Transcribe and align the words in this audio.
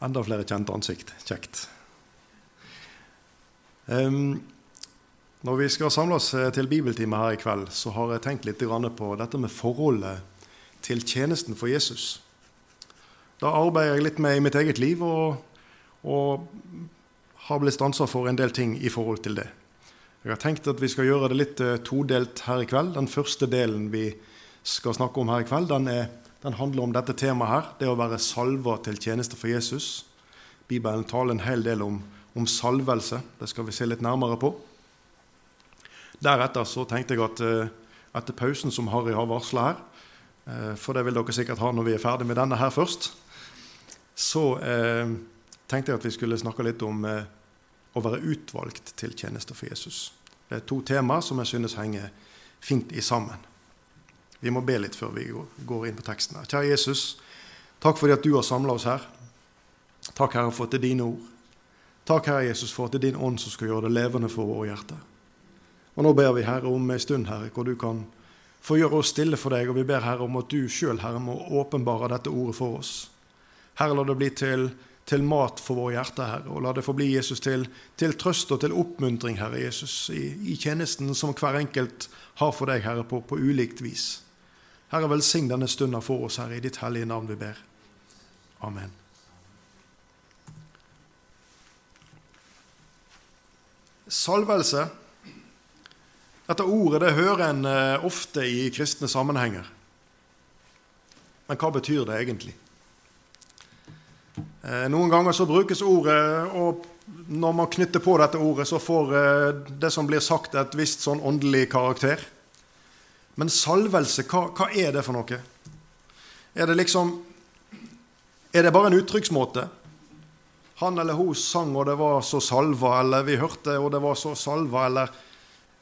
Enda 0.00 0.22
flere 0.24 0.46
kjente 0.48 0.72
ansikt. 0.72 1.12
Kjekt. 1.28 1.66
Um, 3.90 4.40
når 5.44 5.56
vi 5.56 5.68
skal 5.72 5.92
samle 5.92 6.18
oss 6.20 6.32
eh, 6.36 6.50
til 6.52 6.68
bibeltime 6.68 7.16
her 7.16 7.34
i 7.34 7.40
kveld, 7.40 7.70
så 7.72 7.92
har 7.96 8.12
jeg 8.12 8.24
tenkt 8.26 8.48
litt 8.48 8.60
på 8.60 9.14
dette 9.16 9.38
med 9.40 9.50
forholdet 9.50 10.20
til 10.84 11.00
tjenesten 11.00 11.56
for 11.56 11.68
Jesus. 11.68 12.20
Da 13.40 13.48
arbeider 13.48 13.96
jeg 13.96 14.04
litt 14.04 14.18
med 14.20 14.36
i 14.36 14.42
mitt 14.44 14.54
eget 14.54 14.78
liv 14.78 15.00
og, 15.02 15.40
og 16.04 16.44
har 17.48 17.60
blitt 17.60 17.78
stansa 17.78 18.04
for 18.06 18.28
en 18.28 18.36
del 18.36 18.52
ting 18.52 18.76
i 18.76 18.92
forhold 18.92 19.24
til 19.24 19.38
det. 19.40 19.48
Jeg 20.20 20.34
har 20.34 20.40
tenkt 20.40 20.68
at 20.68 20.80
vi 20.82 20.88
skal 20.92 21.08
gjøre 21.08 21.30
det 21.32 21.38
litt 21.40 21.60
eh, 21.64 21.78
todelt 21.80 22.44
her 22.44 22.60
i 22.60 22.68
kveld. 22.68 22.92
Den 22.98 23.08
første 23.08 23.48
delen 23.48 23.88
vi 23.92 24.10
skal 24.62 24.92
snakke 24.92 25.22
om 25.22 25.32
her 25.32 25.40
i 25.40 25.48
kveld, 25.48 25.70
den, 25.72 25.88
er, 25.88 26.10
den 26.42 26.56
handler 26.56 26.86
om 26.86 26.92
dette 26.94 27.14
temaet 27.16 27.50
her. 27.50 27.68
Det 27.80 27.88
å 27.90 27.98
være 27.98 28.20
salva 28.22 28.78
til 28.84 28.98
tjeneste 29.00 29.36
for 29.36 29.52
Jesus. 29.52 30.06
Bibelen 30.70 31.04
taler 31.04 31.36
en 31.36 31.44
hel 31.44 31.64
del 31.66 31.82
om, 31.84 31.98
om 32.38 32.46
salvelse. 32.48 33.20
Det 33.40 33.48
skal 33.50 33.66
vi 33.68 33.74
se 33.76 33.88
litt 33.88 34.04
nærmere 34.04 34.38
på. 34.40 34.54
Deretter 36.20 36.64
så 36.68 36.86
tenkte 36.88 37.16
jeg 37.16 37.24
at 37.24 37.42
eh, 37.44 37.72
etter 38.16 38.36
pausen 38.36 38.72
som 38.72 38.88
Harry 38.92 39.14
har 39.16 39.28
varsla 39.28 39.66
her, 39.68 39.82
eh, 40.46 40.72
for 40.80 40.96
det 40.96 41.04
vil 41.06 41.16
dere 41.16 41.34
sikkert 41.36 41.60
ha 41.62 41.72
når 41.72 41.88
vi 41.88 41.96
er 41.96 42.02
ferdig 42.02 42.28
med 42.28 42.40
denne 42.40 42.58
her 42.60 42.72
først, 42.74 43.12
så 44.16 44.44
eh, 44.60 45.12
tenkte 45.70 45.92
jeg 45.92 46.00
at 46.00 46.08
vi 46.08 46.14
skulle 46.16 46.40
snakke 46.40 46.66
litt 46.66 46.82
om 46.84 47.04
eh, 47.08 47.22
å 47.96 48.04
være 48.04 48.20
utvalgt 48.32 48.94
til 49.00 49.16
tjeneste 49.16 49.56
for 49.56 49.70
Jesus. 49.72 50.10
Det 50.48 50.60
er 50.60 50.66
to 50.68 50.80
temaer 50.86 51.24
som 51.24 51.40
jeg 51.40 51.54
synes 51.54 51.78
henger 51.78 52.10
fint 52.60 52.92
i 52.92 53.04
sammen. 53.04 53.49
Vi 54.40 54.52
må 54.52 54.62
be 54.64 54.78
litt 54.80 54.96
før 54.96 55.12
vi 55.16 55.26
går 55.66 55.88
inn 55.88 55.98
på 55.98 56.06
teksten. 56.06 56.38
her. 56.38 56.48
Kjære 56.48 56.70
Jesus, 56.72 57.18
takk 57.80 57.98
fordi 58.00 58.16
at 58.16 58.24
du 58.24 58.34
har 58.34 58.46
samla 58.46 58.76
oss 58.76 58.88
her. 58.88 59.04
Takk, 60.14 60.34
Herre, 60.34 60.52
for 60.52 60.64
at 60.64 60.72
det 60.72 60.80
er 60.80 60.88
dine 60.88 61.04
ord. 61.04 61.20
Takk, 62.08 62.26
Herre 62.26 62.48
Jesus, 62.48 62.72
for 62.72 62.88
at 62.88 62.92
det 62.92 63.02
er 63.02 63.10
din 63.10 63.20
ånd 63.20 63.38
som 63.40 63.52
skal 63.52 63.68
gjøre 63.68 63.88
det 63.88 63.94
levende 63.98 64.30
for 64.32 64.48
våre 64.48 64.70
hjerter. 64.72 64.98
Og 65.94 66.06
nå 66.06 66.14
ber 66.16 66.32
vi, 66.32 66.46
Herre, 66.46 66.70
om 66.70 66.90
en 66.90 67.02
stund, 67.02 67.28
Herre, 67.28 67.50
hvor 67.54 67.68
du 67.68 67.76
kan 67.76 68.06
få 68.64 68.78
gjøre 68.80 69.02
oss 69.02 69.12
stille 69.12 69.36
for 69.36 69.52
deg. 69.52 69.68
Og 69.68 69.76
vi 69.76 69.84
ber, 69.84 70.00
Herre, 70.00 70.24
om 70.24 70.40
at 70.40 70.48
du 70.50 70.64
sjøl, 70.68 71.02
Herre, 71.04 71.20
må 71.20 71.36
åpenbare 71.60 72.08
dette 72.14 72.32
ordet 72.32 72.56
for 72.56 72.80
oss. 72.80 72.94
Herre, 73.78 73.96
la 73.96 74.06
det 74.08 74.16
bli 74.16 74.30
til 74.36 74.70
til 75.10 75.24
mat 75.26 75.60
for 75.62 75.80
våre 75.80 75.96
hjerter, 75.96 76.28
Herre. 76.28 76.50
Og 76.54 76.62
la 76.64 76.72
det 76.76 76.84
få 76.86 76.94
bli 76.96 77.08
Jesus 77.14 77.42
til, 77.42 77.66
til, 77.98 78.14
trøst 78.20 78.52
og 78.54 78.62
til 78.62 78.74
oppmuntring, 78.76 79.40
Herre 79.40 79.62
Jesus, 79.64 79.94
i, 80.14 80.30
i, 80.52 80.56
tjenesten 80.60 81.10
som 81.18 81.34
hver 81.34 81.58
enkelt 81.58 82.08
har 82.40 82.52
for 82.54 82.70
deg, 82.70 82.84
Herre, 82.86 83.04
på, 83.08 83.22
på 83.26 83.38
ulikt 83.40 83.82
vis. 83.82 84.20
Herre, 84.90 85.10
velsign 85.10 85.50
denne 85.50 85.68
stunden 85.70 86.02
for 86.02 86.26
oss, 86.26 86.40
Herre, 86.42 86.58
i 86.58 86.64
ditt 86.64 86.80
hellige 86.82 87.06
navn 87.06 87.28
vi 87.30 87.36
ber. 87.38 87.58
Amen. 88.66 88.90
Salvelse. 94.10 94.88
Dette 96.50 96.66
ordet 96.66 97.04
det 97.04 97.12
hører 97.14 97.44
en 97.46 97.62
eh, 97.70 98.04
ofte 98.06 98.42
i 98.42 98.64
kristne 98.74 99.06
sammenhenger. 99.08 99.68
Men 101.46 101.58
hva 101.60 101.70
betyr 101.76 102.02
det 102.08 102.18
egentlig? 102.18 102.56
Eh, 104.34 104.88
noen 104.90 105.12
ganger 105.12 105.34
så 105.34 105.46
brukes 105.46 105.84
ordet, 105.86 106.18
og 106.58 106.82
når 107.30 107.54
man 107.62 107.70
knytter 107.70 108.02
på 108.02 108.16
dette 108.18 108.42
ordet, 108.42 108.66
så 108.66 108.82
får 108.82 109.14
eh, 109.20 109.46
det 109.78 109.92
som 109.94 110.10
blir 110.10 110.22
sagt, 110.22 110.58
et 110.58 110.74
visst 110.78 111.06
sånn 111.06 111.22
åndelig 111.22 111.68
karakter. 111.70 112.26
Men 113.40 113.50
salvelse, 113.52 114.26
hva, 114.28 114.46
hva 114.52 114.68
er 114.76 114.92
det 114.92 115.04
for 115.06 115.16
noe? 115.16 115.40
Er 116.52 116.68
det 116.68 116.76
liksom 116.76 117.14
Er 118.52 118.66
det 118.66 118.72
bare 118.74 118.90
en 118.90 118.98
uttrykksmåte? 118.98 119.68
Han 120.80 120.98
eller 120.98 121.14
hun 121.14 121.34
sang, 121.38 121.74
og 121.76 121.86
det 121.86 121.94
var 122.00 122.22
så 122.26 122.40
salva, 122.40 122.96
eller 123.00 123.22
vi 123.22 123.36
hørte, 123.38 123.76
og 123.78 123.92
det 123.92 124.00
var 124.02 124.16
så 124.18 124.32
salva, 124.34 124.86
eller 124.88 125.12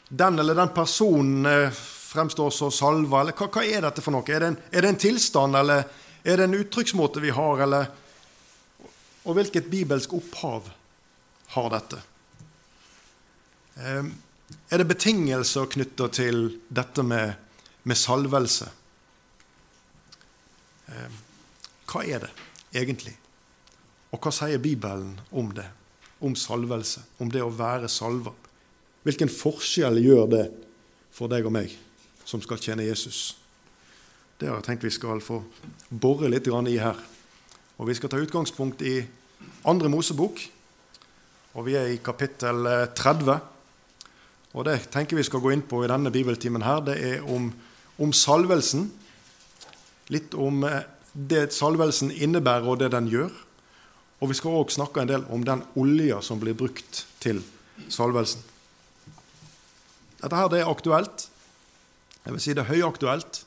den 0.08 0.38
eller 0.42 0.58
den 0.58 0.72
personen 0.74 1.46
eh, 1.46 1.78
fremstår 2.08 2.50
så 2.50 2.70
salva, 2.74 3.20
eller 3.22 3.36
hva, 3.38 3.48
hva 3.54 3.64
er 3.64 3.86
dette 3.86 4.02
for 4.04 4.12
noe? 4.12 4.26
Er 4.26 4.42
det, 4.42 4.50
en, 4.50 4.58
er 4.72 4.84
det 4.84 4.90
en 4.90 5.00
tilstand, 5.06 5.56
eller 5.56 5.86
er 6.24 6.40
det 6.40 6.48
en 6.48 6.58
uttrykksmåte 6.58 7.22
vi 7.24 7.32
har, 7.32 7.64
eller 7.64 7.88
og 9.28 9.36
hvilket 9.36 9.68
bibelsk 9.68 10.14
opphav 10.16 10.70
har 11.54 11.72
dette? 11.72 11.98
Ehm, 13.84 14.12
er 14.72 14.80
det 14.80 14.88
betingelser 14.88 15.68
knytta 15.68 16.08
til 16.16 16.46
dette 16.68 17.04
med, 17.04 17.36
med 17.88 17.96
salvelse? 17.96 18.68
Ehm, 20.92 21.16
hva 21.88 22.04
er 22.04 22.26
det 22.26 22.30
egentlig? 22.76 23.14
Og 24.12 24.20
hva 24.20 24.32
sier 24.32 24.60
Bibelen 24.62 25.16
om 25.32 25.50
det? 25.56 25.66
Om 26.20 26.36
salvelse? 26.36 27.04
Om 27.20 27.32
det 27.32 27.42
å 27.44 27.52
være 27.54 27.88
salva? 27.92 28.32
Hvilken 29.06 29.30
forskjell 29.32 30.00
gjør 30.02 30.26
det 30.32 30.46
for 31.14 31.30
deg 31.32 31.46
og 31.48 31.54
meg 31.54 31.74
som 32.28 32.42
skal 32.44 32.60
tjene 32.60 32.88
Jesus? 32.88 33.36
Det 34.38 34.48
har 34.48 34.60
jeg 34.60 34.68
tenkt 34.68 34.86
vi 34.86 34.94
skal 34.94 35.22
få 35.24 35.40
bore 35.90 36.28
litt 36.30 36.46
i 36.46 36.78
her. 36.78 36.98
Og 37.78 37.86
Vi 37.86 37.94
skal 37.94 38.10
ta 38.10 38.18
utgangspunkt 38.18 38.82
i 38.82 39.06
andre 39.64 39.88
Mosebok, 39.88 40.40
og 41.54 41.66
vi 41.66 41.74
er 41.74 41.86
i 41.86 42.00
kapittel 42.02 42.66
30. 42.94 43.30
Eh, 43.32 43.40
og 44.54 44.64
Det 44.64 44.90
tenker 44.90 45.16
vi 45.16 45.22
skal 45.22 45.40
gå 45.40 45.52
inn 45.52 45.62
på 45.62 45.84
i 45.84 45.88
denne 45.88 46.10
bibeltimen. 46.10 46.62
her, 46.62 46.80
Det 46.80 46.96
er 46.98 47.22
om, 47.22 47.52
om 47.98 48.12
salvelsen. 48.14 48.88
Litt 50.14 50.34
om 50.38 50.62
eh, 50.64 50.86
det 51.12 51.48
salvelsen 51.56 52.12
innebærer, 52.14 52.68
og 52.68 52.80
det 52.80 52.92
den 52.94 53.10
gjør. 53.10 53.32
Og 54.18 54.32
vi 54.32 54.38
skal 54.38 54.56
òg 54.58 54.72
snakke 54.74 55.02
en 55.02 55.10
del 55.10 55.26
om 55.34 55.44
den 55.46 55.62
olja 55.78 56.22
som 56.24 56.40
blir 56.42 56.56
brukt 56.58 57.04
til 57.22 57.42
salvelsen. 57.90 58.42
Dette 60.18 60.38
her 60.38 60.48
det 60.50 60.62
er 60.62 60.70
aktuelt. 60.70 61.28
Jeg 62.24 62.34
vil 62.34 62.42
si 62.42 62.54
det 62.56 62.64
er 62.64 62.72
høyaktuelt. 62.72 63.44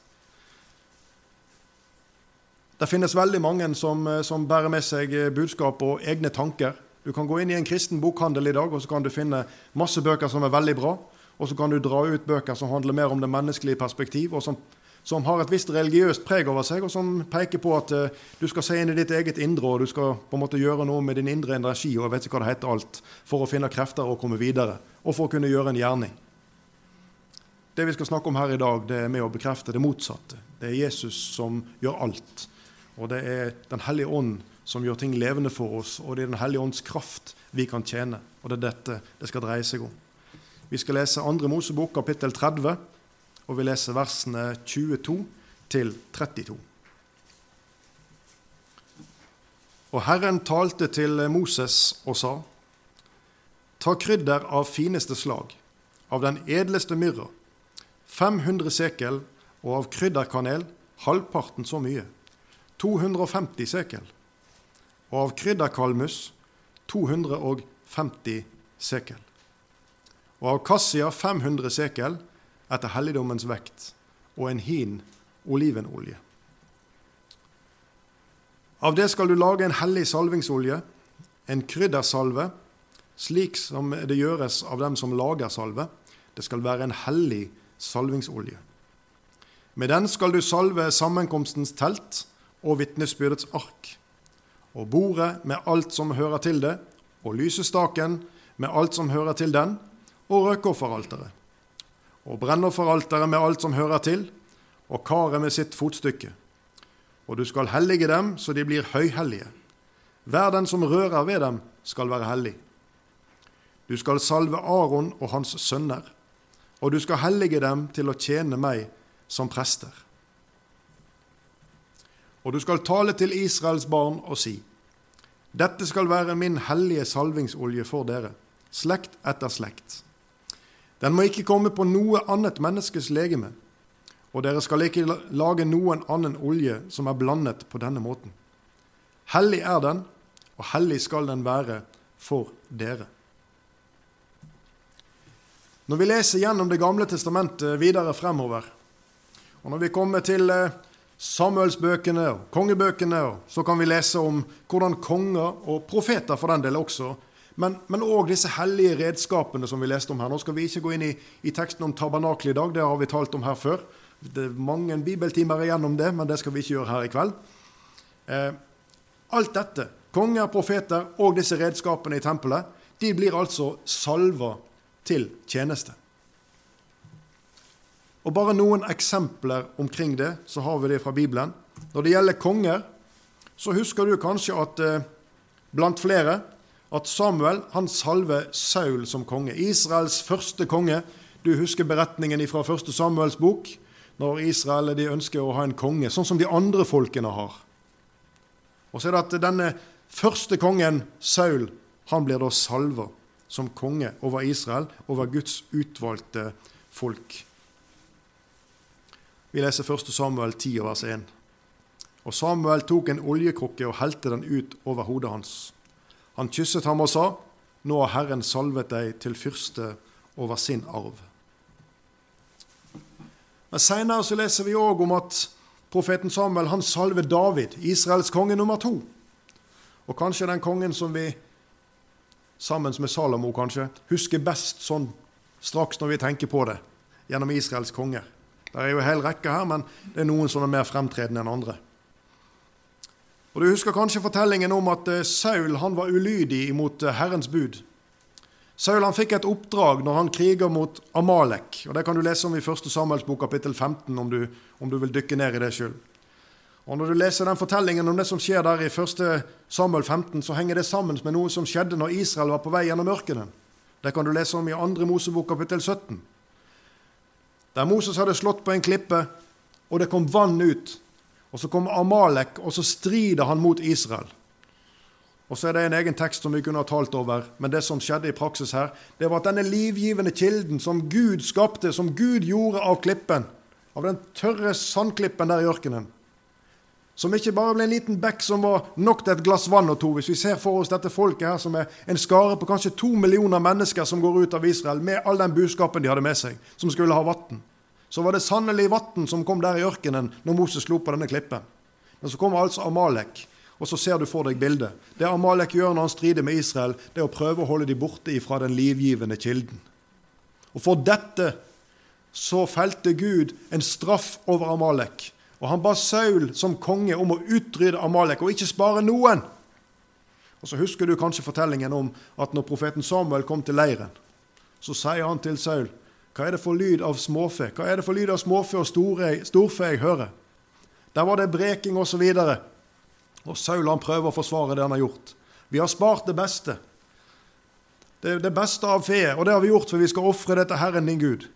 Det 2.82 2.90
finnes 2.90 3.14
veldig 3.14 3.42
mange 3.44 3.68
som, 3.78 4.08
eh, 4.08 4.24
som, 4.26 4.48
bærer 4.48 4.72
med 4.72 4.82
seg 4.82 5.14
eh, 5.14 5.30
budskap 5.30 5.84
og 5.86 6.02
egne 6.02 6.32
tanker. 6.34 6.74
Du 7.06 7.12
kan 7.14 7.28
gå 7.28 7.42
inn 7.42 7.52
i 7.52 7.58
en 7.58 7.66
kristen 7.66 8.02
bokhandel 8.02 8.48
i 8.50 8.56
dag 8.58 8.74
og 8.74 8.82
så 8.82 8.90
kan 8.90 9.04
du 9.04 9.10
finne 9.14 9.44
masse 9.78 10.02
bøker 10.02 10.28
som 10.30 10.44
er 10.44 10.54
veldig 10.54 10.76
bra. 10.80 10.96
Og 11.42 11.50
så 11.50 11.58
kan 11.58 11.74
du 11.74 11.80
dra 11.82 12.04
ut 12.06 12.28
bøker 12.30 12.58
som 12.58 12.70
handler 12.70 12.94
mer 12.94 13.14
om 13.14 13.22
det 13.22 13.30
menneskelige 13.30 13.80
perspektiv, 13.82 14.36
og 14.38 14.44
som, 14.46 14.58
som 15.04 15.26
har 15.26 15.42
et 15.42 15.50
visst 15.50 15.72
religiøst 15.74 16.22
preg 16.28 16.50
over 16.52 16.66
seg, 16.68 16.86
og 16.86 16.94
som 16.94 17.24
peker 17.32 17.62
på 17.64 17.74
at 17.74 17.94
uh, 17.98 18.26
du 18.38 18.46
skal 18.52 18.66
se 18.68 18.78
inn 18.78 18.94
i 18.94 18.98
ditt 19.00 19.14
eget 19.18 19.42
indre, 19.42 19.66
og 19.66 19.82
du 19.82 19.90
skal 19.90 20.20
på 20.30 20.38
en 20.38 20.44
måte 20.44 20.62
gjøre 20.62 20.86
noe 20.86 21.02
med 21.02 21.18
din 21.18 21.32
indre 21.32 21.58
energi 21.58 21.96
og 21.98 22.06
jeg 22.06 22.14
vet 22.14 22.28
ikke 22.28 22.38
hva 22.38 22.44
det 22.46 22.52
heter 22.52 22.74
alt, 22.76 23.02
for 23.26 23.42
å 23.42 23.50
finne 23.50 23.72
krefter 23.74 24.06
og 24.06 24.20
komme 24.22 24.38
videre, 24.42 24.78
og 25.02 25.18
for 25.18 25.26
å 25.26 25.34
kunne 25.34 25.50
gjøre 25.50 25.74
en 25.74 25.82
gjerning. 25.82 26.14
Det 27.74 27.88
vi 27.88 27.98
skal 27.98 28.12
snakke 28.12 28.30
om 28.30 28.38
her 28.38 28.54
i 28.54 28.62
dag, 28.62 28.86
det 28.86 29.02
er 29.06 29.10
med 29.10 29.24
å 29.26 29.32
bekrefte 29.32 29.74
det 29.74 29.82
motsatte. 29.82 30.38
Det 30.60 30.70
er 30.70 30.78
Jesus 30.84 31.18
som 31.34 31.64
gjør 31.82 32.04
alt. 32.06 32.48
Og 33.00 33.10
det 33.10 33.22
er 33.26 33.54
Den 33.72 33.82
hellige 33.88 34.12
ånd 34.12 34.42
som 34.68 34.84
gjør 34.86 35.00
ting 35.00 35.16
levende 35.18 35.50
for 35.50 35.80
oss, 35.80 36.00
og 36.04 36.16
det 36.16 36.28
er 36.28 36.34
Den 36.36 36.44
hellige 36.44 36.62
ånds 36.62 36.82
kraft 36.86 37.34
vi 37.52 37.66
kan 37.66 37.82
tjene. 37.82 38.20
Og 38.44 38.52
det 38.52 38.60
er 38.60 38.68
dette 38.68 39.00
det 39.20 39.32
skal 39.32 39.42
dreie 39.48 39.64
seg 39.64 39.88
om. 39.88 39.96
Vi 40.72 40.80
skal 40.80 40.96
lese 41.02 41.20
2. 41.20 41.50
Mosebok 41.52 41.92
kapittel 41.98 42.32
30, 42.32 42.78
og 43.52 43.58
vi 43.58 43.64
leser 43.68 43.96
versene 43.98 44.44
22 44.64 45.18
til 45.72 45.90
32. 46.16 46.56
Og 49.92 50.04
Herren 50.08 50.40
talte 50.48 50.88
til 50.88 51.20
Moses 51.30 52.00
og 52.06 52.16
sa:" 52.16 52.38
Ta 53.82 53.96
krydder 54.00 54.46
av 54.48 54.70
fineste 54.70 55.16
slag, 55.16 55.58
av 56.10 56.22
den 56.22 56.38
edleste 56.48 56.96
myrra, 56.96 57.28
500 58.08 58.72
sekel, 58.72 59.20
og 59.64 59.76
av 59.76 59.90
krydderkanel 59.92 60.64
halvparten 61.04 61.66
så 61.66 61.82
mye 61.84 62.06
250 62.78 63.66
sekel. 63.68 64.06
Og 65.12 65.20
av 65.20 65.36
krydderkalmus 65.36 66.32
250 66.88 68.46
sekel. 68.80 69.20
Og 70.42 70.56
av 70.56 70.64
kassia 70.66 71.12
500 71.14 71.70
sekel 71.74 72.18
etter 72.72 72.94
helligdommens 72.96 73.46
vekt, 73.50 73.92
og 74.40 74.50
en 74.50 74.62
hin 74.64 75.00
olivenolje. 75.46 76.18
Av 78.82 78.96
det 78.98 79.12
skal 79.14 79.30
du 79.30 79.36
lage 79.38 79.68
en 79.68 79.78
hellig 79.78 80.08
salvingsolje, 80.10 80.80
en 81.52 81.62
kryddersalve, 81.70 82.48
slik 83.22 83.60
som 83.60 83.94
det 83.94 84.18
gjøres 84.18 84.64
av 84.66 84.82
dem 84.82 84.96
som 84.98 85.14
lager 85.14 85.52
salve. 85.54 85.86
Det 86.34 86.46
skal 86.48 86.64
være 86.66 86.88
en 86.88 86.96
hellig 87.04 87.44
salvingsolje. 87.78 88.58
Med 89.76 89.92
den 89.94 90.08
skal 90.10 90.34
du 90.34 90.42
salve 90.42 90.88
sammenkomstens 90.92 91.76
telt 91.78 92.24
og 92.66 92.80
vitnesbyrdets 92.82 93.52
ark, 93.54 93.94
og 94.74 94.90
bordet 94.90 95.46
med 95.46 95.62
alt 95.70 95.94
som 95.94 96.16
hører 96.18 96.42
til 96.42 96.62
det, 96.64 96.80
og 97.22 97.38
lysestaken 97.38 98.18
med 98.58 98.74
alt 98.74 98.98
som 98.98 99.14
hører 99.14 99.38
til 99.38 99.54
den, 99.54 99.78
og 100.32 100.48
røkofferalteret, 100.48 101.32
og 102.26 102.40
brennofferalteret 102.40 103.30
med 103.30 103.42
alt 103.42 103.62
som 103.62 103.74
hører 103.74 104.04
til, 104.06 104.30
og 104.92 105.04
karet 105.08 105.42
med 105.42 105.54
sitt 105.54 105.76
fotstykke. 105.76 106.32
Og 107.28 107.38
du 107.38 107.46
skal 107.48 107.72
hellige 107.72 108.10
dem 108.12 108.36
så 108.38 108.54
de 108.54 108.66
blir 108.68 108.88
høyhellige. 108.94 109.48
Hver 110.26 110.52
den 110.52 110.68
som 110.68 110.84
rører 110.84 111.24
ved 111.24 111.40
dem, 111.40 111.62
skal 111.84 112.10
være 112.10 112.28
hellig. 112.30 112.54
Du 113.90 113.98
skal 113.98 114.20
salve 114.20 114.58
Aron 114.58 115.14
og 115.20 115.32
hans 115.32 115.56
sønner, 115.62 116.04
og 116.82 116.92
du 116.92 117.00
skal 117.00 117.18
hellige 117.24 117.60
dem 117.60 117.88
til 117.96 118.10
å 118.10 118.14
tjene 118.14 118.58
meg 118.58 118.86
som 119.28 119.50
prester. 119.50 119.92
Og 122.44 122.54
du 122.54 122.60
skal 122.62 122.84
tale 122.86 123.14
til 123.14 123.34
Israels 123.34 123.86
barn 123.86 124.22
og 124.24 124.38
si:" 124.38 124.62
Dette 125.52 125.88
skal 125.88 126.08
være 126.10 126.36
min 126.36 126.58
hellige 126.58 127.06
salvingsolje 127.06 127.84
for 127.84 128.08
dere, 128.08 128.32
slekt 128.72 129.18
etter 129.28 129.52
slekt. 129.52 130.04
Den 131.02 131.16
må 131.18 131.26
ikke 131.26 131.46
komme 131.48 131.72
på 131.74 131.86
noe 131.90 132.22
annet 132.30 132.62
menneskes 132.62 133.10
legeme, 133.14 133.52
og 134.32 134.46
dere 134.46 134.62
skal 134.64 134.86
ikke 134.86 135.08
lage 135.36 135.66
noen 135.68 136.06
annen 136.12 136.38
olje 136.38 136.78
som 136.94 137.10
er 137.10 137.18
blandet 137.18 137.66
på 137.70 137.82
denne 137.82 138.04
måten. 138.04 138.32
Hellig 139.34 139.64
er 139.66 139.82
den, 139.84 140.04
og 140.58 140.70
hellig 140.74 141.02
skal 141.02 141.28
den 141.28 141.44
være 141.44 141.82
for 142.22 142.54
dere. 142.70 143.08
Når 145.90 145.98
vi 145.98 146.08
leser 146.08 146.40
gjennom 146.40 146.70
Det 146.70 146.80
gamle 146.80 147.06
testamentet 147.10 147.80
videre 147.80 148.14
fremover, 148.14 148.64
og 149.64 149.72
når 149.74 149.82
vi 149.82 149.90
kommer 149.94 150.24
til 150.26 150.50
eh, 150.50 150.72
Samuelsbøkene 151.18 152.24
og 152.30 152.46
kongebøkene, 152.54 153.20
så 153.48 153.64
kan 153.64 153.78
vi 153.78 153.86
lese 153.86 154.20
om 154.20 154.40
hvordan 154.70 154.96
konger, 155.04 155.68
og 155.70 155.84
profeter 155.90 156.40
for 156.40 156.50
den 156.50 156.64
del 156.64 156.80
også, 156.80 157.12
men 157.62 158.04
òg 158.06 158.32
disse 158.32 158.50
hellige 158.56 158.98
redskapene 159.00 159.68
som 159.70 159.82
vi 159.82 159.90
leste 159.90 160.14
om 160.14 160.22
her. 160.24 160.32
Nå 160.32 160.40
skal 160.42 160.56
vi 160.58 160.66
ikke 160.66 160.84
gå 160.86 160.96
inn 160.96 161.06
i, 161.10 161.12
i 161.46 161.54
teksten 161.54 161.86
om 161.86 161.94
tabernakelet 161.98 162.56
i 162.56 162.58
dag, 162.58 162.74
det 162.74 162.86
har 162.86 162.98
vi 162.98 163.10
talt 163.12 163.36
om 163.38 163.46
her 163.46 163.58
før. 163.60 163.84
Det 164.22 164.48
er 164.48 164.58
mange 164.58 164.98
bibeltimer 165.02 165.64
igjennom 165.66 165.98
det, 165.98 166.12
men 166.16 166.30
det 166.30 166.40
skal 166.42 166.54
vi 166.54 166.62
ikke 166.64 166.76
gjøre 166.76 166.92
her 166.92 167.08
i 167.08 167.12
kveld. 167.12 167.34
Eh, 168.32 168.52
alt 169.38 169.54
dette, 169.56 169.88
konger, 170.14 170.50
profeter 170.52 171.10
og 171.24 171.40
disse 171.40 171.58
redskapene 171.60 172.20
i 172.20 172.24
tempelet, 172.24 172.68
de 173.02 173.14
blir 173.18 173.36
altså 173.38 173.74
salva 173.88 174.54
til 175.08 175.28
tjeneste. 175.50 175.96
Og 178.22 178.34
Bare 178.36 178.54
noen 178.54 178.86
eksempler 178.86 179.72
omkring 179.82 180.14
det, 180.20 180.36
så 180.46 180.62
har 180.62 180.78
vi 180.84 180.94
det 180.94 181.02
fra 181.02 181.14
Bibelen. 181.16 181.54
Når 181.94 182.06
det 182.06 182.14
gjelder 182.14 182.38
konger, 182.38 182.84
så 183.58 183.74
husker 183.74 184.06
du 184.06 184.20
kanskje 184.22 184.58
at 184.62 184.82
eh, 184.86 185.08
blant 185.74 186.00
flere 186.02 186.40
at 186.92 187.08
Samuel 187.08 187.62
han 187.72 187.88
salver 187.88 188.50
Saul 188.56 189.06
som 189.08 189.24
konge. 189.28 189.56
Israels 189.56 190.20
første 190.28 190.68
konge. 190.68 191.02
Du 191.46 191.54
husker 191.58 191.88
beretningen 191.88 192.44
fra 192.52 192.66
første 192.68 192.94
Samuels 192.94 193.38
bok, 193.40 193.70
når 194.22 194.44
Israel 194.52 194.92
de 194.98 195.08
ønsker 195.10 195.42
å 195.42 195.56
ha 195.56 195.64
en 195.66 195.78
konge, 195.78 196.12
sånn 196.14 196.28
som 196.28 196.38
de 196.38 196.50
andre 196.50 196.86
folkene 196.86 197.32
har. 197.32 197.56
Og 198.92 199.00
så 199.00 199.10
er 199.10 199.16
det 199.16 199.24
at 199.24 199.38
denne 199.42 199.70
første 200.12 200.60
kongen, 200.62 201.06
Saul, 201.20 201.70
han 202.12 202.28
blir 202.28 202.42
da 202.44 202.52
salva 202.52 203.08
som 203.52 203.72
konge 203.76 204.12
over 204.22 204.44
Israel, 204.48 204.90
over 205.08 205.32
Guds 205.32 205.62
utvalgte 205.72 206.52
folk. 206.92 207.40
Vi 209.52 209.64
leser 209.64 209.88
1. 209.88 210.12
Samuel 210.12 210.54
10, 210.54 210.84
vers 210.86 211.04
1. 211.08 211.24
Og 212.28 212.36
Samuel 212.36 212.84
tok 212.88 213.10
en 213.12 213.24
oljekrukke 213.24 213.88
og 213.90 213.98
helte 214.00 214.32
den 214.32 214.46
ut 214.46 214.76
over 214.86 215.08
hodet 215.08 215.32
hans. 215.34 215.54
Han 216.40 216.52
kysset 216.52 216.86
ham 216.86 217.04
og 217.04 217.10
sa, 217.12 217.26
Nå 217.84 217.98
har 218.04 218.14
Herren 218.14 218.44
salvet 218.46 218.92
deg 218.92 219.16
til 219.24 219.34
fyrste 219.34 219.96
over 220.38 220.60
sin 220.62 220.84
arv. 220.88 221.18
Men 223.72 223.82
Senere 223.82 224.24
så 224.24 224.38
leser 224.38 224.68
vi 224.68 224.76
òg 224.78 225.02
om 225.02 225.16
at 225.18 225.48
profeten 225.92 226.30
Samuel 226.30 226.70
han 226.70 226.84
salver 226.86 227.26
David, 227.26 227.80
Israels 227.82 228.30
konge 228.30 228.56
nummer 228.56 228.78
to. 228.78 229.00
Og 230.06 230.18
kanskje 230.18 230.50
den 230.50 230.62
kongen 230.62 230.94
som 230.94 231.14
vi 231.16 231.32
sammen 232.62 232.94
med 233.00 233.10
Salomo 233.10 233.50
kanskje, 233.56 233.88
husker 234.12 234.44
best 234.44 234.84
sånn 234.86 235.08
straks 235.62 235.98
når 236.02 236.14
vi 236.14 236.18
tenker 236.22 236.50
på 236.52 236.66
det, 236.70 236.78
gjennom 237.32 237.52
Israels 237.56 237.94
konger. 237.96 238.26
Det 238.72 238.78
er 238.80 238.92
jo 238.94 239.00
en 239.02 239.08
hel 239.08 239.24
rekke 239.24 239.50
her, 239.50 239.66
men 239.66 239.86
det 240.14 240.22
er 240.22 240.30
noen 240.30 240.50
som 240.52 240.64
er 240.64 240.70
mer 240.70 240.86
fremtredende 240.88 241.42
enn 241.42 241.50
andre. 241.50 241.78
Og 243.54 243.62
Du 243.62 243.68
husker 243.68 243.92
kanskje 243.92 244.22
fortellingen 244.24 244.72
om 244.72 244.88
at 244.88 245.08
eh, 245.12 245.26
Saul 245.28 245.76
han 245.82 245.96
var 245.98 246.08
ulydig 246.08 246.70
mot 246.76 247.04
eh, 247.04 247.16
Herrens 247.18 247.50
bud. 247.52 247.82
Saul 248.80 249.04
han 249.04 249.14
fikk 249.14 249.36
et 249.36 249.46
oppdrag 249.46 250.06
når 250.06 250.16
han 250.18 250.30
kriger 250.34 250.72
mot 250.72 251.02
Amalek. 251.14 251.84
og 251.88 251.94
Det 251.94 252.06
kan 252.08 252.16
du 252.16 252.22
lese 252.24 252.48
om 252.48 252.56
i 252.56 252.64
1. 252.64 252.88
Samuels 252.88 253.26
bok 253.28 253.44
kapittel 253.44 253.74
15, 253.74 254.18
om 254.18 254.30
du, 254.32 254.48
om 254.80 254.90
du 254.90 254.98
vil 254.98 255.12
dykke 255.12 255.36
ned 255.36 255.60
i 255.60 255.62
det 255.66 255.74
sjøl. 255.76 255.92
Og 256.88 256.98
Når 256.98 257.12
du 257.12 257.20
leser 257.20 257.46
den 257.46 257.60
fortellingen 257.60 258.08
om 258.08 258.18
det 258.18 258.26
som 258.26 258.40
skjer 258.40 258.64
der 258.64 258.82
i 258.82 258.90
1. 258.90 259.44
Samuel 259.70 260.04
15, 260.04 260.42
så 260.42 260.56
henger 260.58 260.80
det 260.80 260.86
sammen 260.88 261.20
med 261.24 261.36
noe 261.36 261.52
som 261.52 261.68
skjedde 261.68 262.00
når 262.00 262.16
Israel 262.24 262.56
var 262.56 262.64
på 262.64 262.72
vei 262.74 262.88
gjennom 262.88 263.12
ørkenen. 263.12 263.52
Det 264.02 264.16
kan 264.16 264.26
du 264.26 264.32
lese 264.32 264.58
om 264.58 264.68
i 264.68 264.74
2. 264.74 265.06
Mosebok 265.06 265.48
kapittel 265.52 265.82
17. 265.82 266.22
Der 267.76 267.86
Moses 267.86 268.18
hadde 268.18 268.34
slått 268.34 268.64
på 268.64 268.72
en 268.72 268.82
klippe, 268.82 269.26
og 269.92 270.00
det 270.00 270.10
kom 270.10 270.26
vann 270.26 270.58
ut. 270.62 270.98
Og 271.52 271.60
Så 271.60 271.68
kommer 271.68 271.92
Amalek, 272.00 272.60
og 272.60 272.74
så 272.74 272.84
strider 272.84 273.44
han 273.46 273.60
mot 273.60 273.80
Israel. 273.80 274.28
Og 275.50 275.58
Så 275.58 275.68
er 275.68 275.74
det 275.74 275.86
en 275.86 275.94
egen 275.94 276.14
tekst 276.14 276.44
som 276.44 276.54
vi 276.54 276.62
kunne 276.62 276.80
ha 276.80 276.88
talt 276.88 277.16
over, 277.16 277.44
men 277.60 277.72
det 277.72 277.84
som 277.84 278.00
skjedde 278.00 278.30
i 278.30 278.36
praksis 278.36 278.72
her, 278.72 278.94
det 279.20 279.30
var 279.30 279.42
at 279.42 279.50
denne 279.50 279.68
livgivende 279.68 280.32
kilden 280.32 280.80
som 280.80 281.10
Gud 281.10 281.44
skapte, 281.44 281.92
som 281.94 282.16
Gud 282.16 282.48
gjorde 282.48 282.80
av 282.80 283.02
klippen, 283.04 283.44
av 283.96 284.04
den 284.04 284.20
tørre 284.34 284.72
sandklippen 284.74 285.52
der 285.52 285.60
i 285.60 285.68
ørkenen, 285.68 286.08
som 287.16 287.34
ikke 287.36 287.52
bare 287.52 287.74
ble 287.76 287.84
en 287.84 287.92
liten 287.92 288.20
bekk 288.22 288.40
som 288.42 288.64
var 288.64 288.86
nok 288.96 289.26
til 289.26 289.34
et 289.34 289.44
glass 289.44 289.68
vann 289.70 289.92
og 289.92 290.00
to. 290.00 290.14
Hvis 290.16 290.30
vi 290.32 290.38
ser 290.40 290.56
for 290.58 290.80
oss 290.80 290.90
dette 290.90 291.12
folket 291.12 291.50
her 291.50 291.60
som 291.60 291.76
er 291.76 291.92
en 292.10 292.18
skare 292.18 292.56
på 292.58 292.70
kanskje 292.70 292.96
to 292.98 293.12
millioner 293.14 293.60
mennesker 293.60 294.08
som 294.08 294.24
går 294.24 294.40
ut 294.46 294.56
av 294.58 294.66
Israel 294.66 295.04
med 295.04 295.20
all 295.26 295.38
den 295.38 295.54
buskapen 295.54 296.02
de 296.02 296.10
hadde 296.10 296.24
med 296.24 296.40
seg, 296.40 296.56
som 296.80 296.90
skulle 296.90 297.14
ha 297.14 297.28
vann, 297.28 297.60
så 298.12 298.24
var 298.26 298.36
det 298.36 298.44
sannelig 298.44 298.90
vann 298.92 299.30
som 299.30 299.46
kom 299.48 299.64
der 299.64 299.80
i 299.80 299.86
ørkenen 299.88 300.30
når 300.44 300.58
Moses 300.58 300.84
slo 300.84 301.00
på 301.00 301.16
denne 301.16 301.30
klippen. 301.32 301.64
Men 302.20 302.32
så 302.32 302.38
kommer 302.38 302.62
altså 302.62 302.84
Amalek, 302.86 303.46
og 303.80 303.90
så 303.90 303.98
ser 303.98 304.20
du 304.20 304.28
for 304.30 304.46
deg 304.46 304.60
bildet. 304.62 304.92
Det 305.18 305.26
Amalek 305.26 305.74
gjør 305.80 305.96
når 305.96 306.06
han 306.06 306.14
strider 306.14 306.46
med 306.46 306.60
Israel, 306.60 306.94
det 307.16 307.24
er 307.24 307.30
å 307.30 307.34
prøve 307.34 307.64
å 307.64 307.70
holde 307.72 307.88
de 307.90 307.98
borte 307.98 308.36
ifra 308.36 308.60
den 308.62 308.76
livgivende 308.78 309.40
kilden. 309.40 309.80
Og 310.76 310.84
for 310.84 311.00
dette 311.02 311.54
så 312.36 312.68
felte 312.70 313.16
Gud 313.18 313.56
en 313.74 313.84
straff 313.84 314.36
over 314.52 314.76
Amalek 314.76 315.32
og 315.62 315.70
han 315.70 315.82
ba 315.82 315.94
Saul 315.96 316.50
som 316.58 316.80
konge 316.82 317.16
om 317.16 317.36
å 317.36 317.42
utrydde 317.54 318.02
Amalek 318.02 318.42
og 318.42 318.50
ikke 318.54 318.70
spare 318.70 319.04
noen. 319.06 319.44
Og 320.62 320.70
Så 320.70 320.78
husker 320.78 321.06
du 321.06 321.16
kanskje 321.18 321.46
fortellingen 321.46 321.94
om 321.94 322.10
at 322.38 322.54
når 322.54 322.66
profeten 322.66 323.06
Samuel 323.06 323.46
kom 323.46 323.62
til 323.66 323.78
leiren, 323.78 324.10
så 324.82 324.94
sier 324.98 325.26
han 325.26 325.42
til 325.42 325.58
Saul 325.62 325.88
hva 326.32 326.48
er 326.48 326.56
det 326.56 326.62
for 326.64 326.78
lyd 326.80 327.02
av 327.04 327.18
småfe 327.20 327.72
Hva 327.76 327.90
er 327.92 328.00
det 328.00 328.06
for 328.08 328.16
lyd 328.16 328.32
av 328.32 328.40
småfe 328.40 328.80
og 328.80 328.88
storfe 328.88 329.90
jeg 329.90 330.00
hører? 330.04 330.30
Der 331.12 331.28
var 331.28 331.42
det 331.42 331.52
breking 331.52 331.98
osv. 332.00 332.22
Og, 332.24 332.38
så 332.40 333.50
og 333.52 333.58
Saul 333.60 333.90
han 333.90 334.00
prøver 334.00 334.30
å 334.30 334.36
forsvare 334.36 334.78
det 334.78 334.86
han 334.86 334.96
har 334.96 335.04
gjort. 335.04 335.34
Vi 335.68 335.82
har 335.82 335.92
spart 335.92 336.30
det 336.30 336.38
beste. 336.38 336.78
Det, 338.22 338.38
det 338.40 338.54
beste 338.56 338.88
av 338.88 339.04
feet. 339.04 339.36
og 339.36 339.46
det 339.46 339.56
har 339.56 339.64
vi 339.64 339.74
gjort 339.74 339.90
for 339.92 340.00
vi 340.00 340.08
skal 340.08 340.30
ofre 340.30 340.64
til 340.64 340.80
Herren 340.80 341.10
din 341.10 341.20
Gud. 341.20 341.50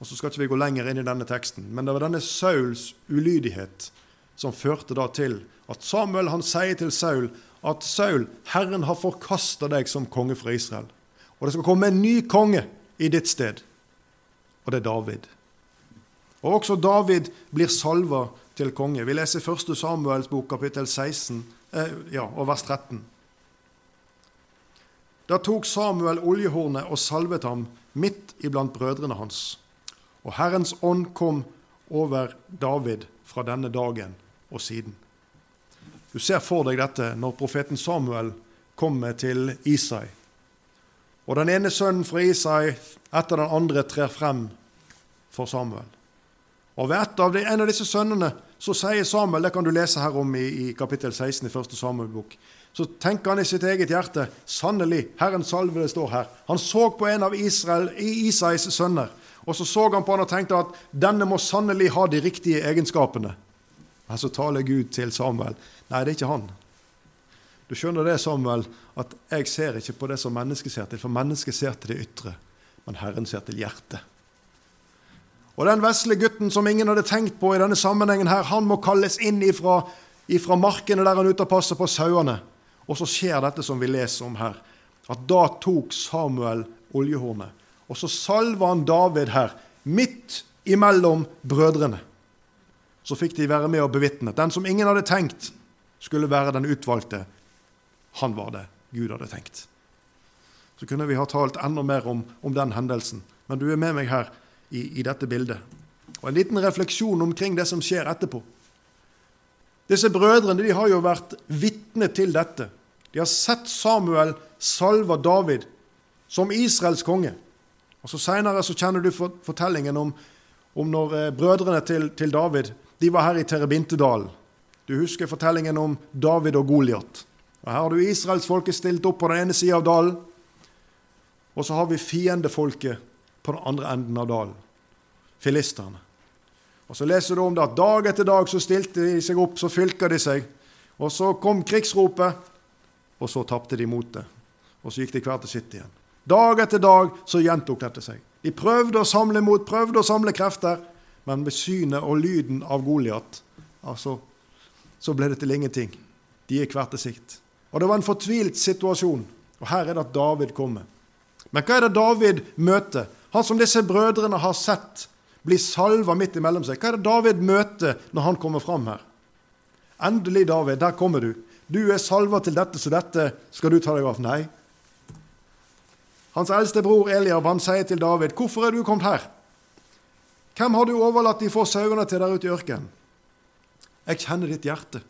Og 0.00 0.06
Så 0.06 0.16
skal 0.16 0.32
ikke 0.32 0.46
vi 0.46 0.52
gå 0.54 0.56
lenger 0.58 0.88
inn 0.88 0.98
i 0.98 1.06
denne 1.06 1.26
teksten, 1.28 1.68
men 1.70 1.86
det 1.86 1.92
var 1.94 2.02
denne 2.08 2.20
Sauls 2.20 2.94
ulydighet 3.06 3.92
som 4.36 4.54
førte 4.56 4.96
da 4.98 5.06
til 5.14 5.42
at 5.70 5.84
Samuel 5.84 6.32
han 6.32 6.42
sier 6.42 6.74
til 6.78 6.90
Saul 6.90 7.28
at 7.62 7.84
Saul, 7.86 8.24
Herren 8.50 8.88
har 8.88 8.98
forkasta 8.98 9.68
deg 9.70 9.86
som 9.86 10.08
konge 10.10 10.34
fra 10.34 10.54
Israel. 10.56 10.88
Og 11.38 11.46
det 11.46 11.54
skal 11.54 11.66
komme 11.66 11.92
en 11.92 12.00
ny 12.02 12.22
konge 12.26 12.64
i 13.02 13.10
ditt 13.10 13.28
sted, 13.30 13.62
og 14.64 14.72
det 14.72 14.82
er 14.82 14.86
David. 14.86 15.26
Og 16.42 16.60
Også 16.60 16.76
David 16.76 17.30
blir 17.54 17.70
salva 17.70 18.26
til 18.58 18.72
konge. 18.74 19.04
Vi 19.06 19.14
leser 19.14 19.42
1. 19.42 19.74
Samuels 19.78 20.28
bok, 20.30 20.48
kapittel 20.50 20.86
16, 20.86 21.42
eh, 21.72 21.94
ja, 22.14 22.26
og 22.26 22.46
vers 22.50 22.62
13. 22.62 23.02
Da 25.30 25.38
tok 25.38 25.66
Samuel 25.66 26.18
oljehornet 26.18 26.90
og 26.90 26.98
salvet 26.98 27.46
ham 27.46 27.66
midt 27.94 28.34
iblant 28.44 28.74
brødrene 28.74 29.16
hans. 29.16 29.58
Og 30.26 30.34
Herrens 30.36 30.74
ånd 30.82 31.12
kom 31.14 31.44
over 31.90 32.34
David 32.48 33.06
fra 33.24 33.44
denne 33.46 33.70
dagen 33.72 34.14
og 34.50 34.60
siden. 34.60 34.94
Du 36.12 36.18
ser 36.18 36.42
for 36.44 36.66
deg 36.68 36.76
dette 36.80 37.14
når 37.16 37.38
profeten 37.38 37.80
Samuel 37.80 38.32
kommer 38.76 39.14
til 39.16 39.54
Isai. 39.64 40.04
Og 41.26 41.38
den 41.38 41.52
ene 41.52 41.70
sønnen 41.70 42.06
fra 42.06 42.22
Isai 42.24 42.72
etter 42.72 43.38
den 43.38 43.54
andre 43.58 43.84
trer 43.88 44.10
frem 44.10 44.46
for 45.32 45.46
Samuel. 45.50 45.86
Og 46.76 46.88
ved 46.88 47.20
av 47.20 47.34
de, 47.34 47.44
en 47.44 47.62
av 47.62 47.68
disse 47.68 47.86
sønnene 47.86 48.32
så 48.62 48.74
sier 48.76 49.04
Samuel, 49.04 49.44
det 49.44 49.52
kan 49.54 49.64
du 49.66 49.70
lese 49.74 50.00
her 50.00 50.16
om 50.16 50.34
i, 50.38 50.46
i 50.68 50.74
kapittel 50.78 51.12
16 51.12 51.48
i 51.48 51.52
første 51.52 51.76
Samuel-bok, 51.76 52.36
så 52.72 52.86
tenker 53.02 53.34
han 53.34 53.42
i 53.42 53.46
sitt 53.46 53.64
eget 53.68 53.90
hjerte 53.92 54.28
sannelig, 54.48 55.10
Herrens 55.20 55.50
salvede 55.52 55.90
står 55.90 56.08
her. 56.14 56.30
Han 56.48 56.60
så 56.60 56.86
på 56.96 57.10
en 57.10 57.26
av 57.26 57.34
Israel, 57.36 57.90
Isais 58.00 58.70
sønner 58.72 59.10
og 59.44 59.56
så 59.56 59.64
så 59.64 59.88
han 59.90 60.04
på 60.04 60.14
han 60.14 60.22
og 60.22 60.30
tenkte 60.30 60.58
at 60.58 60.74
denne 60.90 61.26
må 61.26 61.38
sannelig 61.42 61.90
ha 61.96 62.06
de 62.06 62.20
riktige 62.22 62.62
egenskapene. 62.68 63.34
Men 64.08 64.18
så 64.18 64.30
taler 64.30 64.62
Gud 64.62 64.92
til 64.94 65.12
Samuel. 65.12 65.56
Nei, 65.90 66.04
det 66.04 66.12
er 66.12 66.16
ikke 66.16 66.30
han. 66.30 66.46
Du 67.72 67.76
skjønner 67.80 68.04
det, 68.04 68.18
Samuel, 68.20 68.66
at 69.00 69.14
jeg 69.32 69.46
ser 69.48 69.76
ikke 69.78 69.94
på 69.96 70.08
det 70.10 70.18
som 70.20 70.34
mennesket 70.36 70.74
ser 70.74 70.90
til, 70.90 71.00
for 71.00 71.08
mennesket 71.08 71.56
ser 71.56 71.78
til 71.80 71.94
det 71.94 72.02
ytre, 72.02 72.34
men 72.84 72.98
Herren 73.00 73.24
ser 73.24 73.40
til 73.46 73.62
hjertet. 73.62 74.02
Og 75.56 75.64
den 75.64 75.80
vesle 75.80 76.18
gutten 76.20 76.52
som 76.52 76.68
ingen 76.68 76.92
hadde 76.92 77.06
tenkt 77.08 77.38
på 77.40 77.54
i 77.56 77.62
denne 77.62 77.78
sammenhengen, 77.80 78.28
her, 78.28 78.44
han 78.50 78.68
må 78.68 78.76
kalles 78.84 79.16
inn 79.24 79.40
ifra, 79.48 79.78
ifra 80.28 80.60
markene 80.60 81.00
der 81.00 81.16
han 81.16 81.24
er 81.24 81.32
ute 81.32 81.48
og 81.48 81.52
passer 81.54 81.80
på 81.80 81.88
sauene. 81.88 82.36
Og 82.84 83.00
så 83.00 83.08
skjer 83.08 83.40
dette 83.40 83.64
som 83.64 83.80
vi 83.80 83.88
leser 83.88 84.28
om 84.28 84.36
her, 84.36 84.60
at 85.08 85.26
da 85.32 85.42
tok 85.64 85.96
Samuel 85.96 86.66
oljehornet. 86.92 87.56
Og 87.88 87.96
så 87.96 88.12
salva 88.12 88.74
han 88.74 88.84
David 88.84 89.32
her, 89.32 89.56
midt 89.88 90.42
imellom 90.68 91.24
brødrene. 91.40 92.04
Så 93.00 93.16
fikk 93.16 93.40
de 93.40 93.48
være 93.48 93.72
med 93.72 93.80
og 93.80 93.94
bevitne. 93.96 94.36
Den 94.36 94.52
som 94.52 94.68
ingen 94.68 94.84
hadde 94.84 95.08
tenkt 95.08 95.54
skulle 96.04 96.28
være 96.28 96.52
den 96.52 96.68
utvalgte, 96.68 97.24
han 98.20 98.36
var 98.36 98.50
det 98.54 98.66
Gud 98.92 99.10
hadde 99.10 99.28
tenkt. 99.30 99.66
Så 100.76 100.86
kunne 100.86 101.06
vi 101.08 101.16
ha 101.16 101.24
talt 101.26 101.56
enda 101.62 101.84
mer 101.86 102.06
om, 102.08 102.24
om 102.40 102.54
den 102.54 102.74
hendelsen, 102.76 103.22
men 103.46 103.60
du 103.60 103.68
er 103.72 103.80
med 103.80 103.96
meg 103.96 104.10
her 104.10 104.32
i, 104.70 105.00
i 105.00 105.04
dette 105.06 105.28
bildet. 105.30 105.60
Og 106.20 106.28
En 106.28 106.36
liten 106.36 106.58
refleksjon 106.62 107.22
omkring 107.22 107.56
det 107.56 107.66
som 107.70 107.82
skjer 107.82 108.08
etterpå. 108.10 108.42
Disse 109.90 110.10
brødrene 110.12 110.62
de 110.62 110.74
har 110.74 110.88
jo 110.90 111.00
vært 111.04 111.34
vitne 111.46 112.08
til 112.14 112.32
dette. 112.34 112.68
De 113.12 113.20
har 113.20 113.28
sett 113.28 113.68
Samuel 113.68 114.34
salve 114.62 115.18
David 115.20 115.66
som 116.32 116.52
Israels 116.54 117.02
konge. 117.04 117.34
Og 118.02 118.10
så 118.10 118.18
Seinere 118.18 118.62
kjenner 118.64 119.02
du 119.02 119.10
fortellingen 119.12 119.98
om, 119.98 120.12
om 120.74 120.88
når 120.90 121.18
eh, 121.18 121.32
brødrene 121.36 121.82
til, 121.86 122.08
til, 122.16 122.32
David 122.32 122.72
de 123.02 123.10
var 123.12 123.28
her 123.28 123.42
i 123.42 123.44
Terebintedalen. 123.46 124.30
Du 124.86 124.96
husker 124.98 125.30
fortellingen 125.30 125.78
om 125.78 125.98
David 126.12 126.56
og 126.58 126.66
Goliat. 126.70 127.22
Her 127.64 127.78
har 127.78 127.90
du 127.90 128.02
israelsfolket 128.02 128.74
stilt 128.74 129.06
opp 129.06 129.20
på 129.22 129.30
den 129.30 129.44
ene 129.44 129.54
sida 129.54 129.78
av 129.78 129.84
dalen. 129.86 130.16
Og 131.54 131.66
så 131.66 131.76
har 131.76 131.86
vi 131.86 132.00
fiendefolket 132.00 132.98
på 133.42 133.52
den 133.54 133.62
andre 133.68 133.92
enden 133.92 134.18
av 134.18 134.26
dalen. 134.30 134.56
Filisterne. 135.38 136.00
Og 136.86 136.96
Så 136.96 137.06
leser 137.08 137.34
du 137.34 137.40
om 137.40 137.54
det 137.54 137.62
at 137.62 137.76
dag 137.76 138.06
etter 138.06 138.24
dag 138.24 138.48
så 138.48 138.60
stilte 138.60 139.00
de 139.00 139.20
seg 139.24 139.38
opp, 139.40 139.56
så 139.58 139.70
fylka 139.72 140.08
de 140.12 140.18
seg. 140.20 140.44
Og 141.00 141.12
så 141.12 141.32
kom 141.40 141.62
krigsropet, 141.64 142.50
og 143.18 143.30
så 143.30 143.44
tapte 143.48 143.78
de 143.80 143.86
motet. 143.86 144.26
Og 144.82 144.92
så 144.92 145.00
gikk 145.00 145.14
de 145.14 145.22
hver 145.24 145.40
til 145.40 145.54
sitt 145.54 145.72
igjen. 145.72 145.94
Dag 146.28 146.60
etter 146.60 146.82
dag 146.82 147.14
så 147.24 147.40
gjentok 147.40 147.80
dette 147.80 148.02
seg. 148.04 148.20
De 148.42 148.52
prøvde 148.54 149.00
å 149.00 149.08
samle 149.08 149.40
mot, 149.40 149.64
prøvde 149.66 150.02
å 150.02 150.06
samle 150.06 150.34
krefter, 150.36 150.82
men 151.24 151.46
med 151.46 151.54
synet 151.54 152.02
og 152.02 152.18
lyden 152.18 152.62
av 152.62 152.82
Goliat 152.84 153.40
altså, 153.86 154.18
så 154.98 155.14
ble 155.14 155.30
det 155.32 155.38
til 155.40 155.54
ingenting. 155.54 155.92
De 156.50 156.58
gikk 156.58 156.74
hver 156.76 156.90
til 156.90 157.02
sitt. 157.02 157.38
Og 157.72 157.80
det 157.80 157.88
var 157.88 157.98
en 157.98 158.06
fortvilt 158.06 158.58
situasjon. 158.60 159.22
Og 159.62 159.68
her 159.70 159.88
er 159.88 159.96
det 159.96 160.04
at 160.04 160.14
David 160.14 160.52
kommer. 160.56 160.84
Men 161.52 161.64
hva 161.64 161.78
er 161.78 161.86
det 161.86 161.96
David 161.96 162.42
møter? 162.56 163.08
Han 163.32 163.44
som 163.44 163.60
disse 163.60 163.82
brødrene 163.84 164.40
har 164.40 164.56
sett 164.56 165.06
bli 165.42 165.58
salva 165.58 166.14
midt 166.18 166.36
imellom 166.38 166.64
seg. 166.66 166.78
Hva 166.78 166.92
er 166.92 166.98
det 166.98 167.06
David 167.06 167.42
møter 167.44 167.98
når 168.12 168.28
han 168.28 168.38
kommer 168.40 168.62
fram 168.62 168.86
her? 168.90 169.00
Endelig, 170.02 170.46
David, 170.50 170.80
der 170.82 170.96
kommer 170.98 171.24
du. 171.24 171.32
Du 171.72 171.80
er 171.92 172.00
salva 172.02 172.40
til 172.42 172.56
dette, 172.56 172.78
så 172.78 172.90
dette 172.92 173.30
skal 173.54 173.72
du 173.72 173.78
ta 173.80 173.94
deg 173.96 174.08
av. 174.08 174.18
Nei. 174.22 174.40
Hans 176.36 176.50
eldste 176.52 176.82
bror 176.84 177.10
Eliab 177.12 177.46
han 177.46 177.60
sier 177.60 177.84
til 177.84 178.00
David, 178.00 178.32
'Hvorfor 178.32 178.66
er 178.66 178.70
du 178.72 178.82
kommet 178.82 179.04
her?' 179.04 179.28
'Hvem 180.56 180.74
har 180.74 180.84
du 180.84 181.02
overlatt 181.02 181.40
de 181.40 181.50
få 181.50 181.64
sauene 181.64 182.04
til 182.04 182.18
der 182.18 182.34
ute 182.34 182.46
i 182.46 182.50
ørkenen?' 182.50 182.88
'Jeg 184.06 184.18
kjenner 184.18 184.46
ditt 184.46 184.64
hjerte.' 184.64 185.02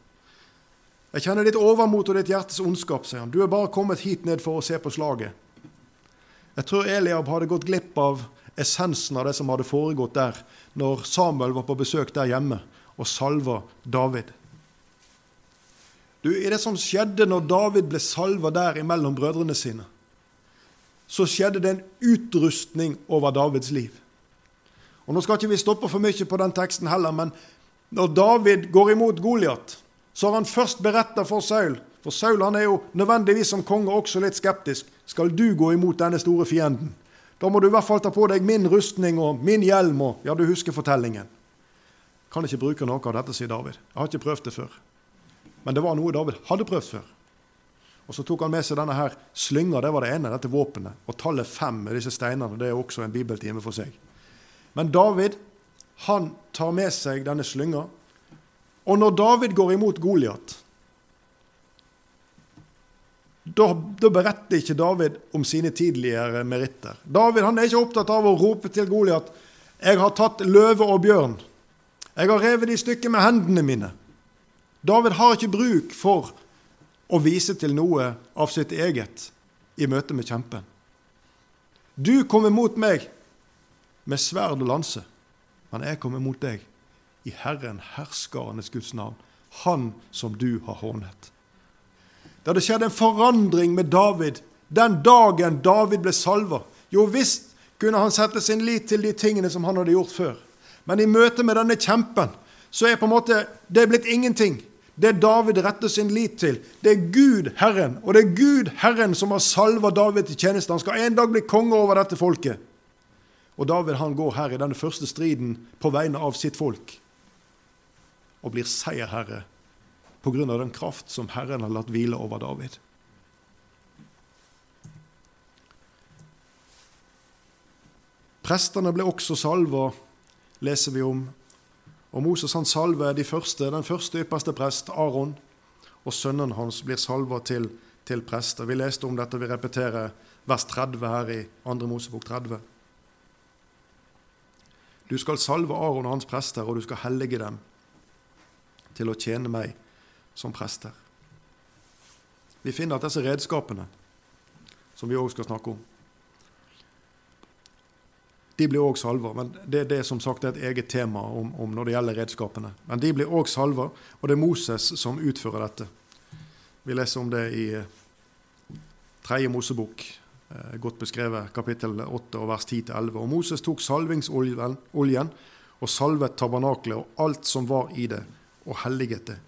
Jeg 1.12 1.26
kjenner 1.26 1.44
ditt 1.44 1.58
overmot 1.60 2.08
og 2.08 2.16
ditt 2.16 2.30
hjertes 2.32 2.60
ondskap, 2.64 3.04
sier 3.04 3.20
han. 3.20 3.32
Du 3.32 3.42
er 3.44 3.50
bare 3.52 3.70
kommet 3.72 4.00
hit 4.00 4.24
ned 4.24 4.40
for 4.40 4.58
å 4.58 4.64
se 4.64 4.78
på 4.80 4.92
slaget. 4.92 5.36
Jeg 6.56 6.68
tror 6.68 6.88
Eliab 6.88 7.28
hadde 7.28 7.48
gått 7.50 7.66
glipp 7.68 7.96
av 8.00 8.24
essensen 8.60 9.16
av 9.20 9.28
det 9.28 9.34
som 9.36 9.48
hadde 9.52 9.66
foregått 9.68 10.16
der, 10.16 10.36
når 10.76 11.04
Samuel 11.08 11.54
var 11.56 11.66
på 11.68 11.76
besøk 11.80 12.12
der 12.16 12.30
hjemme 12.32 12.60
og 12.96 13.08
salva 13.08 13.60
David. 13.84 14.32
Du, 16.22 16.30
I 16.30 16.48
det 16.52 16.60
som 16.62 16.76
skjedde 16.78 17.26
når 17.26 17.48
David 17.50 17.88
ble 17.90 18.00
salva 18.00 18.52
der 18.54 18.78
imellom 18.80 19.16
brødrene 19.16 19.56
sine, 19.58 19.84
så 21.08 21.26
skjedde 21.28 21.60
det 21.60 21.72
en 21.72 21.82
utrustning 22.14 22.96
over 23.08 23.34
Davids 23.36 23.72
liv. 23.74 23.90
Og 25.04 25.12
Nå 25.12 25.20
skal 25.24 25.36
ikke 25.36 25.50
vi 25.50 25.60
stoppe 25.60 25.90
for 25.90 26.00
mye 26.00 26.28
på 26.28 26.38
den 26.40 26.54
teksten 26.56 26.88
heller, 26.88 27.12
men 27.12 27.32
når 27.92 28.12
David 28.16 28.68
går 28.72 28.94
imot 28.94 29.20
Goliat, 29.20 29.81
så 30.12 30.28
har 30.28 30.34
han 30.40 30.48
først 30.48 30.82
beretta 30.84 31.24
for 31.24 31.40
Saul. 31.40 31.78
For 32.02 32.14
Saul 32.14 32.42
han 32.42 32.56
er 32.58 32.66
jo 32.66 32.80
nødvendigvis 32.98 33.52
som 33.54 33.62
konge 33.64 33.92
også 33.92 34.20
litt 34.20 34.36
skeptisk. 34.36 34.88
Skal 35.06 35.32
du 35.34 35.54
gå 35.56 35.72
imot 35.72 36.00
denne 36.00 36.20
store 36.20 36.46
fienden? 36.48 36.92
Da 37.40 37.48
må 37.50 37.60
du 37.60 37.66
i 37.66 37.72
hvert 37.74 37.86
fall 37.86 38.00
ta 38.02 38.12
på 38.14 38.26
deg 38.30 38.44
min 38.46 38.68
rustning 38.70 39.18
og 39.18 39.40
min 39.42 39.64
hjelm 39.66 40.02
og 40.04 40.26
Ja, 40.26 40.34
du 40.34 40.44
husker 40.46 40.74
fortellingen. 40.74 41.26
Kan 42.32 42.46
ikke 42.46 42.60
bruke 42.60 42.86
noe 42.88 43.02
av 43.02 43.16
dette, 43.18 43.34
sier 43.36 43.50
David. 43.50 43.76
Jeg 43.76 43.98
har 43.98 44.08
ikke 44.08 44.24
prøvd 44.24 44.44
det 44.46 44.54
før. 44.54 44.76
Men 45.64 45.74
det 45.74 45.82
var 45.84 45.98
noe 45.98 46.14
David 46.14 46.38
hadde 46.48 46.66
prøvd 46.68 46.88
før. 46.96 47.08
Og 48.06 48.14
Så 48.14 48.24
tok 48.26 48.42
han 48.44 48.50
med 48.50 48.64
seg 48.66 48.76
denne 48.76 48.96
her 48.96 49.14
slynga, 49.34 49.80
det 49.80 49.92
var 49.94 50.04
det 50.04 50.14
ene, 50.16 50.30
dette 50.32 50.50
våpenet. 50.50 50.98
Og 51.06 51.16
tallet 51.16 51.46
fem 51.46 51.84
med 51.84 51.94
disse 51.96 52.10
steinene, 52.10 52.58
det 52.58 52.68
er 52.68 52.76
også 52.78 53.04
en 53.04 53.14
bibeltime 53.14 53.62
for 53.62 53.74
seg. 53.74 53.92
Men 54.74 54.90
David 54.92 55.36
han 56.08 56.32
tar 56.52 56.72
med 56.74 56.90
seg 56.94 57.22
denne 57.26 57.44
slynga, 57.46 57.84
og 58.84 58.98
når 58.98 59.14
David 59.18 59.54
går 59.54 59.72
imot 59.76 60.00
Goliat, 60.02 60.58
da, 63.42 63.66
da, 63.74 64.10
beretter 64.10 64.60
ikke 64.60 64.76
David 64.78 65.16
om 65.34 65.44
sine 65.46 65.72
tidligere 65.74 66.44
meritter. 66.46 66.98
David 67.02 67.42
han 67.42 67.58
er 67.58 67.66
ikke 67.66 67.80
opptatt 67.80 68.12
av 68.14 68.26
å 68.26 68.36
rope 68.38 68.70
til 68.70 68.86
Goliat 68.86 69.32
'Jeg 69.82 69.98
har 69.98 70.10
tatt 70.14 70.44
løve 70.46 70.86
og 70.86 71.02
bjørn'. 71.02 71.40
'Jeg 72.14 72.28
har 72.30 72.38
revet 72.38 72.68
de 72.68 72.72
i 72.72 72.76
stykker 72.76 73.10
med 73.10 73.20
hendene 73.20 73.62
mine'. 73.62 73.90
David 74.86 75.12
har 75.12 75.34
ikke 75.34 75.50
bruk 75.50 75.92
for 75.92 76.32
å 77.10 77.18
vise 77.18 77.54
til 77.54 77.74
noe 77.74 78.14
av 78.36 78.50
sitt 78.50 78.72
eget 78.72 79.30
i 79.76 79.86
møte 79.86 80.14
med 80.14 80.26
kjempen. 80.26 80.62
Du 81.96 82.24
kommer 82.24 82.50
mot 82.50 82.76
meg 82.76 83.08
med 84.04 84.18
sverd 84.18 84.62
og 84.62 84.68
lanse, 84.68 85.02
men 85.70 85.82
jeg 85.82 86.00
kommer 86.00 86.20
mot 86.20 86.40
deg 86.40 86.62
i 87.24 87.34
Herren 87.36 87.80
herskarenes 87.96 88.70
Guds 88.70 88.94
navn, 88.94 89.14
Han 89.64 89.92
som 90.10 90.38
du 90.38 90.60
har 90.66 90.74
hånet. 90.80 91.30
Det 92.42 92.50
hadde 92.50 92.62
skjedd 92.64 92.82
en 92.82 92.94
forandring 92.94 93.74
med 93.76 93.90
David 93.92 94.40
den 94.72 95.02
dagen 95.04 95.60
David 95.62 96.00
ble 96.00 96.14
salva. 96.16 96.62
Jo 96.90 97.04
visst 97.06 97.52
kunne 97.78 98.00
han 98.00 98.14
sette 98.14 98.40
sin 98.40 98.64
lit 98.64 98.88
til 98.88 99.04
de 99.04 99.12
tingene 99.12 99.50
som 99.52 99.66
han 99.68 99.76
hadde 99.76 99.92
gjort 99.92 100.14
før. 100.14 100.38
Men 100.88 101.02
i 101.02 101.06
møte 101.06 101.44
med 101.44 101.60
denne 101.60 101.76
kjempen 101.76 102.32
så 102.72 102.88
er 102.88 102.96
på 102.96 103.04
en 103.04 103.12
måte 103.12 103.42
det 103.68 103.84
blitt 103.90 104.08
ingenting. 104.08 104.62
Det 104.96 105.18
David 105.20 105.60
retter 105.64 105.92
sin 105.92 106.08
lit 106.12 106.38
til, 106.40 106.58
det 106.80 106.90
er 106.90 107.04
Gud 107.12 107.52
Herren. 107.60 107.98
Og 108.02 108.16
det 108.16 108.24
er 108.24 108.34
Gud 108.36 108.72
Herren 108.80 109.14
som 109.16 109.36
har 109.36 109.44
salva 109.44 109.92
David 109.92 110.30
til 110.30 110.40
tjeneste. 110.46 110.72
Han 110.72 110.80
skal 110.80 111.04
en 111.04 111.20
dag 111.20 111.28
bli 111.32 111.44
konge 111.44 111.76
over 111.76 112.00
dette 112.00 112.16
folket. 112.16 112.56
Og 113.60 113.68
David 113.68 114.00
han 114.00 114.16
går 114.16 114.34
her 114.40 114.56
i 114.56 114.60
denne 114.60 114.76
første 114.76 115.06
striden 115.06 115.58
på 115.80 115.92
vegne 115.92 116.20
av 116.20 116.32
sitt 116.36 116.56
folk 116.56 116.96
og 118.42 118.54
blir 118.54 118.66
seierherre 118.68 119.44
pga. 120.22 120.46
den 120.58 120.70
kraft 120.70 121.10
som 121.10 121.28
Herren 121.28 121.62
har 121.62 121.70
latt 121.70 121.90
hvile 121.90 122.16
over 122.16 122.38
David. 122.38 122.78
Prestene 128.42 128.92
ble 128.92 129.06
også 129.06 129.36
salva, 129.38 129.92
leser 130.60 130.92
vi 130.92 131.02
om. 131.02 131.28
Og 132.12 132.22
Moses 132.22 132.52
han 132.52 132.66
salver 132.66 133.14
de 133.14 133.24
første, 133.24 133.70
den 133.70 133.86
første 133.86 134.20
ypperste 134.20 134.52
prest, 134.52 134.90
Aron, 134.90 135.36
og 136.04 136.12
sønnen 136.12 136.52
hans 136.58 136.82
blir 136.82 136.98
salva 136.98 137.38
til, 137.40 137.70
til 138.04 138.22
prester. 138.22 138.66
Vi 138.66 138.74
leste 138.74 139.06
om 139.06 139.16
dette, 139.16 139.38
vi 139.38 139.48
repeterer 139.48 140.10
vers 140.44 140.64
30 140.64 141.06
her 141.06 141.30
i 141.30 141.40
2. 141.64 141.74
Mosebok 141.86 142.24
30. 142.26 142.58
Du 145.08 145.18
skal 145.18 145.38
salve 145.38 145.74
Aron 145.74 146.06
og 146.06 146.18
hans 146.18 146.26
prester, 146.26 146.66
og 146.66 146.76
du 146.76 146.82
skal 146.82 147.04
hellige 147.06 147.38
dem 147.38 147.58
til 148.96 149.10
å 149.10 149.16
tjene 149.18 149.50
meg 149.52 149.72
som 150.34 150.52
prester. 150.54 150.92
Vi 152.62 152.72
finner 152.72 152.96
at 152.96 153.06
disse 153.06 153.22
redskapene, 153.24 153.88
som 154.94 155.10
vi 155.10 155.18
òg 155.18 155.32
skal 155.32 155.48
snakke 155.48 155.72
om, 155.72 155.80
de 158.56 158.68
blir 158.68 158.84
òg 158.84 158.98
salva. 159.00 159.32
Men 159.34 159.50
det, 159.64 159.86
det 159.90 160.02
er 160.02 160.06
som 160.06 160.20
sagt 160.22 160.44
et 160.46 160.60
eget 160.62 160.90
tema 160.92 161.22
om, 161.24 161.50
om 161.58 161.74
når 161.74 161.88
det 161.88 161.96
gjelder 161.96 162.18
redskapene. 162.22 162.72
Men 162.88 163.02
de 163.02 163.12
blir 163.16 163.32
òg 163.32 163.50
salva, 163.50 163.88
og 163.90 164.28
det 164.28 164.36
er 164.36 164.42
Moses 164.42 164.92
som 165.00 165.18
utfører 165.18 165.64
dette. 165.66 165.88
Vi 166.86 166.96
leser 166.96 167.22
om 167.22 167.30
det 167.32 167.44
i 167.58 167.66
eh, 167.78 167.88
tredje 169.26 169.50
Mosebok, 169.52 170.04
eh, 170.50 170.76
godt 170.82 171.00
beskrevet, 171.02 171.52
kapittel 171.54 171.96
8 172.04 172.42
og 172.42 172.52
vers 172.52 172.68
10-11. 172.68 173.18
Og 173.18 173.28
Moses 173.30 173.64
tok 173.64 173.82
salvingsoljen 173.82 175.32
og 175.82 175.90
salvet 175.90 176.38
tabernaklet 176.38 176.98
og 177.00 177.22
alt 177.24 177.48
som 177.48 177.66
var 177.70 177.90
i 177.98 178.08
det, 178.10 178.22
og 178.66 178.78
helliget 178.84 179.26
det. 179.26 179.38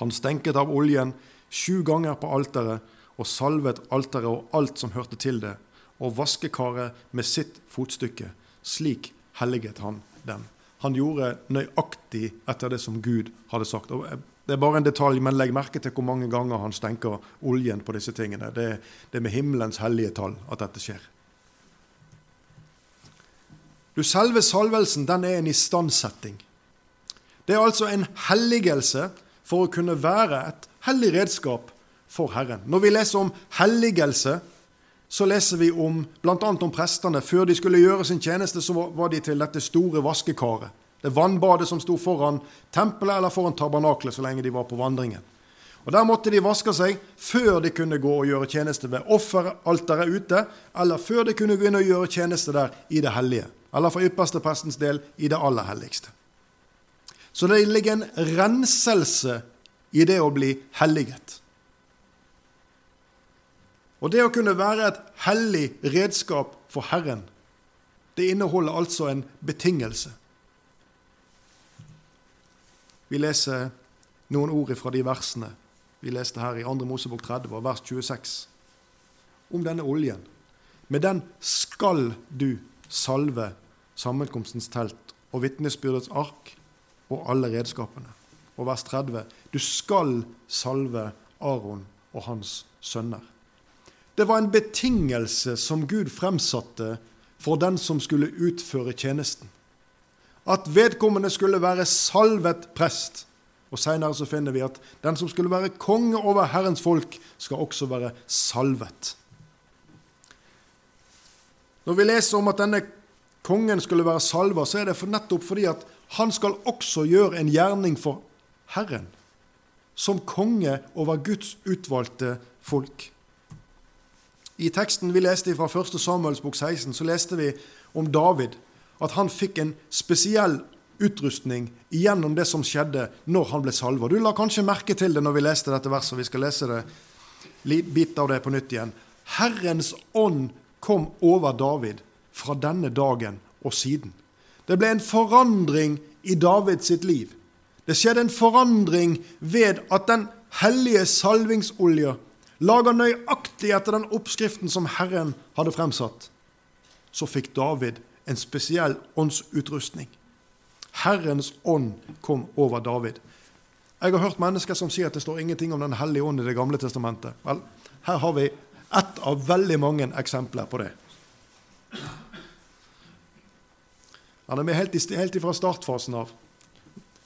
Han 0.00 0.12
stenket 0.12 0.56
av 0.56 0.72
oljen 0.72 1.14
sju 1.48 1.82
ganger 1.86 2.18
på 2.20 2.30
alteret, 2.36 2.82
og 3.16 3.28
salvet 3.28 3.80
alteret 3.94 4.28
og 4.28 4.56
alt 4.56 4.80
som 4.80 4.92
hørte 4.92 5.16
til 5.16 5.40
det, 5.40 5.54
og 5.96 6.16
vaskekaret 6.18 7.06
med 7.16 7.24
sitt 7.24 7.62
fotstykke. 7.72 8.28
Slik 8.60 9.12
helliget 9.40 9.80
han 9.80 10.02
dem. 10.26 10.44
Han 10.84 10.96
gjorde 10.96 11.38
nøyaktig 11.48 12.34
etter 12.48 12.72
det 12.72 12.80
som 12.82 13.00
Gud 13.02 13.30
hadde 13.52 13.68
sagt. 13.68 13.90
Og 13.90 14.04
det 14.46 14.54
er 14.54 14.60
bare 14.60 14.82
en 14.82 14.86
detalj, 14.86 15.18
men 15.24 15.38
legg 15.38 15.54
merke 15.56 15.80
til 15.82 15.94
hvor 15.96 16.04
mange 16.06 16.28
ganger 16.30 16.60
han 16.60 16.74
stenker 16.76 17.16
oljen 17.42 17.80
på 17.82 17.96
disse 17.96 18.12
tingene. 18.14 18.52
Det, 18.54 18.68
det 19.10 19.18
er 19.18 19.24
med 19.24 19.34
himmelens 19.34 19.80
hellige 19.80 20.12
tall 20.18 20.36
at 20.52 20.60
dette 20.60 20.82
skjer. 20.82 21.00
Du, 23.96 24.04
Selve 24.04 24.42
salvelsen 24.44 25.06
den 25.08 25.24
er 25.24 25.40
en 25.40 25.48
istandsetting. 25.48 26.36
Det 27.46 27.54
er 27.54 27.62
altså 27.62 27.86
en 27.90 28.06
helligelse 28.28 29.08
for 29.46 29.66
å 29.66 29.70
kunne 29.72 29.94
være 30.02 30.42
et 30.50 30.68
hellig 30.88 31.12
redskap 31.14 31.70
for 32.10 32.32
Herren. 32.34 32.64
Når 32.66 32.82
vi 32.82 32.90
leser 32.90 33.20
om 33.20 33.32
helligelse, 33.58 34.40
så 35.08 35.26
leser 35.26 35.60
vi 35.60 35.70
om 35.70 36.02
bl.a. 36.22 36.34
om 36.50 36.72
prestene. 36.74 37.22
Før 37.22 37.46
de 37.46 37.54
skulle 37.54 37.82
gjøre 37.82 38.04
sin 38.04 38.22
tjeneste, 38.22 38.62
så 38.62 38.74
var 38.74 39.12
de 39.12 39.22
til 39.22 39.38
dette 39.38 39.62
store 39.62 40.02
vaskekaret. 40.02 40.74
Det 41.02 41.12
vannbadet 41.14 41.68
som 41.68 41.78
sto 41.78 41.94
foran 42.00 42.40
tempelet 42.74 43.20
eller 43.20 43.30
foran 43.30 43.54
tabernaklet 43.54 44.16
så 44.16 44.24
lenge 44.24 44.42
de 44.42 44.50
var 44.50 44.66
på 44.66 44.78
vandringen. 44.80 45.22
Og 45.86 45.92
Der 45.92 46.02
måtte 46.02 46.32
de 46.34 46.42
vaske 46.42 46.72
seg 46.74 46.96
før 47.14 47.60
de 47.62 47.70
kunne 47.70 48.00
gå 48.02 48.10
og 48.10 48.26
gjøre 48.26 48.48
tjeneste 48.50 48.90
ved 48.90 49.06
offeralteret 49.06 50.10
ute, 50.10 50.40
eller 50.74 50.98
før 50.98 51.28
de 51.28 51.36
kunne 51.38 51.54
gå 51.54 51.68
inn 51.68 51.78
og 51.78 51.86
gjøre 51.86 52.10
tjeneste 52.10 52.50
der 52.56 52.74
i 52.90 53.00
det 53.04 53.14
hellige, 53.14 53.46
eller 53.70 53.94
for 53.94 54.02
ypperste 54.02 54.42
prestens 54.42 54.80
del 54.82 54.98
i 55.16 55.30
det 55.30 55.38
aller 55.38 55.68
helligste. 55.68 56.10
Så 57.36 57.48
det 57.50 57.66
ligger 57.68 57.92
en 57.92 58.06
renselse 58.16 59.42
i 59.92 60.06
det 60.08 60.16
å 60.24 60.30
bli 60.32 60.54
helliget. 60.78 61.34
Og 64.00 64.12
det 64.12 64.22
å 64.24 64.32
kunne 64.32 64.56
være 64.56 64.88
et 64.88 65.02
hellig 65.26 65.66
redskap 65.84 66.54
for 66.72 66.88
Herren, 66.88 67.26
det 68.16 68.30
inneholder 68.32 68.78
altså 68.80 69.10
en 69.10 69.24
betingelse. 69.44 70.14
Vi 73.12 73.20
leser 73.20 73.68
noen 74.32 74.56
ord 74.56 74.72
fra 74.80 74.92
de 74.94 75.04
versene 75.04 75.52
vi 76.00 76.12
leste 76.12 76.40
her 76.40 76.56
i 76.60 76.64
2. 76.64 76.88
Mosebok 76.88 77.22
30, 77.24 77.52
vers 77.64 77.80
26, 77.84 78.34
om 79.52 79.64
denne 79.64 79.84
oljen. 79.84 80.20
Med 80.88 81.02
den 81.04 81.22
skal 81.40 82.12
du 82.30 82.58
salve 82.88 83.50
sammenkomstens 83.98 84.68
telt 84.72 85.16
og 85.34 85.42
vitnesbyrdets 85.44 86.12
ark 86.14 86.52
og 87.10 87.30
alle 87.30 87.50
redskapene. 87.52 88.12
Og 88.56 88.66
vers 88.66 88.82
30.: 88.82 89.24
Du 89.52 89.58
skal 89.58 90.24
salve 90.48 91.10
Aron 91.40 91.86
og 92.12 92.22
hans 92.22 92.66
sønner. 92.80 93.20
Det 94.16 94.28
var 94.28 94.38
en 94.38 94.50
betingelse 94.50 95.56
som 95.56 95.86
Gud 95.86 96.08
fremsatte 96.08 96.96
for 97.38 97.56
den 97.60 97.76
som 97.78 98.00
skulle 98.00 98.32
utføre 98.40 98.92
tjenesten 98.92 99.50
at 100.46 100.68
vedkommende 100.70 101.30
skulle 101.30 101.60
være 101.62 101.86
salvet 101.86 102.68
prest. 102.74 103.24
Og 103.74 103.80
Seinere 103.82 104.14
så 104.14 104.28
finner 104.30 104.54
vi 104.54 104.62
at 104.62 104.78
den 105.02 105.16
som 105.18 105.28
skulle 105.28 105.50
være 105.50 105.74
konge 105.82 106.16
over 106.16 106.46
Herrens 106.46 106.82
folk, 106.82 107.18
skal 107.38 107.56
også 107.56 107.88
være 107.90 108.12
salvet. 108.26 109.16
Når 111.86 111.98
vi 111.98 112.06
leser 112.06 112.38
om 112.38 112.48
at 112.48 112.58
denne 112.58 112.82
kongen 113.46 113.80
skulle 113.82 114.06
være 114.06 114.22
salva, 114.22 114.64
så 114.66 114.78
er 114.78 114.90
det 114.90 114.96
for 114.98 115.10
nettopp 115.10 115.44
fordi 115.46 115.66
at 115.70 115.82
han 116.08 116.32
skal 116.32 116.58
også 116.64 117.04
gjøre 117.08 117.40
en 117.40 117.50
gjerning 117.50 117.96
for 117.98 118.22
Herren, 118.76 119.08
som 119.94 120.20
konge 120.20 120.78
over 120.94 121.16
Guds 121.16 121.56
utvalgte 121.66 122.36
folk. 122.60 123.10
I 124.56 124.70
teksten 124.72 125.12
vi 125.12 125.20
leste 125.20 125.54
fra 125.56 125.68
1. 125.68 125.98
Samuels 126.00 126.40
bok 126.40 126.56
16, 126.56 126.94
så 126.94 127.04
leste 127.04 127.36
vi 127.36 127.50
om 127.96 128.08
David 128.12 128.56
at 129.04 129.16
han 129.16 129.28
fikk 129.32 129.58
en 129.60 129.74
spesiell 129.92 130.60
utrustning 130.98 131.68
gjennom 131.92 132.34
det 132.36 132.46
som 132.48 132.64
skjedde 132.64 133.10
når 133.28 133.50
han 133.50 133.64
ble 133.64 133.74
salva. 133.76 134.08
Du 134.08 134.16
la 134.20 134.32
kanskje 134.36 134.64
merke 134.64 134.96
til 134.96 135.16
det 135.16 135.22
når 135.24 135.36
vi 135.36 135.44
leste 135.44 135.72
dette 135.72 135.92
verset. 135.92 136.14
og 136.16 136.22
Vi 136.22 136.28
skal 136.28 136.44
lese 136.46 136.68
det, 136.70 136.82
bit 137.92 138.18
av 138.18 138.30
det 138.32 138.40
på 138.44 138.52
nytt 138.54 138.72
igjen. 138.72 138.94
Herrens 139.36 139.92
ånd 140.16 140.50
kom 140.80 141.10
over 141.20 141.52
David 141.52 142.00
fra 142.32 142.54
denne 142.54 142.92
dagen 142.94 143.40
og 143.64 143.74
siden. 143.74 144.12
Det 144.66 144.78
ble 144.78 144.96
en 144.96 145.02
forandring 145.02 145.98
i 146.26 146.34
Davids 146.34 146.90
sitt 146.90 147.04
liv. 147.06 147.32
Det 147.86 147.94
skjedde 147.94 148.26
en 148.26 148.32
forandring 148.32 149.18
ved 149.38 149.82
at 149.94 150.08
den 150.10 150.26
hellige 150.60 151.04
salvingsolja 151.06 152.16
laga 152.58 152.94
nøyaktig 152.96 153.70
etter 153.76 153.98
den 153.98 154.08
oppskriften 154.16 154.72
som 154.72 154.88
Herren 154.96 155.34
hadde 155.58 155.74
fremsatt. 155.76 156.30
Så 157.12 157.28
fikk 157.30 157.52
David 157.56 158.00
en 158.26 158.38
spesiell 158.38 158.96
åndsutrustning. 159.16 160.08
Herrens 161.04 161.52
ånd 161.62 161.94
kom 162.24 162.46
over 162.56 162.80
David. 162.80 163.20
Jeg 164.00 164.12
har 164.12 164.20
hørt 164.20 164.40
mennesker 164.40 164.76
som 164.76 164.90
sier 164.92 165.08
at 165.08 165.16
det 165.16 165.22
står 165.24 165.40
ingenting 165.40 165.72
om 165.72 165.80
Den 165.80 165.96
hellige 165.96 166.22
ånd 166.22 166.40
i 166.40 166.44
Det 166.44 166.56
gamle 166.56 166.78
testamentet. 166.78 167.32
Vel, 167.44 167.60
her 168.02 168.18
har 168.18 168.32
vi 168.32 168.50
ett 168.96 169.18
av 169.22 169.46
veldig 169.46 169.78
mange 169.80 170.08
eksempler 170.18 170.66
på 170.66 170.78
det. 170.78 170.90
Han 174.48 174.58
er 174.58 174.62
med 174.62 174.74
helt, 174.74 175.10
helt 175.10 175.40
fra 175.42 175.52
startfasen 175.52 176.14
av. 176.14 176.30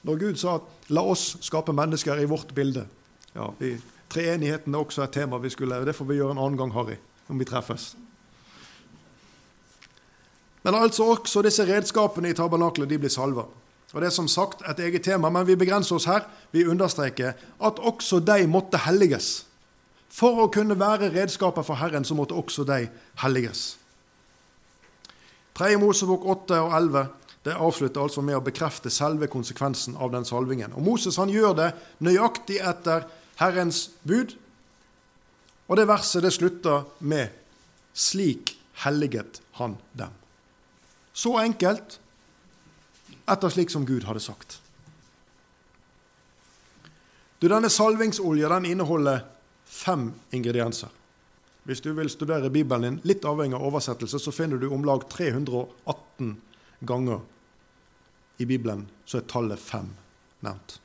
Når 0.03 0.17
Gud 0.17 0.35
sa 0.41 0.55
at 0.55 0.61
'la 0.89 1.01
oss 1.01 1.37
skape 1.41 1.73
mennesker 1.73 2.17
i 2.17 2.25
vårt 2.25 2.53
bilde'. 2.53 2.85
Ja, 3.35 3.51
Treenigheten 4.09 4.73
er 4.75 4.79
også 4.79 5.03
et 5.03 5.11
tema 5.11 5.37
vi 5.37 5.49
skulle 5.49 5.85
Det 5.85 5.95
får 5.95 6.05
vi 6.05 6.15
gjøre 6.15 6.31
en 6.31 6.37
annen 6.37 6.57
gang, 6.57 6.73
Harry, 6.73 6.95
om 7.29 7.39
vi 7.39 7.45
treffes. 7.45 7.95
Men 10.63 10.75
altså 10.75 11.03
også 11.03 11.41
disse 11.41 11.65
redskapene 11.65 12.29
i 12.29 12.33
tabernaklet 12.33 12.89
de 12.89 12.97
blir 12.97 13.09
salva. 13.09 13.45
Og 13.93 14.01
Det 14.01 14.07
er 14.07 14.09
som 14.09 14.27
sagt 14.27 14.61
et 14.69 14.79
eget 14.79 15.03
tema, 15.03 15.29
men 15.29 15.47
vi 15.47 15.55
begrenser 15.55 15.95
oss 15.95 16.05
her. 16.05 16.21
Vi 16.51 16.67
understreker 16.67 17.33
at 17.61 17.79
også 17.79 18.19
de 18.19 18.47
måtte 18.47 18.77
helliges. 18.77 19.45
For 20.09 20.43
å 20.43 20.47
kunne 20.51 20.79
være 20.79 21.11
redskaper 21.15 21.63
for 21.63 21.75
Herren, 21.75 22.05
så 22.05 22.15
måtte 22.15 22.35
også 22.35 22.63
de 22.63 22.89
helliges. 23.15 23.77
3. 25.57 25.77
Mosebok 25.81 26.25
8 26.25 26.61
og 26.61 26.75
11 26.77 27.07
det 27.43 27.57
avslutter 27.57 28.03
altså 28.03 28.21
med 28.21 28.37
å 28.37 28.43
bekrefte 28.45 28.91
selve 28.93 29.29
konsekvensen 29.31 29.95
av 29.97 30.11
den 30.13 30.25
salvingen. 30.27 30.75
Og 30.77 30.85
Moses 30.85 31.17
han 31.17 31.31
gjør 31.33 31.55
det 31.57 31.69
nøyaktig 32.05 32.59
etter 32.61 33.07
Herrens 33.41 33.87
bud. 34.05 34.35
Og 35.65 35.79
det 35.79 35.87
verset 35.89 36.21
det 36.21 36.33
slutter 36.35 36.85
med 36.99 37.29
'slik 37.93 38.57
helliget 38.85 39.41
han 39.57 39.77
dem'. 39.97 40.13
Så 41.13 41.37
enkelt, 41.39 41.99
etter 43.27 43.49
slik 43.49 43.69
som 43.69 43.85
Gud 43.85 44.03
hadde 44.03 44.19
sagt. 44.19 44.59
Du, 47.41 47.47
Denne 47.47 47.69
salvingsolja 47.69 48.49
den 48.49 48.65
inneholder 48.65 49.25
fem 49.65 50.13
ingredienser. 50.31 50.89
Hvis 51.63 51.81
du 51.81 51.91
vil 51.93 52.09
studere 52.09 52.49
Bibelen 52.49 52.87
din, 52.87 53.01
litt 53.05 53.25
avhengig 53.25 53.57
av 53.57 53.67
oversettelse, 53.67 54.19
så 54.19 54.33
finner 54.33 54.57
du 54.57 54.69
om 54.73 54.85
lag 54.85 55.03
318 55.09 56.33
ganger 56.89 57.21
i 58.41 58.45
Bibelen 58.49 58.87
så 59.05 59.19
er 59.19 59.27
tallet 59.29 59.61
fem 59.61 59.91
nevnt. 60.41 60.79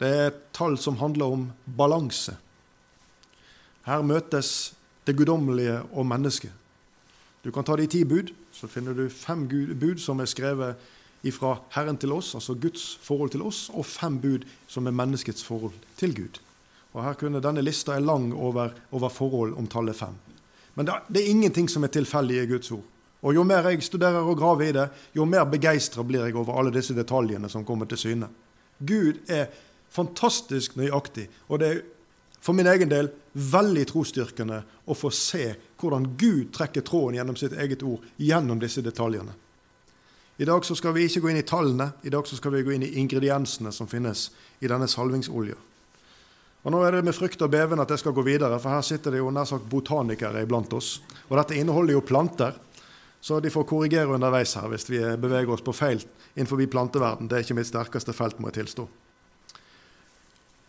Det 0.00 0.08
er 0.08 0.26
et 0.28 0.40
tall 0.56 0.76
som 0.80 0.98
handler 1.00 1.32
om 1.32 1.46
balanse. 1.78 2.34
Her 3.86 4.02
møtes 4.04 4.74
det 5.06 5.14
guddommelige 5.16 5.78
og 5.94 6.08
mennesket. 6.10 6.52
Du 7.44 7.52
kan 7.54 7.64
ta 7.64 7.76
de 7.78 7.86
ti 7.86 8.02
bud, 8.04 8.32
så 8.52 8.66
finner 8.66 8.96
du 8.96 9.06
fem 9.12 9.46
bud 9.46 10.02
som 10.02 10.20
er 10.20 10.28
skrevet 10.28 10.82
fra 11.34 11.56
Herren 11.74 11.96
til 11.98 12.12
oss, 12.14 12.34
altså 12.38 12.54
Guds 12.54 12.98
forhold 13.02 13.32
til 13.34 13.42
oss, 13.42 13.66
og 13.74 13.86
fem 13.86 14.18
bud 14.22 14.44
som 14.70 14.86
er 14.86 14.94
menneskets 14.94 15.44
forhold 15.44 15.74
til 15.98 16.14
Gud. 16.14 16.38
Og 16.96 17.04
her 17.04 17.16
kunne 17.20 17.42
Denne 17.44 17.64
lista 17.64 17.94
er 17.94 18.04
lang 18.04 18.30
over, 18.32 18.72
over 18.90 19.12
forhold 19.12 19.54
om 19.60 19.68
tallet 19.68 19.96
fem. 19.96 20.14
Men 20.74 20.88
det, 20.88 21.20
er 21.20 21.30
ingenting 21.30 21.68
som 21.68 21.84
er 21.84 21.92
tilfeldig 21.92 22.42
i 22.42 22.48
Guds 22.48 22.72
ord. 22.72 22.84
Og 23.22 23.34
Jo 23.34 23.42
mer 23.44 23.68
jeg 23.68 23.82
studerer 23.82 24.24
og 24.24 24.38
graver 24.38 24.68
i 24.68 24.72
det, 24.72 24.88
jo 25.16 25.24
mer 25.24 25.44
begeistra 25.44 26.04
blir 26.04 26.26
jeg 26.26 26.36
over 26.36 26.58
alle 26.58 26.72
disse 26.72 26.94
detaljene 26.94 27.48
som 27.48 27.64
kommer 27.64 27.88
til 27.88 27.98
syne. 27.98 28.28
Gud 28.78 29.24
er 29.28 29.48
fantastisk 29.90 30.76
nøyaktig, 30.76 31.28
og 31.48 31.60
det 31.60 31.68
er 31.68 31.80
for 32.40 32.54
min 32.54 32.68
egen 32.70 32.90
del 32.90 33.08
veldig 33.32 33.86
trosstyrkende 33.90 34.60
å 34.86 34.94
få 34.94 35.10
se 35.10 35.48
hvordan 35.80 36.12
Gud 36.20 36.52
trekker 36.54 36.84
tråden 36.86 37.16
gjennom 37.18 37.36
sitt 37.40 37.56
eget 37.56 37.82
ord 37.82 38.04
gjennom 38.16 38.60
disse 38.62 38.84
detaljene. 38.84 39.32
I 40.36 40.44
dag 40.44 40.64
så 40.64 40.76
skal 40.76 40.92
vi 40.94 41.06
ikke 41.08 41.24
gå 41.24 41.32
inn 41.32 41.40
i 41.40 41.48
tallene, 41.48 41.88
i 42.04 42.12
dag 42.12 42.28
så 42.28 42.36
skal 42.36 42.52
vi 42.52 42.62
gå 42.62 42.76
inn 42.76 42.84
i 42.84 42.92
ingrediensene 43.00 43.72
som 43.72 43.88
finnes 43.88 44.28
i 44.60 44.68
denne 44.68 44.86
salvingsolja. 44.88 45.56
Og 46.66 46.72
Nå 46.74 46.80
er 46.82 46.96
det 46.96 47.04
med 47.06 47.14
frykt 47.14 47.42
og 47.46 47.52
beven 47.52 47.78
at 47.78 47.92
jeg 47.94 48.02
skal 48.02 48.14
gå 48.16 48.24
videre, 48.26 48.56
for 48.58 48.74
her 48.74 48.82
sitter 48.82 49.14
det 49.14 49.20
jo 49.20 49.30
nær 49.30 49.46
sagt 49.46 49.68
botanikere 49.70 50.40
iblant 50.42 50.72
oss. 50.74 50.96
Og 51.30 51.36
dette 51.38 51.54
inneholder 51.54 51.94
jo 51.94 52.02
planter, 52.02 52.56
så 53.22 53.38
de 53.38 53.52
får 53.54 53.68
korrigere 53.70 54.10
underveis 54.10 54.56
her 54.58 54.66
hvis 54.72 54.88
vi 54.90 54.98
beveger 54.98 55.52
oss 55.54 55.62
på 55.62 55.74
feil 55.74 56.02
innenfor 56.34 56.58
planteverden. 56.66 57.30
Det 57.30 57.38
er 57.38 57.44
ikke 57.46 57.56
mitt 57.60 57.70
sterkeste 57.70 58.10
felt, 58.12 58.40
må 58.42 58.50
jeg 58.50 58.64
tilstå. 58.64 58.88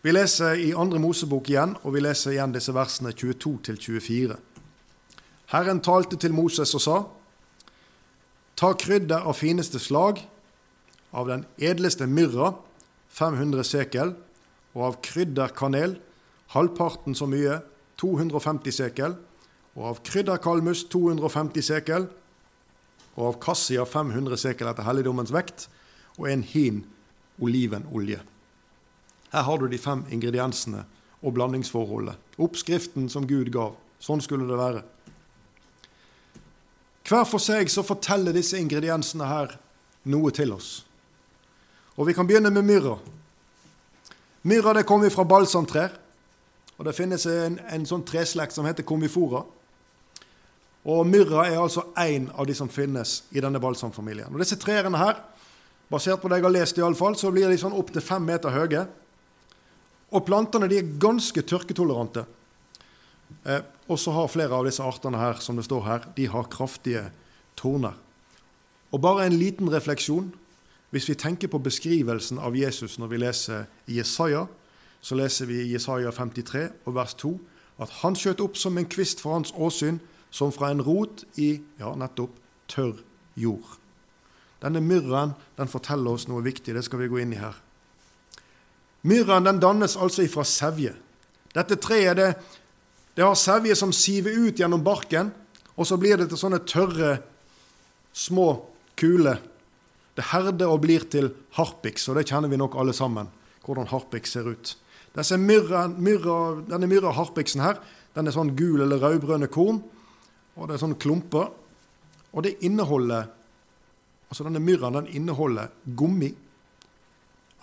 Vi 0.06 0.14
leser 0.14 0.62
i 0.62 0.70
andre 0.70 1.02
Mosebok 1.02 1.50
igjen, 1.50 1.74
og 1.82 1.96
vi 1.96 2.04
leser 2.04 2.36
igjen 2.36 2.54
disse 2.54 2.70
versene 2.74 3.10
22-24. 3.10 4.38
Herren 5.50 5.82
talte 5.82 6.16
til 6.16 6.32
Moses 6.32 6.76
og 6.78 6.84
sa:" 6.84 7.00
Ta 8.54 8.72
krydder 8.74 9.26
av 9.26 9.34
fineste 9.34 9.78
slag, 9.82 10.22
av 11.10 11.26
den 11.26 11.44
edleste 11.58 12.06
myrra, 12.06 12.54
500 13.10 13.64
sekel, 13.64 14.14
og 14.76 14.84
av 14.90 15.00
krydderkanel, 15.04 15.96
halvparten 16.54 17.16
så 17.16 17.28
mye, 17.30 17.60
250 18.00 18.74
sekel, 18.74 19.16
og 19.78 19.90
av 19.92 20.00
krydderkalmus 20.06 20.84
250 20.92 21.66
sekel, 21.66 22.08
og 23.18 23.24
av 23.32 23.38
kassia 23.42 23.84
500 23.86 24.38
sekel 24.38 24.70
etter 24.70 24.86
helligdommens 24.86 25.32
vekt, 25.34 25.66
og 26.18 26.28
en 26.30 26.44
hin 26.46 26.84
olivenolje. 27.42 28.20
Her 29.32 29.44
har 29.44 29.58
du 29.58 29.68
de 29.68 29.78
fem 29.78 30.04
ingrediensene 30.14 30.84
og 31.22 31.34
blandingsforholdet. 31.34 32.16
Oppskriften 32.38 33.08
som 33.12 33.26
Gud 33.28 33.50
gav. 33.54 33.74
Sånn 34.00 34.22
skulle 34.22 34.46
det 34.48 34.58
være. 34.58 34.84
Hver 37.08 37.24
for 37.26 37.42
seg 37.42 37.70
så 37.72 37.82
forteller 37.86 38.36
disse 38.36 38.58
ingrediensene 38.60 39.26
her 39.28 39.54
noe 40.08 40.32
til 40.34 40.52
oss. 40.54 40.84
Og 41.96 42.06
Vi 42.06 42.14
kan 42.14 42.26
begynne 42.28 42.50
med 42.54 42.64
myrra. 42.64 42.98
Myrra 44.42 44.74
det 44.76 44.86
kommer 44.86 45.10
fra 45.10 45.24
balsamtrær. 45.24 45.96
Og 46.78 46.84
Det 46.86 46.94
finnes 46.94 47.24
en, 47.26 47.58
en 47.58 47.86
sånn 47.86 48.04
treslekt 48.06 48.54
som 48.54 48.66
heter 48.68 48.86
komifora. 48.86 49.42
Og 50.88 51.06
Myrra 51.06 51.48
er 51.48 51.58
altså 51.58 51.88
én 51.98 52.28
av 52.38 52.46
de 52.46 52.54
som 52.54 52.70
finnes 52.70 53.24
i 53.34 53.42
denne 53.42 53.58
balsamfamilien. 53.60 54.30
Og 54.30 54.38
Disse 54.40 54.60
trærne 54.60 55.00
her, 55.00 55.18
basert 55.90 56.22
på 56.22 56.30
det 56.30 56.38
jeg 56.38 56.46
har 56.46 56.54
lest, 56.54 56.78
i 56.78 56.84
alle 56.86 56.98
fall, 56.98 57.16
så 57.18 57.32
blir 57.34 57.50
de 57.50 57.58
sånn 57.58 57.76
opptil 57.76 58.04
fem 58.04 58.24
meter 58.24 58.54
høye. 58.54 58.86
Og 60.14 60.24
plantene 60.24 60.68
de 60.70 60.78
er 60.78 60.92
ganske 61.02 61.42
tørketolerante. 61.42 62.24
Eh, 63.44 63.64
og 63.88 63.98
så 64.00 64.14
har 64.14 64.30
flere 64.32 64.54
av 64.56 64.68
disse 64.68 64.84
artene 64.84 65.20
her, 65.20 65.42
som 65.44 65.58
det 65.58 65.66
står 65.66 65.84
her, 65.84 66.06
de 66.16 66.28
har 66.30 66.48
kraftige 66.52 67.08
torner. 67.58 67.98
Og 68.94 69.02
bare 69.04 69.26
en 69.26 69.36
liten 69.36 69.68
refleksjon. 69.72 70.30
Hvis 70.90 71.08
vi 71.08 71.14
tenker 71.14 71.50
på 71.52 71.60
beskrivelsen 71.60 72.38
av 72.38 72.56
Jesus 72.56 72.98
når 72.98 73.10
vi 73.12 73.20
leser 73.20 73.66
Jesaja, 73.86 74.46
så 75.00 75.14
leser 75.18 75.46
vi 75.46 75.66
Jesaja 75.72 76.10
53 76.10 76.68
og 76.86 76.94
vers 76.96 77.14
2 77.20 77.32
at 77.78 77.92
han 78.00 78.16
skjøt 78.18 78.40
opp 78.42 78.56
som 78.58 78.78
en 78.78 78.88
kvist 78.90 79.20
for 79.22 79.36
hans 79.36 79.52
åsyn, 79.54 80.00
som 80.30 80.52
fra 80.52 80.72
en 80.72 80.82
rot 80.82 81.22
i 81.38 81.60
ja, 81.78 81.92
nettopp 81.96 82.34
tørr 82.68 82.98
jord. 83.38 83.76
Denne 84.62 84.82
myrren 84.82 85.36
den 85.56 85.70
forteller 85.70 86.16
oss 86.16 86.26
noe 86.28 86.42
viktig. 86.42 86.74
Det 86.74 86.82
skal 86.84 87.04
vi 87.04 87.10
gå 87.10 87.20
inn 87.22 87.36
i 87.36 87.40
her. 87.40 87.54
Myrren 89.06 89.46
den 89.46 89.60
dannes 89.62 89.94
altså 89.96 90.24
ifra 90.26 90.44
sevje. 90.44 90.96
Dette 91.54 91.78
treet 91.80 92.18
det, 92.18 92.32
det 93.14 93.24
har 93.24 93.38
sevje 93.38 93.76
som 93.78 93.94
siver 93.94 94.34
ut 94.34 94.58
gjennom 94.58 94.82
barken, 94.84 95.30
og 95.78 95.86
så 95.86 95.96
blir 95.98 96.18
det 96.18 96.28
til 96.32 96.40
sånne 96.40 96.60
tørre, 96.66 97.20
små 98.12 98.50
kuler. 98.98 99.38
Det 100.18 100.26
herder 100.32 100.72
og 100.72 100.82
blir 100.82 101.06
til 101.10 101.30
harpiks, 101.54 102.08
og 102.10 102.18
det 102.18 102.26
kjenner 102.26 102.50
vi 102.50 102.58
nok 102.58 102.74
alle 102.80 102.94
sammen, 102.96 103.30
hvordan 103.62 103.86
harpiks 103.92 104.34
ser 104.34 104.50
ut. 104.50 104.74
Myrra, 105.38 105.86
myrra, 105.88 106.38
denne 106.66 106.88
myrra 106.90 107.12
harpiksen 107.14 107.62
her, 107.62 107.78
den 108.14 108.26
er 108.26 108.34
sånn 108.34 108.56
gul 108.58 108.82
eller 108.82 108.98
rødbrønne 109.02 109.48
korn, 109.50 109.80
og 110.58 110.66
det 110.66 110.76
er 110.76 110.82
sånne 110.82 110.98
klumper. 110.98 111.52
Og 112.34 112.44
det 112.44 112.58
inneholder 112.66 113.30
Altså 114.28 114.44
denne 114.44 114.60
myrraen 114.60 114.92
den 114.92 115.06
inneholder 115.16 115.70
gummi, 115.96 116.34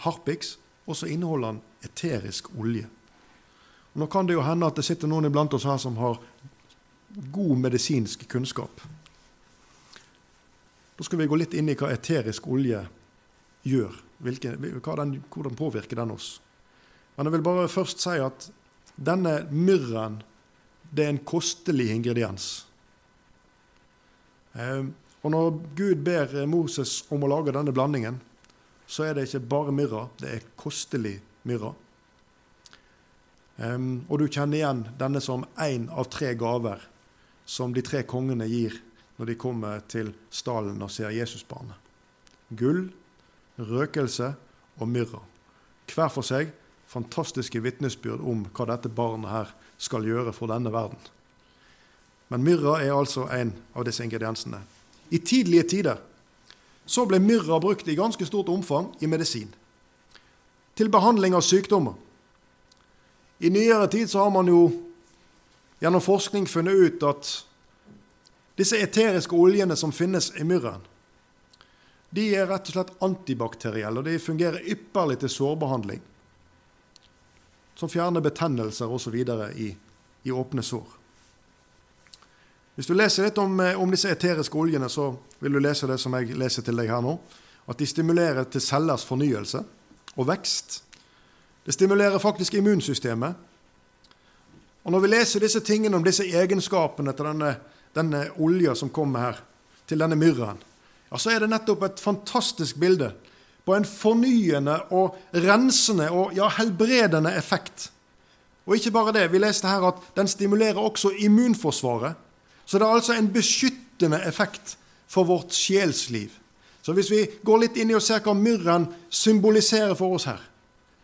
harpiks, 0.02 0.56
og 0.89 0.96
så 0.98 1.06
inneholder 1.06 1.52
den 1.52 1.62
eterisk 1.86 2.50
olje. 2.58 2.88
Og 3.94 4.02
nå 4.02 4.08
kan 4.10 4.26
det 4.26 4.34
jo 4.34 4.41
hende 4.41 4.65
at 4.65 4.78
det 4.78 4.86
sitter 4.88 5.10
noen 5.12 5.30
iblant 5.30 5.54
oss 5.54 5.68
her 5.70 5.78
som 5.78 5.98
har 6.02 6.18
god 7.32 7.62
medisinsk 7.68 8.26
kunnskap. 8.30 8.82
Da 10.95 11.03
skal 11.03 11.19
vi 11.19 11.27
gå 11.27 11.38
litt 11.39 11.55
inn 11.58 11.69
i 11.69 11.75
hva 11.77 11.91
eterisk 11.93 12.47
olje 12.47 12.81
gjør. 13.67 13.95
Hvilke, 14.23 14.53
den, 14.55 15.17
hvordan 15.34 15.58
påvirker 15.60 15.99
den 15.99 16.13
oss? 16.15 16.38
Men 17.15 17.27
jeg 17.27 17.36
vil 17.36 17.47
bare 17.47 17.71
først 17.71 18.03
si 18.03 18.15
at 18.23 18.47
denne 18.95 19.41
myrren 19.51 20.21
det 20.95 21.03
er 21.03 21.12
en 21.12 21.23
kostelig 21.27 21.89
ingrediens. 21.91 22.45
Eh, 24.55 24.86
og 25.25 25.34
når 25.34 25.58
Gud 25.75 26.03
ber 26.05 26.31
Moses 26.47 27.01
om 27.12 27.25
å 27.25 27.31
lage 27.31 27.55
denne 27.55 27.73
blandingen, 27.75 28.21
så 28.88 29.08
er 29.08 29.17
det 29.17 29.25
ikke 29.27 29.47
bare 29.49 29.73
myrra, 29.73 30.05
det 30.21 30.29
er 30.31 30.47
kostelig 30.60 31.17
myrra. 31.49 31.73
Um, 33.55 34.03
og 34.12 34.19
du 34.19 34.27
kjenner 34.27 34.60
igjen 34.60 34.84
denne 34.99 35.21
som 35.23 35.45
én 35.63 35.88
av 35.89 36.10
tre 36.12 36.34
gaver 36.36 36.81
som 37.47 37.71
de 37.73 37.81
tre 37.86 38.01
kongene 38.03 38.47
gir 38.51 38.75
når 39.17 39.32
de 39.32 39.38
kommer 39.39 39.80
til 39.91 40.12
stallen 40.30 40.82
og 40.84 40.91
ser 40.91 41.13
Jesusbarnet. 41.15 41.78
Gull, 42.56 42.89
røkelse 43.58 44.34
og 44.80 44.89
myrra. 44.91 45.21
Hver 45.91 46.12
for 46.12 46.25
seg 46.25 46.51
fantastiske 46.91 47.62
vitnesbyrd 47.63 48.23
om 48.23 48.45
hva 48.56 48.67
dette 48.73 48.91
barnet 48.91 49.32
her 49.32 49.54
skal 49.82 50.06
gjøre 50.06 50.34
for 50.36 50.51
denne 50.51 50.71
verden. 50.73 50.99
Men 52.30 52.43
myrra 52.45 52.80
er 52.82 52.93
altså 52.95 53.28
en 53.34 53.54
av 53.75 53.86
disse 53.86 54.04
ingrediensene. 54.04 54.62
I 55.13 55.21
tidlige 55.21 55.69
tider 55.75 56.01
så 56.86 57.06
ble 57.10 57.19
myrra 57.21 57.60
brukt 57.62 57.88
i 57.89 57.97
ganske 57.97 58.25
stort 58.25 58.49
omfang 58.49 58.91
i 59.01 59.10
medisin. 59.10 59.49
Til 60.75 60.89
behandling 60.91 61.36
av 61.38 61.45
sykdommer. 61.45 61.95
I 63.39 63.49
nyere 63.51 63.88
tid 63.91 64.10
så 64.10 64.25
har 64.25 64.34
man 64.34 64.49
jo 64.49 64.67
gjennom 65.82 66.04
forskning 66.04 66.47
funnet 66.49 66.75
ut 66.75 67.06
at 67.06 67.32
disse 68.56 68.80
eteriske 68.80 69.36
oljene 69.36 69.76
som 69.76 69.91
finnes 69.91 70.32
i 70.39 70.44
myrren, 70.48 70.84
de 72.15 72.30
er 72.36 72.48
rett 72.48 72.70
og 72.70 72.78
slett 72.78 72.94
antibakterielle, 73.04 74.00
og 74.00 74.08
de 74.08 74.20
fungerer 74.22 74.63
ypperlig 74.72 75.18
til 75.20 75.32
sårbehandling. 75.34 76.04
Som 77.76 77.91
fjerner 77.91 78.24
betennelser 78.24 78.91
osv. 78.91 79.15
I, 79.20 79.74
i 80.24 80.32
åpne 80.32 80.63
sår. 80.63 80.94
Hvis 82.76 82.88
du 82.88 82.94
leser 82.96 83.28
litt 83.28 83.38
om, 83.39 83.60
eh, 83.60 83.82
om, 83.82 83.91
disse 83.91 84.12
eteriske 84.12 84.58
oljene, 84.58 84.89
så 84.89 85.13
vil 85.39 85.56
du 85.56 85.60
lese 85.60 85.88
det 85.88 85.98
som 86.00 86.15
jeg 86.15 86.36
leser 86.36 86.63
til 86.63 86.76
deg 86.76 86.91
her 86.91 87.04
nå. 87.04 87.18
At 87.68 87.80
de 87.80 87.88
stimulerer 87.88 88.48
til 88.52 88.62
cellers 88.62 89.06
fornyelse 89.08 89.63
og 90.15 90.28
vekst. 90.28 90.82
Det 91.65 91.74
stimulerer 91.74 92.20
faktisk 92.20 92.54
immunsystemet. 92.54 93.36
Og 94.84 94.91
Når 94.91 95.00
vi 95.00 95.08
leser 95.08 95.39
disse 95.39 95.60
tingene 95.60 95.98
om 95.98 96.04
disse 96.04 96.24
egenskapene 96.24 97.13
til 97.13 97.26
denne, 97.26 97.56
denne 97.95 98.27
olja 98.41 98.75
som 98.75 98.91
kommer 98.93 99.29
her, 99.29 99.43
til 99.86 100.01
denne 100.01 100.17
myrraen, 100.17 100.58
ja, 101.12 101.19
så 101.21 101.29
er 101.29 101.43
det 101.43 101.51
nettopp 101.51 101.84
et 101.86 102.01
fantastisk 102.01 102.79
bilde 102.81 103.12
på 103.65 103.75
en 103.75 103.86
fornyende 103.86 104.79
og 104.93 105.17
rensende 105.45 106.08
og 106.13 106.34
ja, 106.38 106.47
helbredende 106.58 107.31
effekt. 107.38 107.91
Og 108.65 108.79
ikke 108.79 108.93
bare 108.95 109.13
det, 109.13 109.27
vi 109.31 109.41
leste 109.41 109.69
her 109.69 109.86
at 109.86 110.01
den 110.17 110.27
stimulerer 110.29 110.81
også 110.81 111.13
immunforsvaret 111.21 112.17
så 112.65 112.79
det 112.79 112.86
er 112.88 112.97
altså 112.97 113.13
en 113.13 113.29
beskyttende 113.34 114.19
effekt 114.25 114.77
for 115.08 115.23
vårt 115.23 115.53
sjelsliv. 115.53 116.29
Så 116.81 116.93
hvis 116.93 117.12
vi 117.12 117.21
går 117.45 117.62
litt 117.62 117.77
inn 117.77 117.93
i 117.93 117.97
og 117.97 118.03
ser 118.03 118.23
hva 118.25 118.34
myrren 118.38 118.88
symboliserer 119.10 119.93
for 119.97 120.17
oss 120.17 120.27
her, 120.29 120.41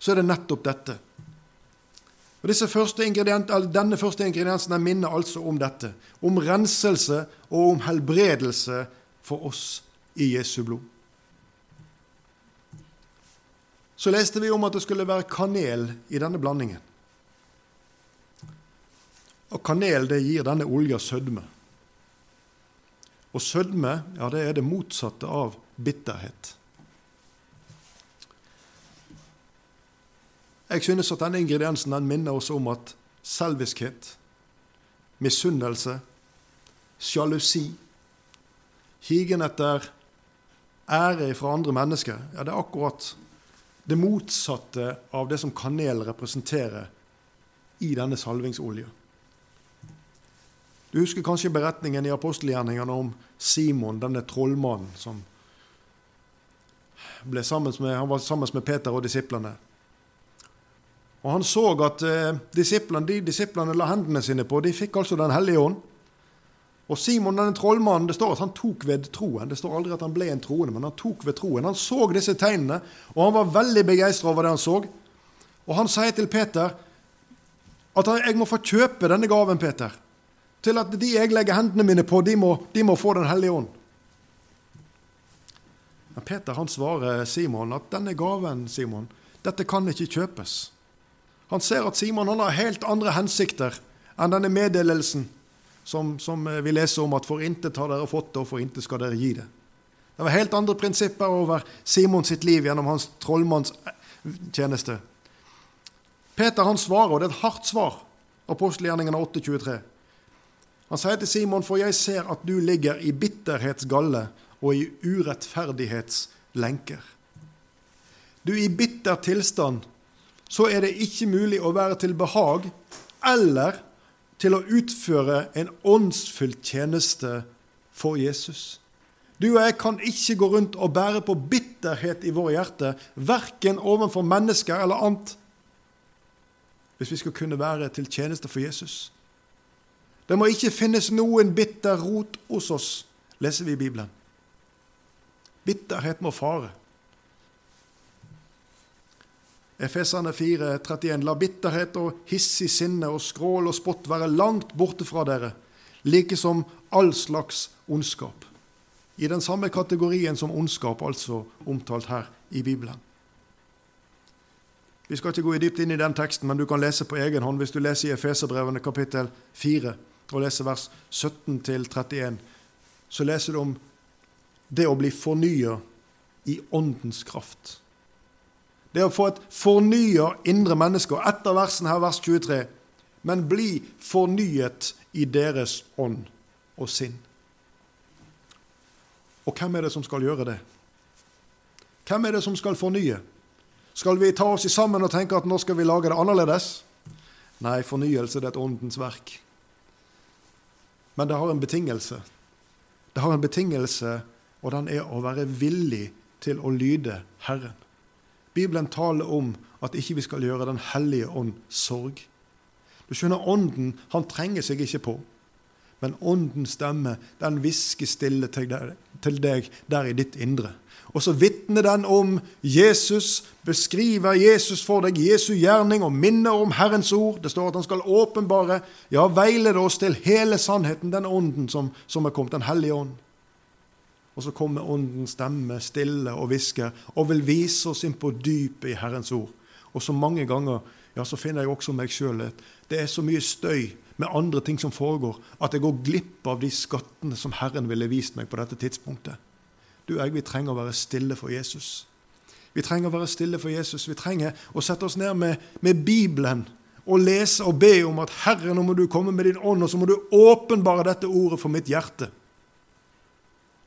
så 0.01 0.11
er 0.11 0.21
det 0.21 0.29
nettopp 0.29 0.65
dette. 0.65 0.97
Første 2.41 3.05
Denne 3.69 3.97
første 3.97 4.25
ingrediensen 4.25 4.73
minner 4.81 5.13
altså 5.13 5.43
om 5.45 5.59
dette. 5.61 5.93
Om 6.21 6.37
renselse 6.41 7.25
og 7.49 7.75
om 7.75 7.81
helbredelse 7.85 8.85
for 9.21 9.45
oss 9.45 9.83
i 10.15 10.33
Jesu 10.35 10.63
blod. 10.63 10.81
Så 13.95 14.09
leste 14.09 14.41
vi 14.41 14.49
om 14.49 14.63
at 14.65 14.73
det 14.73 14.81
skulle 14.81 15.05
være 15.05 15.29
kanel 15.29 15.91
i 16.09 16.17
denne 16.17 16.39
blandingen. 16.41 16.81
Og 19.51 19.61
kanel 19.61 20.07
det 20.09 20.23
gir 20.23 20.47
denne 20.47 20.65
olja 20.65 20.97
sødme. 20.97 21.43
Og 23.31 23.41
sødme, 23.41 23.99
ja, 24.17 24.29
det 24.33 24.41
er 24.41 24.57
det 24.57 24.65
motsatte 24.65 25.29
av 25.29 25.53
bitterhet. 25.77 26.55
Jeg 30.71 30.83
synes 30.83 31.11
at 31.11 31.19
denne 31.19 31.41
ingrediensen 31.43 31.91
den 31.91 32.07
minner 32.07 32.37
oss 32.37 32.49
om 32.49 32.69
at 32.71 32.93
selviskhet, 33.27 34.13
misunnelse, 35.19 35.97
sjalusi, 36.99 37.65
higen 39.03 39.43
etter 39.43 39.89
ære 40.87 41.33
fra 41.35 41.53
andre 41.57 41.73
mennesker, 41.75 42.21
ja, 42.33 42.45
det 42.45 42.53
er 42.53 42.61
akkurat 42.61 43.15
det 43.83 43.97
motsatte 43.97 44.95
av 45.11 45.27
det 45.27 45.41
som 45.41 45.51
kanel 45.51 46.05
representerer 46.07 46.87
i 47.81 47.91
denne 47.97 48.17
salvingsolja. 48.17 48.87
Du 50.91 50.99
husker 50.99 51.23
kanskje 51.23 51.51
beretningen 51.51 52.05
i 52.05 52.13
apostelgjerningene 52.13 52.95
om 52.95 53.11
Simon, 53.37 53.99
denne 53.99 54.23
trollmannen 54.27 54.91
som 54.99 55.19
ble 57.23 57.43
sammen 57.43 57.73
med, 57.79 57.95
han 57.95 58.09
var 58.09 58.23
sammen 58.23 58.49
med 58.53 58.65
Peter 58.65 58.95
og 58.95 59.03
disiplene. 59.03 59.55
Og 61.21 61.31
han 61.35 61.45
så 61.45 61.63
at 61.85 62.01
eh, 62.07 62.33
disiplene, 62.55 63.05
de 63.05 63.19
disiplene 63.25 63.75
la 63.77 63.91
hendene 63.91 64.23
sine 64.25 64.45
på, 64.47 64.61
de 64.63 64.73
fikk 64.73 64.97
altså 65.03 65.17
Den 65.19 65.33
hellige 65.33 65.61
ånd. 65.61 65.79
Og 66.91 66.97
Simon, 66.99 67.37
denne 67.37 67.55
trollmannen, 67.55 68.09
det 68.09 68.17
står 68.17 68.33
at 68.33 68.41
han 68.43 68.53
tok 68.57 68.83
ved 68.89 69.05
troen. 69.15 69.47
Det 69.47 69.55
står 69.59 69.77
aldri 69.77 69.93
at 69.95 70.01
han 70.03 70.15
ble 70.15 70.27
en 70.27 70.41
troende, 70.43 70.73
men 70.75 70.83
han 70.83 70.95
tok 70.99 71.23
ved 71.23 71.37
troen. 71.37 71.67
Han 71.69 71.77
så 71.77 72.07
disse 72.11 72.35
tegnene, 72.35 72.81
og 73.13 73.21
han 73.23 73.35
var 73.37 73.53
veldig 73.61 73.83
begeistra 73.87 74.33
over 74.33 74.43
det 74.43 74.55
han 74.57 74.59
så. 74.59 74.81
Og 75.69 75.77
han 75.77 75.91
sier 75.91 76.11
til 76.17 76.27
Peter 76.31 76.73
at 77.91 78.09
jeg 78.25 78.35
må 78.39 78.47
få 78.47 78.59
kjøpe 78.59 79.07
denne 79.11 79.29
gaven, 79.31 79.59
Peter. 79.61 79.93
Til 80.61 80.77
at 80.81 80.91
de 80.99 81.13
jeg 81.13 81.31
legger 81.31 81.57
hendene 81.57 81.85
mine 81.87 82.03
på, 82.07 82.19
de 82.25 82.35
må, 82.39 82.55
de 82.73 82.83
må 82.83 82.97
få 82.99 83.15
Den 83.17 83.29
hellige 83.29 83.55
ånd. 83.61 83.69
Men 86.15 86.27
Peter 86.27 86.57
han 86.59 86.67
svarer 86.67 87.23
Simon 87.25 87.71
at 87.77 87.87
denne 87.93 88.17
gaven, 88.19 88.67
Simon, 88.67 89.07
dette 89.45 89.63
kan 89.63 89.87
ikke 89.87 90.09
kjøpes. 90.11 90.71
Han 91.51 91.61
ser 91.61 91.87
at 91.87 91.99
Simon 91.99 92.31
har 92.39 92.55
helt 92.55 92.83
andre 92.87 93.11
hensikter 93.11 93.75
enn 94.15 94.31
denne 94.31 94.49
meddelelsen 94.51 95.27
som, 95.83 96.13
som 96.19 96.45
vi 96.63 96.71
leser 96.71 97.03
om 97.03 97.13
at 97.17 97.27
for 97.27 97.43
intet 97.43 97.77
har 97.77 97.91
dere 97.91 98.07
fått 98.07 98.33
det, 98.33 98.39
og 98.43 98.47
for 98.47 98.63
intet 98.63 98.85
skal 98.85 99.01
dere 99.01 99.17
gi 99.19 99.33
det. 99.35 99.47
Det 100.15 100.23
var 100.23 100.35
helt 100.35 100.53
andre 100.53 100.75
prinsipper 100.77 101.27
over 101.33 101.63
Simon 101.83 102.23
sitt 102.27 102.43
liv 102.47 102.65
gjennom 102.67 102.87
hans 102.87 103.09
trollmannstjeneste. 103.23 104.99
Peter 106.37 106.63
han 106.63 106.79
svarer, 106.79 107.11
og 107.11 107.19
det 107.19 107.27
er 107.27 107.33
et 107.33 107.43
hardt 107.43 107.65
svar, 107.67 107.99
apostelgjerningene 108.51 109.17
8,23. 109.17 109.79
Han 110.91 110.99
sier 110.99 111.17
til 111.19 111.31
Simon, 111.31 111.63
for 111.67 111.81
jeg 111.81 111.95
ser 111.97 112.23
at 112.31 112.43
du 112.47 112.59
ligger 112.63 112.99
i 112.99 113.11
bitterhetsgalle 113.15 114.27
og 114.61 114.75
i 114.77 114.87
urettferdighetslenker. 115.03 117.01
Du, 118.47 118.53
i 118.55 118.69
bitter 118.69 119.15
tilstand 119.21 119.83
så 120.51 120.67
er 120.67 120.83
det 120.83 120.97
ikke 120.99 121.29
mulig 121.31 121.61
å 121.63 121.71
være 121.75 121.95
til 122.01 122.13
behag 122.17 122.67
eller 123.23 123.79
til 124.41 124.57
å 124.57 124.63
utføre 124.65 125.45
en 125.55 125.69
åndsfylt 125.87 126.59
tjeneste 126.65 127.43
for 127.95 128.19
Jesus. 128.19 128.81
Du 129.41 129.53
og 129.53 129.61
jeg 129.63 129.77
kan 129.81 129.99
ikke 130.03 130.35
gå 130.41 130.49
rundt 130.51 130.75
og 130.75 130.91
bære 130.93 131.21
på 131.25 131.37
bitterhet 131.53 132.25
i 132.27 132.33
våre 132.35 132.57
hjerter, 132.57 132.99
verken 133.15 133.79
overfor 133.79 134.25
mennesker 134.27 134.83
eller 134.83 134.99
annet, 135.07 135.37
hvis 136.97 137.13
vi 137.15 137.21
skal 137.23 137.33
kunne 137.37 137.59
være 137.59 137.87
til 137.89 138.09
tjeneste 138.11 138.51
for 138.51 138.61
Jesus. 138.61 139.13
Det 140.29 140.37
må 140.37 140.51
ikke 140.51 140.73
finnes 140.73 141.09
noen 141.15 141.55
bitter 141.55 141.97
rot 141.97 142.37
hos 142.51 142.69
oss, 142.75 142.89
leser 143.39 143.65
vi 143.65 143.73
i 143.73 143.79
Bibelen. 143.79 144.11
Bitterhet 145.65 146.21
må 146.21 146.29
fare. 146.33 146.69
Efesane 149.81 150.33
4, 150.33 150.75
31. 150.79 151.23
La 151.25 151.33
bitterhet 151.35 151.97
og 151.97 152.21
hissig 152.29 152.69
sinne 152.69 153.09
og 153.09 153.21
skrål 153.23 153.71
og 153.71 153.75
spott 153.75 154.09
være 154.09 154.29
langt 154.29 154.75
borte 154.77 155.07
fra 155.09 155.25
dere, 155.25 155.55
like 156.05 156.37
som 156.37 156.61
all 156.93 157.09
slags 157.17 157.69
ondskap. 157.89 158.45
I 159.17 159.27
den 159.27 159.41
samme 159.41 159.69
kategorien 159.69 160.37
som 160.37 160.51
ondskap, 160.51 161.01
altså 161.01 161.43
omtalt 161.65 162.05
her 162.05 162.29
i 162.51 162.61
Bibelen. 162.61 162.99
Vi 165.07 165.17
skal 165.17 165.33
ikke 165.33 165.43
gå 165.43 165.57
i 165.57 165.59
dypt 165.59 165.81
inn 165.83 165.91
i 165.91 165.99
den 165.99 166.13
teksten, 166.15 166.47
men 166.47 166.61
du 166.61 166.65
kan 166.69 166.79
lese 166.79 167.03
på 167.05 167.17
egen 167.19 167.43
hånd 167.43 167.57
hvis 167.59 167.73
du 167.73 167.81
leser 167.81 168.11
i 168.11 168.13
Efeserbrevene 168.15 168.79
kapittel 168.79 169.27
4 169.59 169.91
og 170.31 170.43
leser 170.45 170.63
vers 170.63 170.85
17 171.09 171.57
31. 171.67 172.37
Så 173.09 173.25
leser 173.27 173.53
du 173.53 173.59
om 173.59 173.73
det 174.69 174.87
å 174.87 174.95
bli 174.95 175.11
fornya 175.11 175.79
i 176.47 176.61
åndens 176.71 177.25
kraft. 177.27 177.80
Det 178.91 179.03
å 179.05 179.13
få 179.13 179.29
et 179.31 179.39
fornya 179.53 180.33
indre 180.47 180.75
menneske. 180.75 181.15
Og 181.15 181.27
etter 181.27 181.55
versen 181.55 181.87
her, 181.87 182.01
vers 182.03 182.19
23, 182.23 182.63
men 183.27 183.45
bli 183.47 183.79
fornyet 184.03 184.93
i 185.13 185.25
deres 185.29 185.81
ånd 186.01 186.25
og 186.77 186.89
sinn. 186.91 187.15
Og 189.47 189.57
hvem 189.57 189.75
er 189.77 189.87
det 189.87 189.93
som 189.93 190.03
skal 190.05 190.23
gjøre 190.25 190.47
det? 190.51 190.57
Hvem 192.07 192.27
er 192.27 192.35
det 192.35 192.43
som 192.43 192.55
skal 192.57 192.77
fornye? 192.77 193.19
Skal 193.93 194.19
vi 194.19 194.31
ta 194.35 194.47
oss 194.53 194.67
sammen 194.71 195.03
og 195.03 195.11
tenke 195.11 195.37
at 195.37 195.47
nå 195.47 195.57
skal 195.61 195.77
vi 195.77 195.85
lage 195.87 196.11
det 196.11 196.17
annerledes? 196.17 196.83
Nei, 197.61 197.81
fornyelse 197.85 198.41
det 198.41 198.49
er 198.49 198.55
et 198.55 198.61
åndens 198.61 198.97
verk. 198.99 199.35
Men 201.15 201.29
det 201.29 201.37
har 201.37 201.51
en 201.51 201.61
betingelse. 201.61 202.21
Det 203.13 203.21
har 203.21 203.33
en 203.35 203.43
betingelse, 203.43 204.21
og 204.61 204.73
den 204.73 204.87
er 204.89 205.05
å 205.05 205.21
være 205.21 205.45
villig 205.45 206.07
til 206.41 206.61
å 206.63 206.71
lyde 206.73 207.21
Herren. 207.45 207.75
Bibelen 208.53 208.89
taler 208.91 209.25
om 209.25 209.53
at 209.81 209.95
ikke 209.95 210.15
vi 210.19 210.25
skal 210.25 210.43
gjøre 210.43 210.67
Den 210.69 210.79
hellige 210.93 211.29
ånd 211.29 211.53
sorg. 211.69 212.19
Du 213.09 213.15
skjønner, 213.15 213.47
Ånden 213.47 213.93
han 214.13 214.27
trenger 214.29 214.63
seg 214.63 214.81
ikke 214.85 215.03
på. 215.07 215.19
Men 216.01 216.15
Åndens 216.21 216.77
stemme 216.77 217.17
den 217.41 217.59
hvisker 217.61 218.09
stille 218.09 218.47
til 218.49 218.69
deg, 218.71 218.95
til 219.21 219.37
deg 219.41 219.67
der 219.91 220.09
i 220.09 220.15
ditt 220.17 220.37
indre. 220.41 220.73
Og 221.13 221.23
så 221.23 221.33
vitner 221.35 221.83
den 221.83 222.05
om 222.07 222.37
Jesus, 222.63 223.43
beskriver 223.67 224.37
Jesus 224.39 224.83
for 224.85 225.03
deg, 225.03 225.19
Jesu 225.19 225.51
gjerning, 225.53 226.05
og 226.07 226.13
minner 226.15 226.55
om 226.55 226.71
Herrens 226.71 227.11
ord. 227.13 227.41
Det 227.43 227.51
står 227.51 227.67
at 227.67 227.79
han 227.81 227.85
skal 227.85 228.05
åpenbare, 228.05 228.79
ja, 229.11 229.27
veilede 229.27 229.81
oss 229.81 229.99
til 230.01 230.15
hele 230.23 230.57
sannheten, 230.61 231.11
den 231.11 231.27
ånden 231.27 231.67
som, 231.69 231.91
som 232.07 232.25
er 232.25 232.33
kommet, 232.33 232.55
Den 232.55 232.69
hellige 232.69 232.95
ånd. 232.95 233.11
Og 234.35 234.45
så 234.45 234.53
kommer 234.55 234.87
Åndens 234.87 235.35
stemme 235.35 235.79
stille 235.83 236.31
og 236.31 236.51
hvisker 236.51 236.91
og 237.15 237.29
vil 237.31 237.43
vise 237.45 237.91
oss 237.91 238.05
inn 238.07 238.15
på 238.15 238.31
dypet 238.31 238.93
i 238.93 238.99
Herrens 238.99 239.31
ord. 239.35 239.51
Og 239.91 240.03
så 240.03 240.15
mange 240.15 240.45
ganger 240.47 240.79
ja, 241.15 241.25
så 241.27 241.35
finner 241.35 241.65
jeg 241.65 241.73
også 241.73 241.93
meg 241.95 242.11
sjøl 242.13 242.45
at 242.45 242.61
det 242.91 243.01
er 243.01 243.09
så 243.11 243.23
mye 243.25 243.41
støy 243.43 243.89
med 244.21 244.31
andre 244.31 244.61
ting 244.63 244.77
som 244.79 244.93
foregår, 244.93 245.39
at 245.63 245.73
jeg 245.73 245.83
går 245.83 245.99
glipp 246.05 246.47
av 246.47 246.61
de 246.61 246.69
skattene 246.71 247.35
som 247.35 247.55
Herren 247.57 247.89
ville 247.89 248.07
vist 248.11 248.37
meg 248.37 248.47
på 248.51 248.59
dette 248.59 248.77
tidspunktet. 248.79 249.35
Du 250.07 250.15
og 250.17 250.21
jeg, 250.21 250.35
vi 250.35 250.43
trenger 250.45 250.73
å 250.73 250.79
være 250.79 250.95
stille 250.95 251.35
for 251.39 251.51
Jesus. 251.51 252.05
Vi 252.71 252.83
trenger 252.85 253.09
å 253.09 253.15
være 253.15 253.27
stille 253.27 253.59
for 253.59 253.73
Jesus. 253.73 254.07
Vi 254.07 254.15
trenger 254.15 254.55
å 254.73 254.83
sette 254.83 255.07
oss 255.07 255.17
ned 255.19 255.33
med, 255.39 255.71
med 255.83 256.03
Bibelen 256.05 256.63
og 257.01 257.23
lese 257.23 257.65
og 257.67 257.79
be 257.81 257.95
om 258.05 258.21
at 258.23 258.31
Herre, 258.43 258.75
nå 258.75 258.83
må 258.85 258.95
du 258.95 259.07
komme 259.11 259.33
med 259.35 259.49
din 259.49 259.59
ånd, 259.59 259.83
og 259.83 259.89
så 259.89 259.99
må 259.99 260.07
du 260.07 260.15
åpenbare 260.37 261.07
dette 261.09 261.27
ordet 261.27 261.59
for 261.59 261.73
mitt 261.73 261.89
hjerte. 261.89 262.29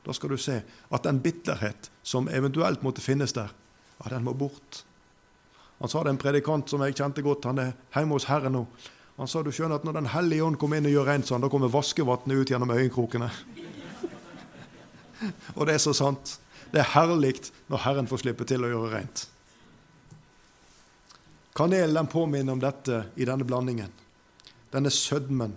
Da 0.05 0.13
skal 0.13 0.29
du 0.29 0.37
se 0.37 0.59
at 0.93 1.03
den 1.03 1.19
bitterhet 1.19 1.89
som 2.05 2.29
eventuelt 2.29 2.83
måtte 2.85 3.01
finnes 3.01 3.33
der, 3.33 3.49
ja, 3.97 4.09
den 4.11 4.23
må 4.23 4.35
bort. 4.37 4.83
Han 5.79 5.89
sa 5.89 6.03
det 6.03 6.13
en 6.13 6.21
predikant 6.21 6.69
som 6.69 6.83
jeg 6.85 6.95
kjente 6.95 7.23
godt, 7.25 7.47
han 7.49 7.59
er 7.63 7.73
hjemme 7.95 8.15
hos 8.15 8.29
Herren 8.29 8.55
nå. 8.55 8.65
Han 9.17 9.29
sa 9.31 9.41
du 9.43 9.51
skjønner 9.55 9.79
at 9.79 9.85
når 9.87 9.95
Den 9.95 10.11
hellige 10.11 10.43
ånd 10.43 10.57
kommer 10.59 10.77
inn 10.77 10.89
og 10.89 10.93
gjør 10.93 11.07
rent 11.09 11.27
sånn, 11.27 11.43
da 11.43 11.49
kommer 11.51 11.71
vaskevannet 11.71 12.35
ut 12.35 12.51
gjennom 12.51 12.73
øyenkrokene. 12.75 13.29
og 15.57 15.63
det 15.67 15.77
er 15.77 15.83
så 15.83 15.93
sant. 15.95 16.37
Det 16.71 16.81
er 16.83 16.91
herlig 16.91 17.37
når 17.71 17.83
Herren 17.85 18.09
får 18.11 18.25
slippe 18.25 18.47
til 18.47 18.65
å 18.67 18.71
gjøre 18.71 18.91
rent. 18.97 19.27
Kanelen 21.55 22.11
påminner 22.11 22.51
om 22.51 22.59
dette 22.59 23.05
i 23.15 23.27
denne 23.27 23.47
blandingen. 23.47 23.91
Denne 24.73 24.91
sødmen. 24.91 25.53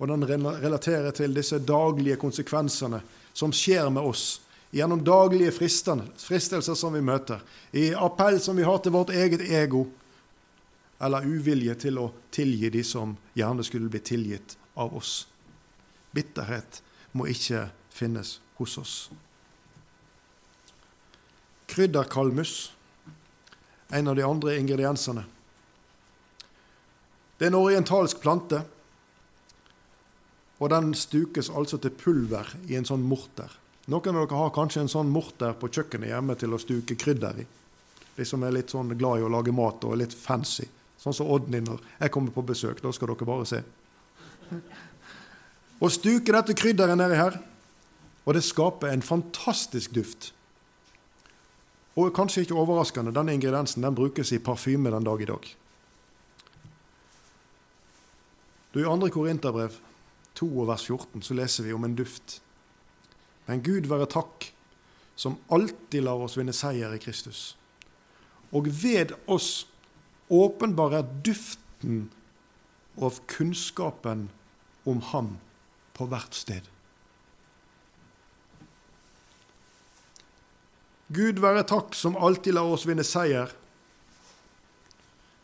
Og 0.00 0.08
den 0.08 0.24
relaterer 0.24 1.12
til 1.12 1.36
disse 1.36 1.60
daglige 1.60 2.16
konsekvensene 2.16 3.02
som 3.32 3.52
skjer 3.52 3.90
med 3.90 4.02
oss 4.02 4.40
gjennom 4.72 5.04
daglige 5.04 5.52
fristelser 5.52 6.74
som 6.74 6.94
vi 6.96 7.02
møter, 7.04 7.42
i 7.72 7.92
appell 7.92 8.40
som 8.40 8.56
vi 8.56 8.64
har 8.64 8.78
til 8.80 8.94
vårt 8.94 9.12
eget 9.12 9.44
ego, 9.44 9.84
eller 11.02 11.26
uvilje 11.26 11.74
til 11.82 11.98
å 12.00 12.06
tilgi 12.32 12.70
de 12.72 12.84
som 12.86 13.16
gjerne 13.36 13.64
skulle 13.66 13.90
bli 13.92 14.00
tilgitt 14.00 14.56
av 14.78 14.94
oss. 14.96 15.26
Bitterhet 16.12 16.80
må 17.12 17.26
ikke 17.28 17.66
finnes 17.92 18.38
hos 18.56 18.78
oss. 18.80 18.96
Krydderkalmus, 21.68 22.72
en 23.92 24.08
av 24.08 24.16
de 24.16 24.24
andre 24.24 24.56
ingrediensene. 24.60 25.24
Det 27.36 27.48
er 27.48 27.52
en 27.52 27.60
orientalsk 27.60 28.20
plante 28.22 28.62
og 30.62 30.70
den 30.70 30.92
stukes 30.94 31.50
altså 31.50 31.80
til 31.82 31.90
pulver 31.98 32.46
i 32.70 32.76
en 32.78 32.86
sånn 32.86 33.02
morter. 33.02 33.50
Noen 33.90 34.14
av 34.14 34.28
dere 34.28 34.38
har 34.38 34.52
kanskje 34.54 34.84
en 34.84 34.92
sånn 34.92 35.10
morter 35.10 35.56
på 35.58 35.70
kjøkkenet 35.74 36.12
hjemme 36.12 36.36
til 36.38 36.54
å 36.54 36.60
stuke 36.62 36.94
krydder 36.94 37.40
i. 37.42 37.46
De 38.14 38.26
som 38.28 38.44
er 38.46 38.54
litt 38.54 38.70
sånn 38.70 38.92
glad 38.94 39.18
i 39.18 39.26
å 39.26 39.32
lage 39.32 39.54
mat 39.56 39.82
og 39.82 39.96
er 39.96 40.04
litt 40.04 40.14
fancy. 40.14 40.68
Sånn 41.02 41.16
som 41.16 41.30
Odny 41.34 41.64
når 41.64 41.82
jeg 41.98 42.14
kommer 42.14 42.30
på 42.30 42.44
besøk. 42.46 42.78
Da 42.78 42.92
skal 42.94 43.10
dere 43.10 43.26
bare 43.26 43.48
se. 43.48 43.62
Og 45.82 45.90
stuke 45.90 46.30
dette 46.30 46.54
krydderet 46.54 47.00
nedi 47.00 47.18
her, 47.18 47.40
og 48.22 48.36
det 48.36 48.44
skaper 48.46 48.92
en 48.92 49.02
fantastisk 49.02 49.96
duft. 49.96 50.30
Og 51.98 52.14
kanskje 52.14 52.46
ikke 52.46 52.60
overraskende, 52.60 53.10
denne 53.10 53.34
ingrediensen 53.34 53.82
den 53.82 53.98
brukes 53.98 54.30
i 54.30 54.38
parfyme 54.38 54.94
den 54.94 55.10
dag 55.10 55.24
i 55.24 55.32
dag. 55.32 55.48
Du, 58.72 58.78
I 58.78 58.88
andre 58.88 59.10
korinterbrev 59.10 59.74
2 60.38 60.48
og 60.62 60.68
vers 60.70 60.86
14 60.88 61.24
så 61.26 61.36
leser 61.36 61.66
vi 61.66 61.74
om 61.76 61.84
en 61.84 61.96
duft. 61.96 62.40
Men 63.48 63.62
Gud 63.64 63.88
være 63.90 64.08
takk, 64.10 64.48
som 65.16 65.38
alltid 65.52 66.06
lar 66.06 66.22
oss 66.24 66.38
vinne 66.38 66.54
seier 66.56 66.94
i 66.94 67.00
Kristus. 67.02 67.52
Og 68.52 68.68
ved 68.82 69.14
oss 69.30 69.66
åpenbarer 70.32 71.04
duften 71.24 72.06
av 73.00 73.20
kunnskapen 73.28 74.28
om 74.88 75.00
Han 75.12 75.36
på 75.96 76.08
hvert 76.08 76.36
sted. 76.36 76.68
Gud 81.12 81.42
være 81.44 81.66
takk 81.68 81.96
som 81.96 82.16
alltid 82.16 82.56
lar 82.56 82.70
oss 82.72 82.86
vinne 82.88 83.04
seier 83.04 83.52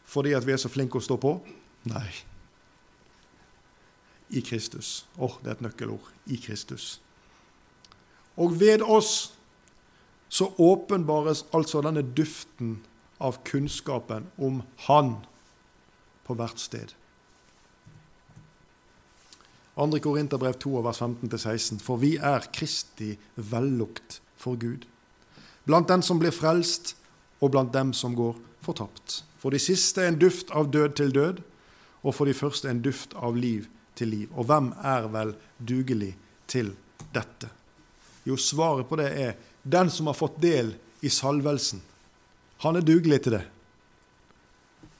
fordi 0.09 0.33
at 0.33 0.46
vi 0.48 0.55
er 0.55 0.61
så 0.61 0.70
flinke 0.72 0.96
å 0.96 1.05
stå 1.05 1.18
på? 1.20 1.35
Nei. 1.90 2.07
I 4.28 4.42
Kristus. 4.44 5.06
Åh, 5.16 5.24
oh, 5.24 5.38
det 5.42 5.50
er 5.50 5.58
et 5.58 5.64
nøkkelord. 5.64 6.12
I 6.26 6.36
Kristus. 6.36 7.00
Og 8.36 8.60
ved 8.60 8.82
oss 8.82 9.32
så 10.28 10.50
åpenbares 10.60 11.46
altså 11.56 11.80
denne 11.82 12.02
duften 12.02 12.78
av 13.18 13.40
kunnskapen 13.48 14.28
om 14.36 14.62
Han 14.86 15.16
på 16.28 16.36
hvert 16.36 16.60
sted. 16.60 16.92
2. 19.78 19.98
Korinterbrev 20.02 20.58
2, 20.60 20.76
vers 20.84 21.00
15-16. 21.00 21.80
For 21.82 21.96
vi 22.02 22.16
er 22.16 22.46
Kristi 22.52 23.14
vellukt 23.36 24.20
for 24.36 24.58
Gud 24.60 24.86
blant 25.68 25.88
dem 25.88 26.02
som 26.02 26.16
blir 26.16 26.32
frelst, 26.32 26.94
og 27.44 27.52
blant 27.52 27.74
dem 27.76 27.92
som 27.94 28.16
går 28.16 28.38
fortapt. 28.64 29.22
For 29.38 29.54
de 29.54 29.60
siste 29.62 30.02
en 30.02 30.16
duft 30.18 30.48
av 30.56 30.72
død 30.72 30.94
til 30.98 31.12
død, 31.14 31.42
og 32.02 32.14
for 32.16 32.26
de 32.26 32.34
første 32.34 32.70
en 32.70 32.80
duft 32.82 33.12
av 33.14 33.36
liv 33.36 33.68
til 33.98 34.12
liv. 34.14 34.32
Og 34.34 34.46
hvem 34.48 34.72
er 34.87 35.11
vel 35.12 35.34
dugelig 35.58 36.14
til 36.50 36.72
dette? 37.14 37.50
Jo, 38.28 38.37
svaret 38.37 38.88
på 38.88 38.98
det 39.00 39.11
er 39.18 39.37
den 39.62 39.90
som 39.90 40.08
har 40.11 40.16
fått 40.16 40.40
del 40.42 40.74
i 41.04 41.11
salvelsen. 41.12 41.80
Han 42.64 42.78
er 42.78 42.87
dugelig 42.87 43.22
til 43.24 43.38
det. 43.38 43.44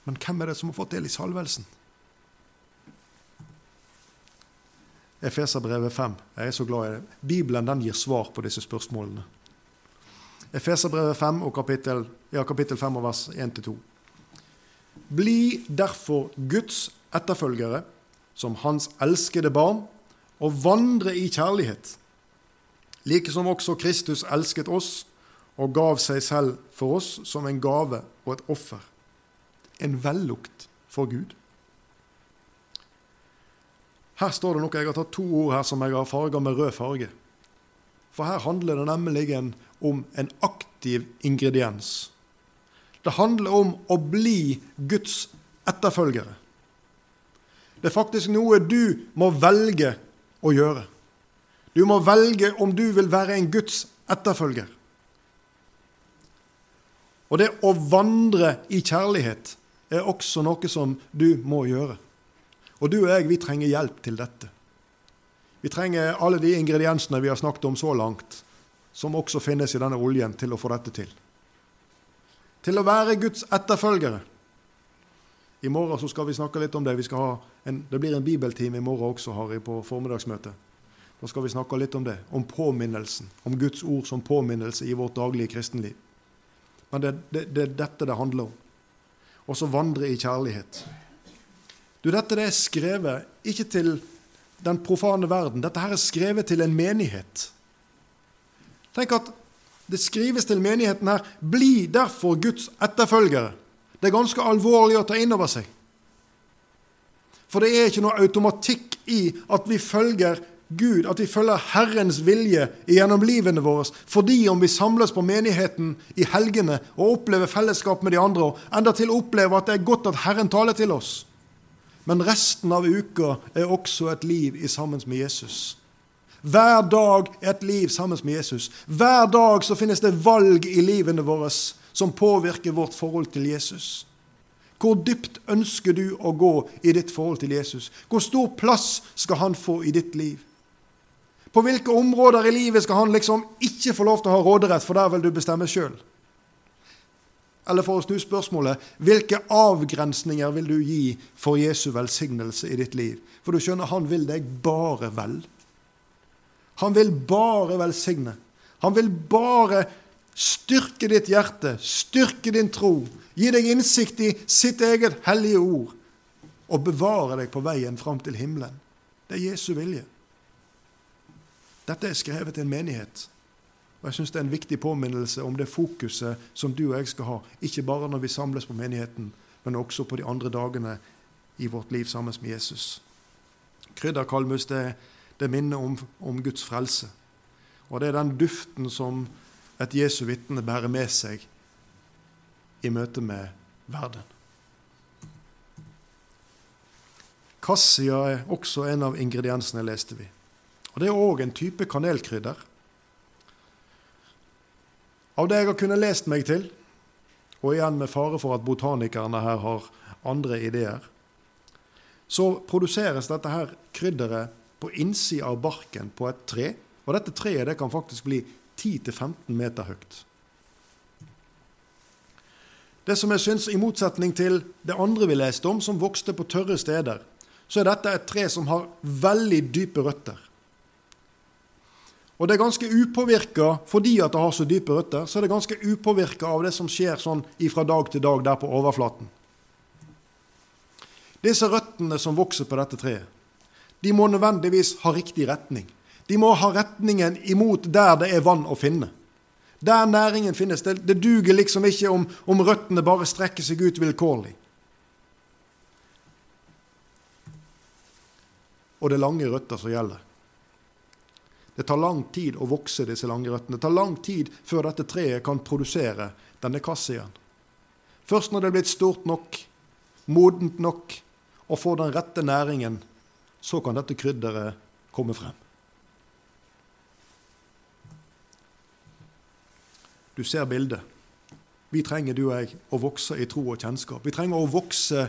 Men 0.07 0.17
hvem 0.19 0.41
er 0.41 0.51
det 0.51 0.57
som 0.59 0.71
har 0.71 0.77
fått 0.77 0.95
del 0.95 1.05
i 1.05 1.11
salvelsen? 1.13 1.67
Efeserbrevet 5.19 5.93
5. 5.93 6.15
Jeg 6.37 6.47
er 6.47 6.55
så 6.55 6.65
glad 6.65 6.85
i 6.87 6.93
det. 6.95 7.17
Bibelen 7.21 7.67
den 7.67 7.83
gir 7.83 7.97
svar 7.97 8.31
på 8.33 8.43
disse 8.45 8.63
spørsmålene. 8.63 9.25
Efeserbrevet 10.55 11.17
5 11.17 11.43
og 11.45 11.53
kapittel, 11.53 12.05
ja, 12.33 12.45
kapittel 12.47 12.79
5 12.79 12.97
og 12.97 13.03
vers 13.03 13.27
1-2. 13.35 13.75
Bli 15.09 15.65
derfor 15.67 16.31
Guds 16.49 16.87
etterfølgere 17.13 17.83
som 18.39 18.55
Hans 18.63 18.87
elskede 19.03 19.51
barn, 19.51 19.83
og 20.39 20.55
vandre 20.63 21.11
i 21.19 21.27
kjærlighet, 21.27 21.97
like 23.03 23.31
som 23.31 23.47
også 23.51 23.75
Kristus 23.79 24.23
elsket 24.31 24.69
oss 24.71 25.03
og 25.59 25.73
gav 25.75 25.99
seg 25.99 26.21
selv 26.23 26.55
for 26.71 26.99
oss 26.99 27.17
som 27.27 27.47
en 27.49 27.59
gave 27.59 27.99
og 28.23 28.31
et 28.37 28.43
offer, 28.47 28.79
en 29.83 29.97
vellukt 29.99 30.69
for 30.87 31.09
Gud. 31.11 31.35
Her 34.19 34.31
står 34.35 34.55
det 34.55 34.63
noe, 34.63 34.75
Jeg 34.75 34.87
har 34.87 34.95
tatt 34.95 35.11
to 35.15 35.23
ord 35.23 35.53
her 35.55 35.63
som 35.63 35.83
jeg 35.83 35.95
har 35.95 36.07
farga 36.07 36.39
med 36.43 36.55
rød 36.55 36.71
farge. 36.75 37.09
For 38.11 38.27
her 38.27 38.39
handler 38.43 38.75
det 38.75 38.87
nemlig 38.87 39.27
om 39.79 40.03
en 40.15 40.31
aktiv 40.43 41.05
ingrediens. 41.23 42.11
Det 43.03 43.15
handler 43.15 43.51
om 43.51 43.75
å 43.87 43.95
bli 43.95 44.59
Guds 44.75 45.29
etterfølgere. 45.67 46.35
Det 47.79 47.89
er 47.89 47.95
faktisk 47.95 48.31
noe 48.33 48.59
du 48.59 49.07
må 49.19 49.29
velge 49.31 49.93
å 50.43 50.51
gjøre. 50.55 50.83
Du 51.75 51.85
må 51.87 51.99
velge 52.03 52.51
om 52.59 52.73
du 52.75 52.89
vil 52.95 53.07
være 53.11 53.37
en 53.37 53.49
Guds 53.51 53.85
etterfølger. 54.09 54.67
Og 57.29 57.37
det 57.39 57.49
å 57.61 57.71
vandre 57.77 58.57
i 58.73 58.81
kjærlighet 58.81 59.55
er 59.93 60.07
også 60.07 60.43
noe 60.45 60.69
som 60.71 60.97
du 61.11 61.37
må 61.45 61.63
gjøre. 61.69 61.97
Og 62.79 62.91
du 62.91 63.01
og 63.03 63.09
jeg, 63.11 63.27
vi 63.29 63.37
trenger 63.41 63.69
hjelp 63.69 64.01
til 64.03 64.17
dette. 64.19 64.49
Vi 65.61 65.69
trenger 65.71 66.17
alle 66.23 66.39
de 66.39 66.55
ingrediensene 66.55 67.19
vi 67.21 67.29
har 67.29 67.39
snakket 67.39 67.67
om 67.69 67.77
så 67.77 67.93
langt 67.93 68.41
som 68.95 69.15
også 69.15 69.41
finnes 69.43 69.75
i 69.75 69.81
denne 69.81 69.99
oljen, 69.99 70.33
til 70.33 70.53
å 70.53 70.59
få 70.59 70.71
dette 70.73 70.93
til. 70.95 71.09
Til 72.65 72.79
å 72.79 72.85
være 72.87 73.19
Guds 73.19 73.45
etterfølgere. 73.53 74.21
I 75.61 75.69
morgen 75.69 75.99
så 75.99 76.07
skal 76.07 76.27
vi 76.27 76.33
snakke 76.33 76.59
litt 76.59 76.75
om 76.75 76.83
det. 76.83 76.95
En, 77.63 77.83
det 77.89 77.99
blir 77.99 78.15
en 78.15 78.23
bibeltime 78.23 78.77
i 78.77 78.83
morgen 78.83 79.11
også, 79.11 79.33
Harry, 79.35 79.59
på 79.59 79.81
formiddagsmøtet. 79.83 80.53
Da 81.19 81.27
skal 81.27 81.43
vi 81.43 81.51
snakke 81.51 81.77
litt 81.77 81.95
om 81.99 82.05
det, 82.05 82.15
om 82.31 82.45
påminnelsen, 82.47 83.27
om 83.43 83.57
Guds 83.59 83.83
ord 83.83 84.07
som 84.07 84.21
påminnelse 84.23 84.87
i 84.87 84.95
vårt 84.95 85.17
daglige 85.19 85.51
kristenliv. 85.51 85.97
Men 86.89 87.03
det, 87.03 87.11
det, 87.29 87.43
det 87.53 87.65
er 87.65 87.75
dette 87.83 88.07
det 88.07 88.15
handler 88.15 88.47
om. 88.47 88.53
Og 89.49 89.57
så 89.57 89.67
vandre 89.67 90.07
i 90.07 90.17
kjærlighet. 90.17 90.83
Du, 91.99 92.07
Dette 92.13 92.37
det 92.39 92.45
er 92.47 92.55
skrevet 92.55 93.27
ikke 93.43 93.65
til 93.67 93.97
den 94.63 94.79
profane 94.83 95.27
verden. 95.29 95.63
Dette 95.63 95.81
her 95.83 95.91
er 95.91 95.99
skrevet 95.99 96.47
til 96.47 96.63
en 96.63 96.75
menighet. 96.75 97.49
Tenk 98.95 99.11
at 99.17 99.31
det 99.89 99.99
skrives 99.99 100.45
til 100.45 100.61
menigheten 100.61 101.07
her 101.07 101.25
'Bli 101.41 101.89
derfor 101.91 102.39
Guds 102.39 102.69
etterfølgere'. 102.79 103.51
Det 103.99 104.07
er 104.07 104.15
ganske 104.15 104.43
alvorlig 104.43 104.97
å 104.99 105.05
ta 105.07 105.17
inn 105.19 105.33
over 105.35 105.49
seg. 105.51 105.67
For 107.49 107.65
det 107.65 107.73
er 107.73 107.89
ikke 107.89 108.03
noe 108.05 108.21
automatikk 108.21 108.99
i 109.09 109.21
at 109.49 109.67
vi 109.69 109.79
følger 109.81 110.39
Gud, 110.69 111.07
at 111.09 111.17
vi 111.17 111.25
følger 111.25 111.57
Herrens 111.71 112.19
vilje 112.21 112.67
gjennom 112.85 113.23
livene 113.25 113.63
våre, 113.65 113.87
fordi 114.05 114.43
om 114.51 114.59
vi 114.61 114.69
samles 114.69 115.09
på 115.15 115.23
menigheten 115.25 115.95
i 116.13 116.27
helgene 116.29 116.77
og 116.93 117.15
opplever 117.15 117.49
fellesskap 117.49 118.03
med 118.05 118.13
de 118.13 118.21
andre, 118.21 118.51
og 118.51 118.77
endatil 118.77 119.09
opplever 119.09 119.57
at 119.57 119.65
det 119.65 119.79
er 119.79 119.87
godt 119.87 120.11
at 120.11 120.21
Herren 120.27 120.51
taler 120.51 120.77
til 120.77 120.93
oss. 120.93 121.25
Men 122.05 122.21
resten 122.25 122.71
av 122.73 122.85
uka 122.85 123.39
er 123.57 123.69
også 123.69 124.11
et 124.13 124.23
liv 124.23 124.61
i 124.61 124.69
sammen 124.69 125.01
med 125.09 125.23
Jesus. 125.23 125.79
Hver 126.41 126.85
dag 126.87 127.33
er 127.41 127.49
et 127.51 127.65
liv 127.65 127.89
sammen 127.89 128.17
med 128.23 128.37
Jesus. 128.37 128.69
Hver 128.85 129.25
dag 129.25 129.65
så 129.65 129.75
finnes 129.75 129.99
det 129.99 130.13
valg 130.23 130.65
i 130.69 130.81
livene 130.85 131.25
våre 131.25 131.49
som 131.99 132.13
påvirker 132.15 132.71
vårt 132.71 132.95
forhold 132.95 133.27
til 133.33 133.49
Jesus. 133.51 134.05
Hvor 134.79 134.95
dypt 134.95 135.41
ønsker 135.51 135.95
du 135.95 136.05
å 136.15 136.31
gå 136.31 136.53
i 136.87 136.93
ditt 136.95 137.11
forhold 137.11 137.41
til 137.41 137.51
Jesus? 137.51 137.89
Hvor 138.07 138.23
stor 138.23 138.53
plass 138.55 139.01
skal 139.19 139.41
han 139.41 139.57
få 139.57 139.81
i 139.83 139.91
ditt 139.91 140.15
liv? 140.15 140.39
På 141.51 141.63
hvilke 141.65 141.91
områder 141.91 142.47
i 142.47 142.53
livet 142.55 142.85
skal 142.85 143.01
han 143.01 143.11
liksom 143.11 143.43
ikke 143.65 143.95
få 143.97 144.07
lov 144.07 144.21
til 144.21 144.31
å 144.31 144.37
ha 144.37 144.45
råderett, 144.45 144.85
for 144.85 144.95
der 144.95 145.11
vil 145.11 145.25
du 145.25 145.31
bestemme 145.35 145.67
sjøl? 145.67 145.97
Eller 147.69 147.83
for 147.85 147.99
å 147.99 148.05
snu 148.05 148.15
spørsmålet 148.21 148.81
hvilke 149.03 149.41
avgrensninger 149.51 150.55
vil 150.55 150.69
du 150.69 150.77
gi 150.79 151.03
for 151.37 151.59
Jesu 151.59 151.89
velsignelse 151.93 152.69
i 152.71 152.79
ditt 152.79 152.95
liv? 152.97 153.19
For 153.43 153.51
du 153.51 153.61
skjønner, 153.61 153.91
han 153.91 154.07
vil 154.09 154.23
deg 154.29 154.47
bare 154.63 155.11
vel. 155.13 155.41
Han 156.79 156.95
vil 156.95 157.11
bare 157.11 157.75
velsigne. 157.81 158.37
Han 158.85 158.95
vil 158.95 159.11
bare 159.11 159.83
styrke 160.39 161.09
ditt 161.11 161.27
hjerte, 161.27 161.75
styrke 161.83 162.53
din 162.55 162.69
tro, 162.71 163.03
gi 163.35 163.49
deg 163.51 163.67
innsikt 163.73 164.21
i 164.23 164.29
sitt 164.47 164.81
eget 164.85 165.19
hellige 165.27 165.59
ord 165.59 165.95
og 166.69 166.85
bevare 166.85 167.41
deg 167.41 167.51
på 167.51 167.63
veien 167.65 167.97
fram 167.97 168.21
til 168.23 168.37
himmelen. 168.37 168.75
Det 169.27 169.37
er 169.37 169.51
Jesu 169.51 169.73
vilje. 169.77 170.05
Dette 171.89 172.07
er 172.07 172.17
skrevet 172.17 172.53
til 172.53 172.63
en 172.63 172.71
menighet. 172.71 173.25
Og 173.99 174.07
Jeg 174.07 174.19
syns 174.19 174.31
det 174.31 174.39
er 174.39 174.45
en 174.45 174.51
viktig 174.51 174.79
påminnelse 174.79 175.43
om 175.43 175.57
det 175.57 175.67
fokuset 175.67 176.37
som 176.53 176.73
du 176.73 176.91
og 176.91 176.99
jeg 176.99 177.11
skal 177.11 177.25
ha, 177.25 177.37
ikke 177.61 177.83
bare 177.83 178.09
når 178.09 178.23
vi 178.23 178.31
samles 178.31 178.65
på 178.65 178.73
menigheten, 178.77 179.33
men 179.63 179.75
også 179.75 180.05
på 180.07 180.15
de 180.15 180.25
andre 180.25 180.49
dagene 180.49 180.97
i 181.57 181.67
vårt 181.67 181.91
liv 181.91 182.05
sammen 182.05 182.33
med 182.41 182.49
Jesus. 182.49 183.01
Krydderkalmus 183.95 184.65
det 184.65 184.93
det 185.39 185.49
minner 185.49 185.77
om, 185.77 185.97
om 186.19 186.43
Guds 186.43 186.63
frelse. 186.63 187.07
Og 187.89 188.01
det 188.01 188.09
er 188.09 188.17
den 188.17 188.37
duften 188.37 188.89
som 188.89 189.27
et 189.79 189.95
Jesu 189.95 190.25
vitne 190.27 190.63
bærer 190.65 190.91
med 190.91 191.07
seg 191.11 191.45
i 192.83 192.91
møte 192.91 193.23
med 193.23 193.47
verden. 193.91 194.25
Kassia 197.63 198.19
er 198.31 198.43
også 198.51 198.87
en 198.89 199.05
av 199.09 199.17
ingrediensene, 199.19 199.83
leste 199.85 200.17
vi. 200.17 200.25
Og 200.95 200.99
Det 200.99 201.07
er 201.07 201.15
òg 201.15 201.43
en 201.43 201.55
type 201.55 201.85
kanelkrydder. 201.85 202.57
Av 205.39 205.47
det 205.47 205.59
jeg 205.61 205.69
har 205.69 205.77
kunnet 205.79 206.01
lest 206.01 206.27
meg 206.27 206.43
til, 206.47 206.65
og 207.61 207.75
igjen 207.75 207.99
med 207.99 208.11
fare 208.11 208.39
for 208.39 208.55
at 208.55 208.65
botanikerne 208.65 209.39
her 209.43 209.59
har 209.63 209.89
andre 210.27 210.59
ideer, 210.63 211.03
så 212.27 212.59
produseres 212.67 213.29
dette 213.29 213.51
her 213.51 213.71
krydderet 213.95 214.55
på 214.79 214.91
innsida 215.01 215.47
av 215.49 215.59
barken 215.63 216.11
på 216.15 216.27
et 216.29 216.43
tre. 216.47 216.67
Og 217.07 217.15
dette 217.15 217.33
treet 217.35 217.67
det 217.67 217.77
kan 217.79 217.91
faktisk 217.91 218.27
bli 218.27 218.43
10-15 218.79 219.53
meter 219.59 219.87
høyt. 219.91 220.23
Det 223.09 223.15
som 223.17 223.31
jeg 223.33 223.41
syns, 223.41 223.67
i 223.71 223.79
motsetning 223.79 224.35
til 224.37 224.61
det 224.85 224.97
andre 224.97 225.27
vi 225.29 225.37
leste 225.39 225.65
om, 225.69 225.79
som 225.81 225.99
vokste 225.99 226.35
på 226.37 226.45
tørre 226.45 226.77
steder, 226.77 227.23
så 227.69 227.81
er 227.81 227.89
dette 227.89 228.11
et 228.13 228.27
tre 228.29 228.45
som 228.49 228.67
har 228.69 228.85
veldig 229.01 229.61
dype 229.73 230.03
røtter. 230.05 230.37
Og 232.39 232.47
det 232.47 232.55
er 232.55 232.61
ganske 232.61 232.87
upåvirka, 232.87 233.71
fordi 233.89 234.19
at 234.23 234.31
det 234.31 234.39
har 234.39 234.53
så 234.55 234.65
dype 234.65 234.95
røtter, 234.95 235.25
så 235.27 235.39
er 235.39 235.45
det 235.45 235.51
ganske 235.51 235.75
upåvirka 235.81 236.47
av 236.47 236.63
det 236.63 236.71
som 236.71 236.87
skjer 236.87 237.19
sånn 237.19 237.43
fra 237.73 237.83
dag 237.83 238.11
til 238.13 238.23
dag 238.23 238.45
der 238.45 238.61
på 238.61 238.69
overflaten. 238.79 239.27
Disse 241.43 241.67
røttene 241.71 242.19
som 242.19 242.37
vokser 242.37 242.67
på 242.67 242.79
dette 242.79 242.99
treet, 242.99 243.27
de 243.99 244.13
må 244.15 244.29
nødvendigvis 244.31 244.99
ha 245.01 245.11
riktig 245.11 245.49
retning. 245.49 245.89
De 246.29 246.37
må 246.37 246.51
ha 246.53 246.69
retningen 246.75 247.39
imot 247.49 247.87
der 247.89 248.13
det 248.21 248.29
er 248.35 248.45
vann 248.45 248.67
å 248.69 248.77
finne. 248.77 249.09
Der 249.81 250.05
næringen 250.05 250.53
finnes. 250.53 250.83
Det, 250.85 250.99
det 251.07 251.17
duger 251.23 251.55
liksom 251.55 251.87
ikke 251.89 252.11
om, 252.13 252.25
om 252.45 252.61
røttene 252.61 253.01
bare 253.05 253.25
strekker 253.25 253.65
seg 253.65 253.81
ut 253.81 254.01
vilkårlig. 254.01 254.51
Og 258.99 259.09
det 259.09 259.15
er 259.15 259.23
lange 259.23 259.47
røtter 259.49 259.79
som 259.79 259.89
gjelder. 259.89 260.19
Det 261.79 261.85
tar 261.87 262.01
lang 262.01 262.25
tid 262.35 262.57
å 262.59 262.67
vokse 262.67 263.05
disse 263.07 263.27
lange 263.29 263.49
røttene. 263.49 263.77
Det 263.77 263.85
tar 263.87 263.95
lang 263.95 264.17
tid 264.19 264.51
før 264.51 264.89
dette 264.89 265.05
treet 265.07 265.45
kan 265.45 265.61
produsere 265.63 266.27
denne 266.59 266.81
kassien. 266.83 267.31
Først 268.27 268.51
når 268.51 268.61
det 268.61 268.69
er 268.69 268.75
blitt 268.75 268.91
stort 268.91 269.23
nok, 269.25 269.55
modent 270.29 270.77
nok 270.83 271.15
og 271.69 271.79
får 271.79 272.03
den 272.03 272.13
rette 272.13 272.43
næringen, 272.45 272.99
så 273.63 273.79
kan 273.81 273.97
dette 273.97 274.19
krydderet 274.19 274.75
komme 275.15 275.33
frem. 275.33 275.55
Du 280.39 280.45
ser 280.47 280.63
bildet. 280.65 281.03
Vi 281.91 281.99
trenger, 282.05 282.33
du 282.37 282.45
og 282.45 282.53
jeg, 282.55 282.77
å 282.95 282.97
vokse 283.01 283.35
i 283.35 283.47
tro 283.49 283.65
og 283.73 283.81
kjennskap. 283.81 284.23
Vi 284.23 284.31
trenger 284.31 284.61
å 284.61 284.69
vokse 284.71 285.25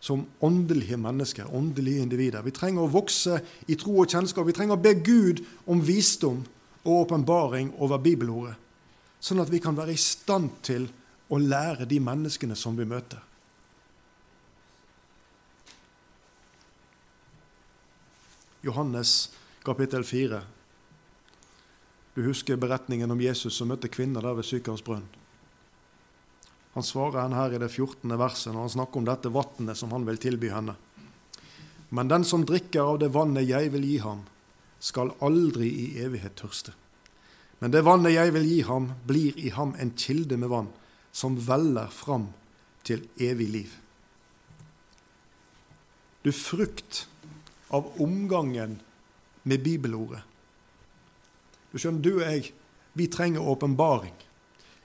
som 0.00 0.22
åndelige 0.44 0.96
mennesker, 0.96 1.50
åndelige 1.52 2.06
individer. 2.06 2.44
Vi 2.44 2.54
trenger 2.56 2.86
å 2.86 2.92
vokse 2.92 3.42
i 3.68 3.76
tro 3.76 3.98
og 4.00 4.08
kjennskap. 4.08 4.46
Vi 4.48 4.54
trenger 4.56 4.78
å 4.78 4.80
be 4.80 4.94
Gud 4.96 5.42
om 5.68 5.82
visdom 5.84 6.40
og 6.86 7.02
åpenbaring 7.02 7.74
over 7.84 8.00
bibelordet, 8.00 8.56
sånn 9.20 9.44
at 9.44 9.52
vi 9.52 9.60
kan 9.60 9.76
være 9.76 9.92
i 9.92 10.00
stand 10.00 10.56
til 10.64 10.88
å 11.28 11.40
lære 11.40 11.84
de 11.88 12.00
menneskene 12.00 12.56
som 12.56 12.80
vi 12.80 12.88
møter. 12.88 13.20
Johannes 18.64 19.34
kapittel 19.64 20.04
4. 20.08 20.40
Du 22.14 22.22
husker 22.22 22.56
beretningen 22.56 23.10
om 23.10 23.20
Jesus 23.20 23.56
som 23.58 23.68
møtte 23.72 23.90
kvinner 23.90 24.22
der 24.22 24.36
ved 24.38 24.46
Sykares. 24.46 24.84
Han 26.74 26.86
svarer 26.86 27.20
henne 27.22 27.38
her 27.38 27.54
i 27.54 27.58
det 27.62 27.70
14. 27.70 28.10
verset 28.18 28.52
når 28.52 28.66
han 28.66 28.74
snakker 28.76 29.00
om 29.00 29.08
dette 29.08 29.32
vannet 29.34 29.78
som 29.78 29.92
han 29.94 30.06
vil 30.06 30.18
tilby 30.22 30.50
henne. 30.50 30.76
Men 31.94 32.10
den 32.10 32.24
som 32.26 32.46
drikker 32.46 32.82
av 32.82 32.98
det 33.02 33.12
vannet 33.14 33.46
jeg 33.46 33.70
vil 33.74 33.86
gi 33.86 33.98
ham, 34.02 34.24
skal 34.82 35.14
aldri 35.24 35.68
i 35.68 35.86
evighet 36.02 36.34
tørste. 36.38 36.74
Men 37.62 37.72
det 37.72 37.84
vannet 37.86 38.14
jeg 38.14 38.34
vil 38.34 38.46
gi 38.46 38.60
ham, 38.66 38.90
blir 39.06 39.38
i 39.38 39.52
ham 39.54 39.74
en 39.80 39.94
kilde 39.96 40.36
med 40.36 40.50
vann 40.50 40.70
som 41.14 41.38
veller 41.38 41.90
fram 41.94 42.28
til 42.84 43.06
evig 43.22 43.48
liv. 43.48 43.70
Du 46.26 46.32
frukt 46.34 47.04
av 47.70 47.90
omgangen 48.02 48.78
med 49.42 49.62
bibelordet. 49.62 50.22
Du 51.74 51.80
skjønner, 51.82 52.02
du 52.06 52.12
og 52.20 52.22
jeg, 52.22 52.52
vi 52.94 53.08
trenger 53.10 53.42
åpenbaring. 53.42 54.14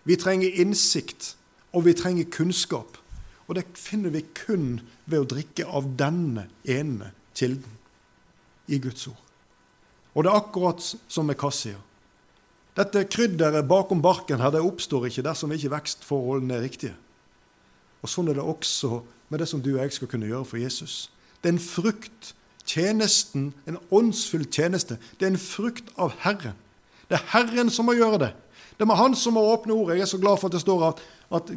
Vi 0.09 0.15
trenger 0.17 0.55
innsikt, 0.57 1.35
og 1.69 1.85
vi 1.85 1.93
trenger 1.93 2.25
kunnskap. 2.33 2.97
Og 3.45 3.57
det 3.57 3.67
finner 3.77 4.09
vi 4.13 4.23
kun 4.33 4.79
ved 5.05 5.21
å 5.21 5.27
drikke 5.29 5.67
av 5.69 5.91
denne 5.99 6.47
ene 6.65 7.11
kilden 7.37 7.77
i 8.69 8.79
Guds 8.81 9.05
ord. 9.09 9.21
Og 10.17 10.25
det 10.25 10.31
er 10.31 10.41
akkurat 10.41 10.81
som 10.81 11.29
med 11.29 11.37
kassia. 11.37 11.77
Dette 12.77 13.05
krydderet 13.11 13.67
bakom 13.69 14.01
barken 14.01 14.41
her, 14.41 14.53
det 14.53 14.61
oppstår 14.65 15.09
ikke 15.09 15.25
dersom 15.25 15.53
ikke 15.53 15.73
vekstforholdene 15.73 16.57
er 16.57 16.65
riktige. 16.65 16.95
Og 18.01 18.09
Sånn 18.09 18.31
er 18.31 18.39
det 18.39 18.45
også 18.45 19.03
med 19.29 19.41
det 19.41 19.49
som 19.51 19.61
du 19.61 19.75
og 19.75 19.83
jeg 19.83 19.93
skal 19.93 20.09
kunne 20.09 20.29
gjøre 20.29 20.47
for 20.47 20.61
Jesus. 20.61 21.11
Det 21.41 21.51
er 21.51 21.57
en 21.57 21.61
frukt. 21.61 22.33
Tjenesten, 22.69 23.47
en 23.65 23.79
åndsfull 23.89 24.43
tjeneste, 24.45 24.99
det 25.17 25.25
er 25.25 25.31
en 25.33 25.41
frukt 25.41 25.87
av 25.97 26.11
Herren. 26.21 26.57
Det 27.09 27.17
er 27.17 27.27
Herren 27.33 27.71
som 27.73 27.89
må 27.89 27.97
gjøre 27.97 28.21
det. 28.21 28.29
Det 28.77 28.85
er 28.85 28.87
med 28.87 28.95
Han 28.95 29.15
som 29.17 29.35
må 29.35 29.41
åpne 29.51 29.73
ordet. 29.73 29.97
Jeg 29.97 30.05
er 30.05 30.13
så 30.13 30.21
glad 30.21 30.37
for 30.39 30.47
at 30.47 30.55
det 30.55 30.61
står 30.61 30.83
at, 30.87 31.01
at 31.35 31.51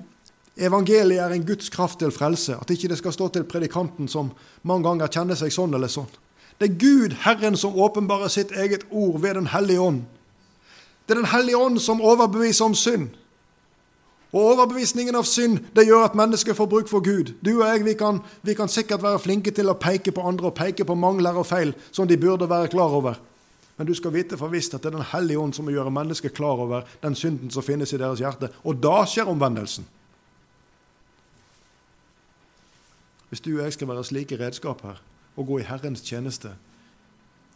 evangeliet 0.56 1.20
er 1.22 1.34
en 1.36 1.46
Guds 1.46 1.68
kraft 1.70 1.98
til 1.98 2.10
frelse. 2.10 2.56
At 2.56 2.70
ikke 2.70 2.88
det 2.88 2.98
skal 2.98 3.12
stå 3.12 3.28
til 3.28 3.44
predikanten 3.44 4.08
som 4.08 4.32
mange 4.62 4.88
ganger 4.88 5.12
kjenner 5.12 5.38
seg 5.38 5.52
sånn 5.54 5.74
eller 5.76 5.92
sånn. 5.92 6.10
Det 6.58 6.70
er 6.70 6.78
Gud, 6.80 7.16
Herren, 7.22 7.56
som 7.56 7.78
åpenbarer 7.78 8.28
sitt 8.32 8.52
eget 8.52 8.84
ord 8.90 9.20
ved 9.20 9.34
Den 9.34 9.46
hellige 9.52 9.80
ånd. 9.80 10.02
Det 11.06 11.14
er 11.16 11.22
Den 11.22 11.32
hellige 11.32 11.56
ånd 11.56 11.80
som 11.80 12.00
overbeviser 12.00 12.64
om 12.64 12.74
synd. 12.74 13.10
Og 14.32 14.54
overbevisningen 14.54 15.16
av 15.16 15.26
synd 15.28 15.58
det 15.76 15.84
gjør 15.84 16.06
at 16.06 16.14
mennesker 16.16 16.56
får 16.56 16.68
bruk 16.70 16.88
for 16.88 17.04
Gud. 17.04 17.34
Du 17.44 17.58
og 17.58 17.66
jeg 17.68 17.84
vi 17.84 17.94
kan, 17.94 18.22
vi 18.42 18.54
kan 18.56 18.68
sikkert 18.68 19.02
være 19.02 19.20
flinke 19.20 19.52
til 19.52 19.68
å 19.68 19.76
peke 19.76 20.12
på 20.12 20.24
andre 20.24 20.48
og 20.48 20.56
peke 20.56 20.86
på 20.88 20.96
mangler 20.96 21.36
og 21.36 21.46
feil 21.46 21.74
som 21.90 22.08
de 22.08 22.16
burde 22.16 22.48
være 22.48 22.70
klar 22.72 22.96
over. 22.96 23.18
Men 23.82 23.88
du 23.90 23.96
skal 23.98 24.12
vite 24.14 24.36
for 24.38 24.46
visst 24.46 24.76
at 24.76 24.84
det 24.84 24.92
er 24.92 24.94
Den 25.00 25.08
hellige 25.10 25.40
ånd 25.42 25.56
som 25.56 25.66
må 25.66 25.72
gjøre 25.74 25.90
mennesket 25.90 26.36
klar 26.36 26.60
over 26.62 26.84
den 27.02 27.16
synden 27.18 27.50
som 27.50 27.64
finnes 27.66 27.90
i 27.90 27.98
deres 27.98 28.20
hjerte. 28.22 28.52
Og 28.62 28.78
da 28.78 29.00
skjer 29.10 29.26
omvendelsen. 29.26 29.88
Hvis 33.26 33.42
du 33.42 33.56
og 33.56 33.64
jeg 33.64 33.74
skal 33.74 33.90
være 33.90 34.06
slike 34.06 34.38
redskaper 34.38 35.02
og 35.34 35.50
gå 35.50 35.58
i 35.58 35.66
Herrens 35.66 36.06
tjeneste, 36.06 36.54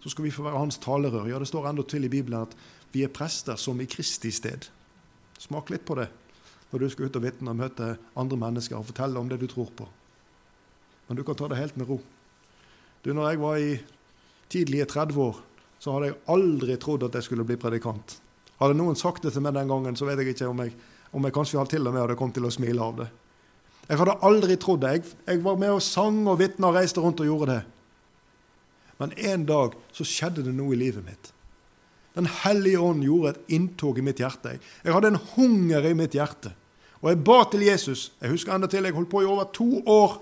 så 0.03 0.11
skal 0.11 0.27
vi 0.27 0.35
få 0.35 0.43
være 0.43 0.65
hans 0.65 0.83
talerør. 0.83 1.31
Ja, 1.31 1.39
det 1.39 1.47
står 1.47 1.71
enda 1.71 1.87
til 1.87 2.11
i 2.11 2.11
Bibelen 2.11 2.41
at 2.43 2.59
vi 2.91 3.07
er 3.07 3.15
prester 3.15 3.55
som 3.55 3.79
i 3.79 3.87
Kristi 3.87 4.35
sted. 4.35 4.67
Smak 5.39 5.71
litt 5.71 5.87
på 5.87 5.95
det 5.95 6.11
når 6.73 6.83
du 6.83 6.91
skal 6.91 7.07
ut 7.07 7.23
og 7.23 7.29
vitne 7.31 7.55
og 7.55 7.63
møte 7.63 7.95
andre 8.19 8.45
mennesker 8.49 8.81
og 8.81 8.91
fortelle 8.91 9.23
om 9.23 9.31
det 9.31 9.39
du 9.39 9.47
tror 9.47 9.71
på. 9.71 9.87
Men 11.07 11.23
du 11.23 11.23
kan 11.23 11.39
ta 11.39 11.55
det 11.55 11.63
helt 11.63 11.79
med 11.79 11.87
ro. 11.87 12.03
Du, 13.05 13.13
når 13.15 13.29
jeg 13.31 13.47
var 13.47 13.57
i 13.63 13.77
tidlige 14.51 14.91
30 14.91 15.23
år, 15.23 15.47
så 15.87 15.93
hadde 15.95 16.09
jeg 16.11 16.17
aldri 16.35 16.75
trodd 16.83 17.05
at 17.07 17.15
jeg 17.15 17.29
skulle 17.29 17.45
bli 17.47 17.55
predikant. 17.63 18.17
Hadde 18.59 18.75
noen 18.75 18.99
sagt 18.99 19.23
det 19.23 19.31
til 19.37 19.45
meg 19.45 19.55
den 19.55 19.71
gangen, 19.71 19.95
så 19.95 20.09
vet 20.09 20.19
jeg 20.19 20.35
ikke 20.35 20.49
om 20.51 20.65
jeg, 20.65 20.73
om 21.15 21.29
jeg 21.29 21.35
kanskje 21.37 21.63
til 21.71 21.87
og 21.87 21.95
med 21.95 22.03
hadde 22.03 22.17
kommet 22.19 22.35
til 22.35 22.49
å 22.49 22.51
smile 22.51 22.83
av 22.83 22.97
det. 23.05 23.07
Jeg 23.87 24.01
hadde 24.01 24.17
aldri 24.27 24.57
trodd 24.59 24.83
det. 24.83 24.91
Jeg, 24.97 25.15
jeg 25.29 25.45
var 25.45 25.61
med 25.63 25.77
og 25.77 25.85
sang 25.87 26.25
og 26.27 26.41
vitna 26.41 26.73
og 26.73 26.81
reiste 26.81 27.05
rundt 27.05 27.23
og 27.23 27.31
gjorde 27.31 27.53
det. 27.53 27.61
Men 28.99 29.15
en 29.31 29.45
dag 29.47 29.77
så 29.95 30.09
skjedde 30.09 30.43
det 30.49 30.57
noe 30.57 30.75
i 30.75 30.81
livet 30.81 31.07
mitt. 31.07 31.31
Den 32.17 32.27
hellige 32.43 32.83
ånd 32.83 33.05
gjorde 33.07 33.37
et 33.37 33.55
inntog 33.55 34.01
i 34.01 34.07
mitt 34.09 34.19
hjerte. 34.25 34.57
Jeg 34.83 34.97
hadde 34.97 35.13
en 35.13 35.23
hunger 35.37 35.87
i 35.87 35.95
mitt 35.95 36.17
hjerte. 36.19 36.51
Og 37.05 37.13
jeg 37.13 37.23
ba 37.29 37.43
til 37.53 37.63
Jesus. 37.63 38.09
Jeg 38.19 38.33
husker 38.35 38.57
enda 38.57 38.67
til 38.73 38.89
jeg 38.89 38.97
holdt 38.97 39.13
på 39.13 39.23
i 39.23 39.29
over 39.29 39.47
to 39.55 39.85
år. 39.87 40.19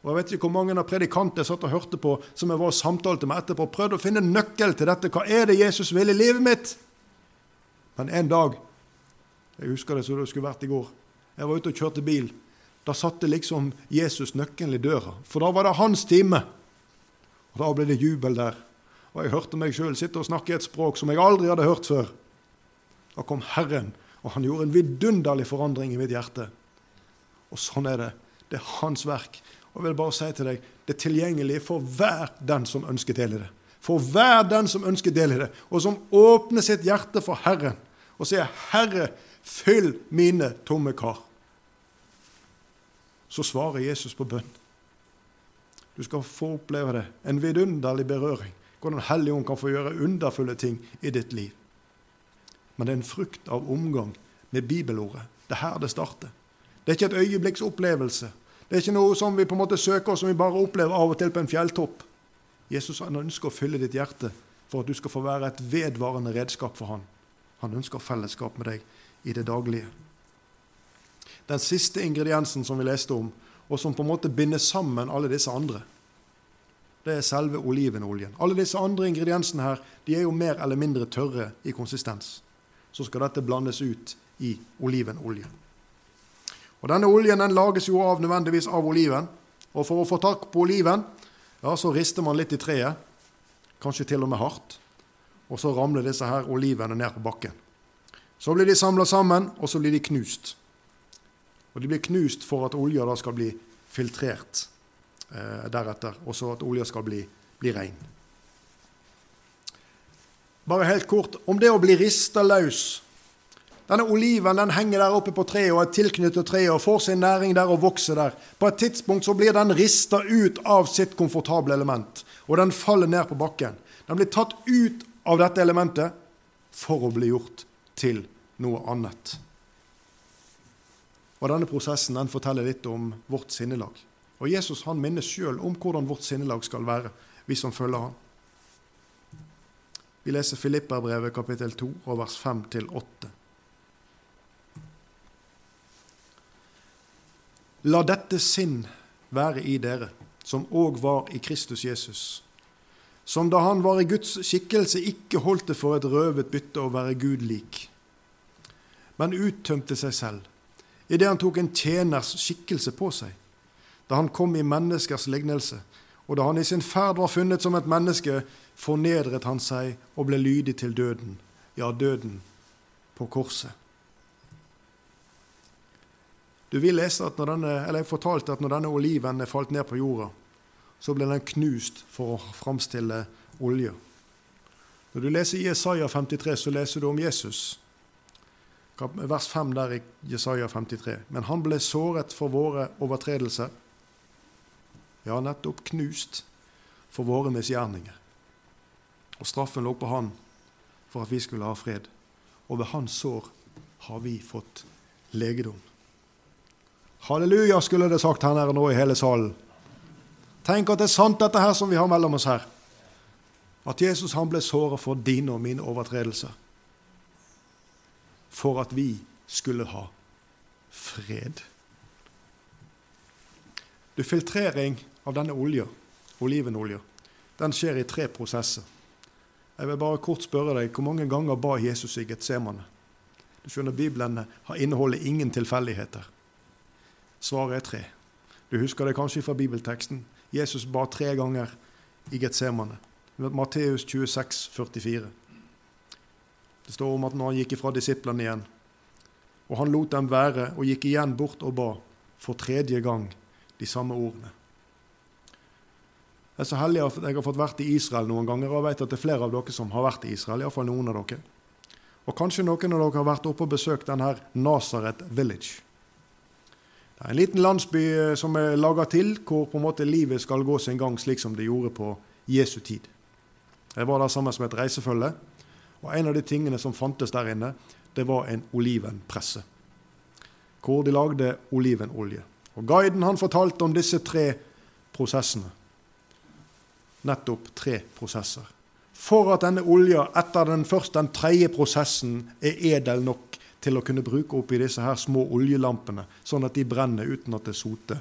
Og 0.00 0.10
jeg 0.10 0.16
vet 0.16 0.32
ikke 0.32 0.46
hvor 0.48 0.54
mange 0.54 0.74
av 0.78 0.86
predikantene 0.88 1.42
jeg 1.42 1.50
satt 1.50 1.64
og 1.68 1.74
hørte 1.74 1.98
på, 2.00 2.14
som 2.32 2.48
jeg 2.48 2.60
var 2.60 2.72
og 2.72 2.76
samtalte 2.76 3.28
med 3.28 3.42
etterpå, 3.42 3.66
prøvde 3.68 3.98
å 3.98 4.00
finne 4.00 4.22
nøkkel 4.24 4.72
til 4.76 4.88
dette. 4.88 5.10
Hva 5.12 5.26
er 5.28 5.50
det 5.50 5.58
Jesus 5.60 5.92
vil 5.92 6.12
i 6.12 6.16
livet 6.16 6.40
mitt? 6.44 6.72
Men 8.00 8.12
en 8.16 8.32
dag 8.32 8.58
Jeg 9.60 9.74
husker 9.74 9.98
det 9.98 10.06
som 10.06 10.16
det 10.16 10.24
skulle 10.30 10.46
vært 10.46 10.62
i 10.64 10.70
går. 10.70 10.86
Jeg 11.36 11.44
var 11.44 11.58
ute 11.60 11.68
og 11.68 11.76
kjørte 11.76 12.00
bil. 12.00 12.30
Da 12.88 12.94
satte 12.96 13.28
liksom 13.28 13.74
Jesus 13.92 14.32
nøkkelen 14.32 14.78
i 14.78 14.80
døra. 14.80 15.12
For 15.28 15.44
da 15.44 15.50
var 15.52 15.66
det 15.68 15.74
hans 15.76 16.06
time. 16.08 16.40
Og 17.52 17.60
da 17.60 17.68
ble 17.76 17.84
det 17.90 17.98
jubel 18.00 18.38
der. 18.38 18.56
Og 19.12 19.26
jeg 19.26 19.34
hørte 19.34 19.58
meg 19.60 19.74
sjøl 19.76 19.92
sitte 19.98 20.22
og 20.22 20.28
snakke 20.30 20.56
et 20.56 20.64
språk 20.64 20.96
som 20.96 21.12
jeg 21.12 21.20
aldri 21.20 21.50
hadde 21.50 21.66
hørt 21.66 21.90
før. 21.90 22.08
Da 23.18 23.26
kom 23.26 23.42
Herren, 23.52 23.92
og 24.24 24.32
han 24.36 24.46
gjorde 24.46 24.68
en 24.68 24.74
vidunderlig 24.74 25.48
forandring 25.50 25.92
i 25.92 26.00
mitt 26.00 26.14
hjerte. 26.14 26.48
Og 27.50 27.60
sånn 27.60 27.90
er 27.90 28.00
det. 28.00 28.10
Det 28.50 28.60
er 28.60 28.68
hans 28.80 29.04
verk. 29.06 29.42
Og 29.74 29.84
vil 29.84 29.96
bare 29.96 30.12
si 30.14 30.28
til 30.34 30.50
deg, 30.50 30.60
det 30.86 30.96
er 30.96 31.02
tilgjengelig 31.04 31.60
for 31.62 31.80
hver 31.80 32.32
den 32.46 32.66
som 32.66 32.86
ønsker 32.90 33.16
del 33.16 33.36
i 33.36 33.42
det. 33.42 33.50
For 33.80 34.02
hver 34.12 34.42
den 34.48 34.68
som 34.68 34.84
ønsker 34.84 35.14
del 35.14 35.36
i 35.36 35.40
det, 35.40 35.50
og 35.70 35.82
som 35.82 35.98
åpner 36.12 36.64
sitt 36.64 36.84
hjerte 36.84 37.22
for 37.24 37.38
Herren 37.46 37.78
og 38.20 38.28
sier, 38.28 38.44
'Herre, 38.72 39.08
fyll 39.42 39.94
mine 40.10 40.52
tomme 40.66 40.92
kar'. 40.92 41.22
Så 43.28 43.42
svarer 43.42 43.78
Jesus 43.78 44.14
på 44.14 44.24
bønn. 44.24 44.50
Du 45.96 46.02
skal 46.02 46.22
få 46.22 46.54
oppleve 46.54 46.92
det. 46.92 47.06
En 47.24 47.42
vidunderlig 47.42 48.06
berøring 48.06 48.52
Hvordan 48.80 49.02
Helligånd 49.04 49.44
kan 49.46 49.58
få 49.60 49.68
gjøre 49.68 49.98
underfulle 50.00 50.54
ting 50.56 50.78
i 51.02 51.10
ditt 51.12 51.32
liv. 51.36 51.50
Men 52.76 52.86
det 52.86 52.92
er 52.92 52.96
en 52.96 53.04
frukt 53.04 53.48
av 53.52 53.70
omgang 53.70 54.14
med 54.50 54.68
bibelordet. 54.68 55.26
Det 55.48 55.58
er 55.58 55.62
her 55.66 55.78
det 55.82 55.90
starter. 55.92 56.30
Det 56.84 56.92
er 56.92 56.96
ikke 56.96 57.10
et 57.10 57.26
øyeblikks 57.26 57.60
opplevelse. 57.60 58.30
Det 58.70 58.78
er 58.78 58.84
ikke 58.84 58.94
noe 58.94 59.16
som 59.18 59.34
vi 59.34 59.44
på 59.50 59.56
en 59.56 59.64
måte 59.64 59.76
søker, 59.80 60.14
som 60.14 60.28
vi 60.30 60.38
bare 60.38 60.54
opplever 60.54 60.94
av 60.94 61.10
og 61.10 61.18
til 61.18 61.32
på 61.34 61.42
en 61.42 61.50
fjelltopp. 61.50 62.04
Jesus 62.70 63.00
han 63.02 63.18
ønsker 63.18 63.50
å 63.50 63.54
fylle 63.54 63.80
ditt 63.82 63.96
hjerte 63.98 64.30
for 64.70 64.84
at 64.84 64.86
du 64.86 64.94
skal 64.94 65.10
få 65.10 65.24
være 65.24 65.48
et 65.50 65.62
vedvarende 65.72 66.30
redskap 66.36 66.76
for 66.78 66.92
han. 66.92 67.02
Han 67.64 67.74
ønsker 67.80 67.98
fellesskap 67.98 68.60
med 68.60 68.70
deg 68.70 69.26
i 69.26 69.34
det 69.34 69.42
daglige. 69.48 69.88
Den 71.50 71.58
siste 71.58 72.04
ingrediensen 72.06 72.62
som 72.64 72.78
vi 72.78 72.86
leste 72.86 73.16
om, 73.16 73.32
og 73.66 73.80
som 73.82 73.94
på 73.94 74.04
en 74.06 74.10
måte 74.12 74.30
binder 74.30 74.62
sammen 74.62 75.10
alle 75.10 75.30
disse 75.32 75.50
andre, 75.50 75.82
det 77.02 77.16
er 77.16 77.26
selve 77.26 77.58
olivenoljen. 77.58 78.36
Alle 78.38 78.54
disse 78.54 78.78
andre 78.78 79.08
ingrediensene 79.10 79.66
her, 79.66 79.82
de 80.06 80.14
er 80.14 80.22
jo 80.28 80.36
mer 80.36 80.60
eller 80.62 80.78
mindre 80.78 81.08
tørre 81.10 81.50
i 81.64 81.74
konsistens. 81.74 82.38
Så 82.92 83.06
skal 83.08 83.24
dette 83.24 83.42
blandes 83.42 83.82
ut 83.82 84.14
i 84.46 84.54
olivenolje. 84.78 85.48
Og 86.80 86.88
Denne 86.88 87.08
oljen 87.10 87.40
den 87.40 87.54
lages 87.54 87.88
jo 87.90 88.00
av 88.04 88.20
nødvendigvis 88.22 88.68
av 88.68 88.86
oliven. 88.86 89.28
Og 89.76 89.86
for 89.86 90.02
å 90.02 90.08
få 90.08 90.18
tak 90.22 90.48
på 90.52 90.64
oliven, 90.64 91.04
ja, 91.60 91.74
så 91.76 91.92
rister 91.92 92.24
man 92.24 92.38
litt 92.38 92.54
i 92.56 92.60
treet, 92.60 92.96
kanskje 93.80 94.08
til 94.12 94.24
og 94.24 94.32
med 94.32 94.40
hardt. 94.40 94.78
Og 95.50 95.60
så 95.60 95.72
ramler 95.76 96.06
disse 96.06 96.26
her 96.26 96.48
olivene 96.50 96.96
ned 96.96 97.12
på 97.14 97.22
bakken. 97.24 97.52
Så 98.40 98.54
blir 98.56 98.66
de 98.66 98.76
samla 98.78 99.04
sammen, 99.04 99.50
og 99.60 99.68
så 99.68 99.80
blir 99.82 99.92
de 99.92 100.00
knust. 100.00 100.54
Og 101.74 101.82
de 101.82 101.90
blir 101.90 102.00
knust 102.02 102.46
for 102.46 102.64
at 102.66 102.76
olja 102.78 103.04
da 103.06 103.16
skal 103.18 103.36
bli 103.36 103.50
filtrert 103.90 104.64
eh, 105.34 105.66
deretter, 105.70 106.16
og 106.24 106.34
så 106.36 106.54
at 106.54 106.64
olja 106.66 106.86
skal 106.88 107.04
bli, 107.06 107.20
bli 107.60 107.74
rein. 107.76 107.98
Bare 110.70 110.88
helt 110.88 111.08
kort 111.10 111.36
om 111.50 111.58
det 111.60 111.70
å 111.70 111.80
bli 111.82 111.96
rista 111.98 112.42
løs. 112.46 113.02
Denne 113.90 114.06
oliven 114.06 114.54
den 114.56 114.70
henger 114.70 115.02
der 115.02 115.14
oppe 115.16 115.32
på 115.34 115.42
treet 115.50 115.72
og 115.74 115.80
er 115.82 115.88
tilknyttet 115.90 116.46
treet 116.46 116.70
og 116.70 116.82
får 116.84 117.00
sin 117.08 117.22
næring 117.24 117.56
der 117.58 117.70
og 117.72 117.80
vokser 117.82 118.14
der. 118.14 118.36
På 118.58 118.68
et 118.70 118.78
tidspunkt 118.78 119.26
så 119.26 119.34
blir 119.34 119.50
den 119.56 119.74
rista 119.74 120.20
ut 120.22 120.60
av 120.62 120.86
sitt 120.86 121.16
komfortable 121.18 121.74
element, 121.74 122.22
og 122.46 122.60
den 122.60 122.70
faller 122.70 123.10
ned 123.10 123.26
på 123.26 123.38
bakken. 123.40 123.74
Den 124.06 124.20
blir 124.20 124.30
tatt 124.30 124.54
ut 124.68 125.02
av 125.26 125.40
dette 125.42 125.62
elementet 125.62 126.14
for 126.70 127.02
å 127.02 127.10
bli 127.14 127.32
gjort 127.32 127.64
til 127.98 128.22
noe 128.62 128.84
annet. 128.92 129.34
Og 131.40 131.50
Denne 131.50 131.66
prosessen 131.66 132.14
den 132.20 132.30
forteller 132.30 132.68
litt 132.68 132.86
om 132.86 133.10
vårt 133.26 133.50
sinnelag. 133.50 133.98
Og 134.38 134.48
Jesus 134.52 134.84
han 134.86 135.02
minner 135.02 135.24
sjøl 135.24 135.58
om 135.58 135.74
hvordan 135.74 136.06
vårt 136.06 136.22
sinnelag 136.24 136.62
skal 136.64 136.86
være, 136.86 137.10
vi 137.48 137.58
som 137.58 137.74
følger 137.74 138.06
ham. 138.06 138.14
Vi 140.22 140.30
leser 140.30 140.60
Filipperbrevet 140.60 141.34
kapittel 141.34 141.74
2 141.74 141.90
og 142.04 142.22
vers 142.22 142.38
5-8. 142.38 143.34
La 147.88 148.02
dette 148.04 148.36
sinn 148.36 148.82
være 149.32 149.62
i 149.64 149.78
dere, 149.80 150.10
som 150.44 150.66
òg 150.68 150.98
var 151.00 151.30
i 151.32 151.38
Kristus 151.40 151.84
Jesus, 151.86 152.42
som 153.24 153.48
da 153.48 153.62
han 153.64 153.80
var 153.80 154.02
i 154.02 154.04
Guds 154.04 154.34
skikkelse, 154.44 155.00
ikke 155.00 155.40
holdt 155.40 155.70
det 155.70 155.78
for 155.80 155.96
et 155.96 156.04
røvet 156.04 156.50
bytte 156.52 156.82
å 156.82 156.90
være 156.92 157.16
Gud 157.16 157.40
lik, 157.46 157.86
men 159.16 159.32
uttømte 159.32 159.96
seg 159.96 160.12
selv, 160.12 160.44
idet 161.08 161.30
han 161.30 161.40
tok 161.40 161.62
en 161.62 161.72
tjeners 161.72 162.34
skikkelse 162.42 162.92
på 162.98 163.08
seg, 163.16 163.32
da 164.12 164.20
han 164.20 164.28
kom 164.28 164.58
i 164.60 164.66
menneskers 164.66 165.30
lignelse, 165.32 165.80
og 166.28 166.36
da 166.36 166.50
han 166.50 166.60
i 166.60 166.66
sin 166.68 166.84
ferd 166.84 167.16
var 167.16 167.32
funnet 167.32 167.64
som 167.64 167.78
et 167.78 167.88
menneske, 167.88 168.42
fornedret 168.76 169.48
han 169.48 169.60
seg 169.62 169.96
og 170.20 170.28
ble 170.28 170.36
lydig 170.36 170.76
til 170.82 170.92
døden, 170.92 171.38
ja, 171.80 171.88
døden 171.96 172.42
på 173.16 173.24
korset. 173.24 173.72
Du 176.70 176.78
vil 176.78 176.94
lese 176.94 177.26
at 177.26 177.38
når 177.38 177.54
denne, 177.54 177.72
eller 177.88 178.04
Jeg 178.04 178.06
fortalte 178.06 178.52
at 178.52 178.60
når 178.62 178.76
denne 178.76 178.88
oliven 178.88 179.46
falt 179.46 179.72
ned 179.74 179.84
på 179.84 179.98
jorda, 179.98 180.30
så 181.00 181.14
ble 181.16 181.26
den 181.26 181.42
knust 181.54 182.04
for 182.12 182.36
å 182.36 182.42
framstille 182.54 183.24
olje. 183.60 183.92
Når 185.12 185.24
du 185.24 185.30
leser 185.30 185.64
Jesaja 185.64 186.06
53, 186.08 186.56
så 186.56 186.70
leser 186.70 187.00
du 187.02 187.08
om 187.08 187.18
Jesus. 187.18 187.80
Vers 189.00 189.48
5 189.48 189.72
der 189.74 189.96
i 189.96 190.00
Jesaja 190.28 190.68
53. 190.68 191.16
Men 191.28 191.48
han 191.48 191.64
ble 191.64 191.80
såret 191.82 192.34
for 192.36 192.52
våre 192.52 192.90
overtredelser. 193.02 193.72
Ja, 195.26 195.40
nettopp 195.40 195.82
knust 195.90 196.44
for 197.10 197.26
våre 197.26 197.50
misgjerninger. 197.50 198.14
Og 199.40 199.48
straffen 199.48 199.88
lå 199.88 199.96
på 199.98 200.12
han 200.12 200.30
for 201.10 201.24
at 201.24 201.32
vi 201.32 201.40
skulle 201.42 201.66
ha 201.66 201.74
fred. 201.74 202.06
Og 202.68 202.78
ved 202.78 202.92
hans 202.92 203.18
sår 203.24 203.48
har 204.06 204.20
vi 204.22 204.38
fått 204.38 204.84
legedom. 205.32 205.80
Halleluja, 207.20 207.80
skulle 207.80 208.08
det 208.08 208.18
sagt 208.18 208.42
her 208.42 208.54
nede 208.54 208.72
nå 208.74 208.90
i 208.90 208.96
hele 208.96 209.14
salen. 209.14 209.52
Tenk 210.64 210.90
at 210.92 211.00
det 211.00 211.08
er 211.08 211.12
sant, 211.12 211.40
dette 211.40 211.60
her 211.60 211.72
som 211.76 211.90
vi 211.90 211.98
har 211.98 212.08
mellom 212.08 212.36
oss 212.36 212.48
her. 212.48 212.64
At 213.88 214.00
Jesus 214.00 214.36
han 214.36 214.48
ble 214.48 214.60
såret 214.64 215.00
for 215.00 215.16
dine 215.16 215.52
og 215.52 215.60
mine 215.60 215.84
overtredelser. 215.84 216.52
For 218.50 218.80
at 218.82 218.92
vi 218.96 219.14
skulle 219.50 219.86
ha 219.88 220.06
fred. 220.90 221.62
Du, 224.16 224.24
Filtrering 224.24 224.98
av 225.24 225.36
denne 225.36 225.52
olja, 225.56 225.86
olivenolja, 226.40 226.98
den 227.60 227.72
skjer 227.76 228.00
i 228.00 228.08
tre 228.08 228.28
prosesser. 228.32 228.84
Jeg 229.80 229.88
vil 229.88 230.00
bare 230.00 230.20
kort 230.20 230.44
spørre 230.44 230.74
deg, 230.76 230.90
Hvor 230.92 231.04
mange 231.04 231.28
ganger 231.28 231.56
ba 231.56 231.78
Jesus 231.80 232.18
i 232.20 232.26
Getsemane? 232.28 232.84
Du 233.64 233.70
skjønner, 233.70 233.92
Bibelen 233.92 234.44
inneholder 234.76 235.26
ingen 235.26 235.50
tilfeldigheter. 235.50 236.26
Svaret 237.40 237.76
er 237.76 237.86
tre. 237.86 238.02
Du 238.70 238.78
husker 238.78 239.08
det 239.08 239.16
kanskje 239.16 239.42
fra 239.42 239.56
bibelteksten. 239.56 240.24
Jesus 240.52 240.84
ba 240.84 241.06
tre 241.10 241.32
ganger 241.38 241.72
i 242.30 242.38
Getsemane. 242.38 242.98
Matteus 243.38 244.04
26, 244.04 244.68
44. 244.76 245.26
Det 246.86 246.94
står 246.94 247.14
om 247.14 247.24
at 247.24 247.34
når 247.34 247.50
han 247.50 247.58
gikk 247.62 247.74
ifra 247.76 247.92
disiplene 247.94 248.44
igjen, 248.44 248.62
og 249.70 249.78
han 249.78 249.92
lot 249.92 250.10
dem 250.12 250.28
være 250.30 250.72
og 250.76 250.86
gikk 250.86 251.06
igjen 251.06 251.36
bort 251.38 251.62
og 251.62 251.76
ba 251.78 251.90
for 252.42 252.58
tredje 252.58 253.00
gang 253.00 253.28
de 253.78 253.86
samme 253.86 254.16
ordene. 254.16 254.50
Jeg 256.56 256.66
er 256.66 256.68
så 256.68 256.80
heldig 256.80 257.04
at 257.06 257.20
jeg 257.24 257.36
har 257.38 257.44
fått 257.46 257.60
vært 257.60 257.78
i 257.80 257.92
Israel 257.94 258.26
noen 258.28 258.48
ganger, 258.48 258.68
og 258.68 258.82
jeg 258.82 258.88
vet 258.90 259.04
at 259.06 259.12
det 259.12 259.16
er 259.16 259.22
flere 259.22 259.46
av 259.46 259.54
dere 259.54 259.72
som 259.72 259.92
har 259.94 260.04
vært 260.04 260.26
i 260.28 260.34
Israel. 260.34 260.60
Iallfall 260.60 260.90
noen 260.90 261.08
av 261.08 261.22
dere. 261.22 261.40
Og 262.28 262.36
kanskje 262.36 262.66
noen 262.66 262.92
av 262.92 263.00
dere 263.00 263.22
har 263.22 263.28
vært 263.30 263.46
oppe 263.48 263.64
og 263.64 263.72
besøkt 263.72 264.10
denne 264.10 264.34
Nazareth 264.52 265.24
Village. 265.32 265.80
Det 267.20 267.26
er 267.26 267.34
en 267.34 267.36
liten 267.36 267.60
landsby 267.60 268.02
eh, 268.16 268.34
som 268.34 268.56
er 268.56 268.78
laga 268.80 269.04
til, 269.04 269.34
hvor 269.44 269.66
på 269.68 269.76
en 269.76 269.84
måte 269.84 270.06
livet 270.08 270.40
skal 270.40 270.64
gå 270.64 270.78
sin 270.80 270.98
gang 270.98 271.18
slik 271.20 271.40
som 271.40 271.52
det 271.56 271.66
gjorde 271.68 271.92
på 271.92 272.14
Jesu 272.48 272.80
tid. 272.80 273.04
Jeg 273.96 274.08
var 274.08 274.18
der 274.18 274.28
sammen 274.28 274.54
med 274.58 274.72
et 274.72 274.78
reisefølge, 274.78 275.32
og 276.00 276.14
en 276.16 276.30
av 276.30 276.34
de 276.34 276.42
tingene 276.42 276.78
som 276.78 276.96
fantes 276.96 277.30
der 277.30 277.52
inne, 277.52 277.74
det 278.16 278.24
var 278.26 278.48
en 278.48 278.62
olivenpresse. 278.72 279.62
Hvor 280.80 281.04
de 281.04 281.12
lagde 281.12 281.56
olivenolje. 281.76 282.40
Og 282.74 282.86
Guiden 282.86 283.22
han 283.22 283.38
fortalte 283.38 283.84
om 283.84 283.92
disse 283.92 284.18
tre 284.24 284.54
prosessene 285.12 285.68
nettopp 287.26 287.72
tre 287.76 288.00
prosesser. 288.16 288.64
For 289.20 289.52
at 289.52 289.64
denne 289.66 289.84
olja 289.84 290.24
etter 290.40 290.68
den 290.70 290.86
første, 290.88 291.18
den 291.18 291.32
tredje 291.36 291.68
prosessen 291.72 292.38
er 292.64 292.78
edel 292.94 293.24
nok 293.24 293.49
til 293.80 293.96
å 293.96 294.04
kunne 294.04 294.24
bruke 294.24 294.58
oppi 294.58 294.78
disse 294.80 295.02
her 295.02 295.16
små 295.16 295.46
oljelampene, 295.56 296.26
sånn 296.44 296.66
at 296.68 296.76
de 296.76 296.84
brenner 296.84 297.28
uten 297.28 297.56
at 297.56 297.68
det 297.68 297.76
soter. 297.76 298.20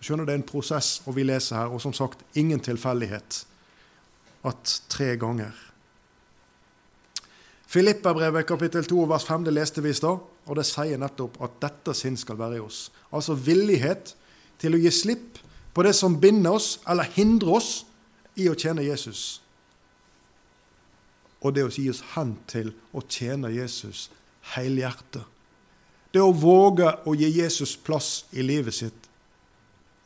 Skjønner 0.00 0.26
Det 0.26 0.34
er 0.36 0.38
en 0.38 0.46
prosess, 0.46 1.02
og 1.06 1.16
vi 1.16 1.24
leser 1.26 1.56
her, 1.56 1.72
og 1.74 1.82
som 1.82 1.92
sagt 1.92 2.22
ingen 2.38 2.60
tilfeldighet, 2.60 3.44
at 4.46 4.82
tre 4.88 5.16
ganger. 5.18 5.54
Filipperbrevet 7.68 8.46
kapittel 8.46 8.86
2 8.88 9.02
vers 9.10 9.26
5 9.28 9.44
det 9.44 9.52
leste 9.52 9.82
vi 9.84 9.90
i 9.90 9.96
stad, 9.98 10.22
og 10.46 10.56
det 10.56 10.64
sier 10.64 11.00
nettopp 11.00 11.36
at 11.44 11.58
dette 11.60 11.92
sinn 11.98 12.16
skal 12.16 12.38
være 12.38 12.56
i 12.56 12.62
oss. 12.64 12.86
Altså 13.12 13.34
villighet 13.34 14.14
til 14.62 14.74
å 14.74 14.80
gi 14.80 14.92
slipp 14.94 15.42
på 15.74 15.84
det 15.84 15.92
som 15.98 16.16
binder 16.20 16.56
oss 16.56 16.78
eller 16.88 17.10
hindrer 17.18 17.58
oss 17.58 17.72
i 18.40 18.48
å 18.48 18.56
tjene 18.56 18.86
Jesus. 18.86 19.42
Og 21.42 21.54
det 21.54 21.64
å 21.66 21.70
gi 21.70 21.88
oss 21.90 22.02
hen 22.14 22.34
til 22.50 22.72
å 22.92 23.02
tjene 23.06 23.50
Jesus 23.54 24.08
helhjertet. 24.54 25.22
Det 26.12 26.22
å 26.24 26.32
våge 26.32 26.88
å 27.06 27.14
gi 27.14 27.28
Jesus 27.30 27.76
plass 27.76 28.24
i 28.32 28.42
livet 28.42 28.74
sitt 28.74 29.08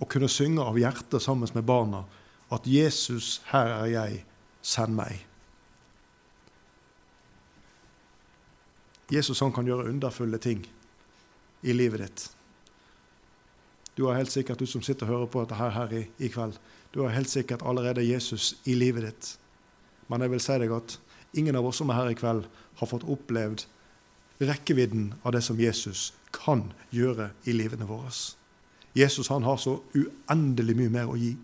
og 0.03 0.09
kunne 0.11 0.29
synge 0.29 0.65
av 0.67 0.79
hjertet 0.81 1.23
sammen 1.23 1.49
med 1.55 1.65
barna 1.65 2.03
at 2.53 2.67
'Jesus, 2.67 3.41
her 3.47 3.67
er 3.67 3.87
jeg, 3.87 4.25
send 4.63 4.99
meg'. 4.99 5.25
Jesus 9.13 9.41
han 9.41 9.53
kan 9.53 9.67
gjøre 9.67 9.89
underfulle 9.89 10.39
ting 10.39 10.67
i 11.63 11.73
livet 11.73 12.01
ditt. 12.01 12.31
Du 13.97 14.07
har 14.07 14.17
helt 14.17 14.33
sikkert, 14.33 14.59
du 14.59 14.67
som 14.67 14.83
sitter 14.83 15.07
og 15.07 15.13
hører 15.13 15.27
på 15.27 15.41
dette 15.41 15.55
her, 15.55 15.71
her 15.71 15.93
i, 15.93 16.03
i, 16.19 16.29
kveld, 16.29 16.57
du 16.95 17.03
har 17.03 17.13
helt 17.13 17.31
sikkert 17.31 17.63
allerede 17.63 18.05
Jesus 18.05 18.55
i 18.65 18.75
livet 18.75 19.05
ditt. 19.05 19.39
Men 20.09 20.25
jeg 20.25 20.33
vil 20.33 20.41
si 20.41 20.59
deg 20.59 20.73
at 20.73 20.99
ingen 21.33 21.57
av 21.57 21.67
oss 21.67 21.81
som 21.81 21.91
er 21.91 22.01
her 22.01 22.13
i 22.13 22.19
kveld, 22.19 22.47
har 22.81 22.89
fått 22.89 23.07
opplevd 23.09 23.67
rekkevidden 24.43 25.13
av 25.23 25.33
det 25.37 25.43
som 25.47 25.61
Jesus 25.61 26.11
kan 26.35 26.71
gjøre 26.91 27.31
i 27.45 27.55
livene 27.55 27.87
våre. 27.87 28.11
Jesus 28.97 29.31
han 29.33 29.47
har 29.47 29.57
så 29.61 29.79
uendelig 29.95 30.77
mye 30.77 30.93
mer 30.93 31.13
å 31.13 31.19
gi. 31.19 31.35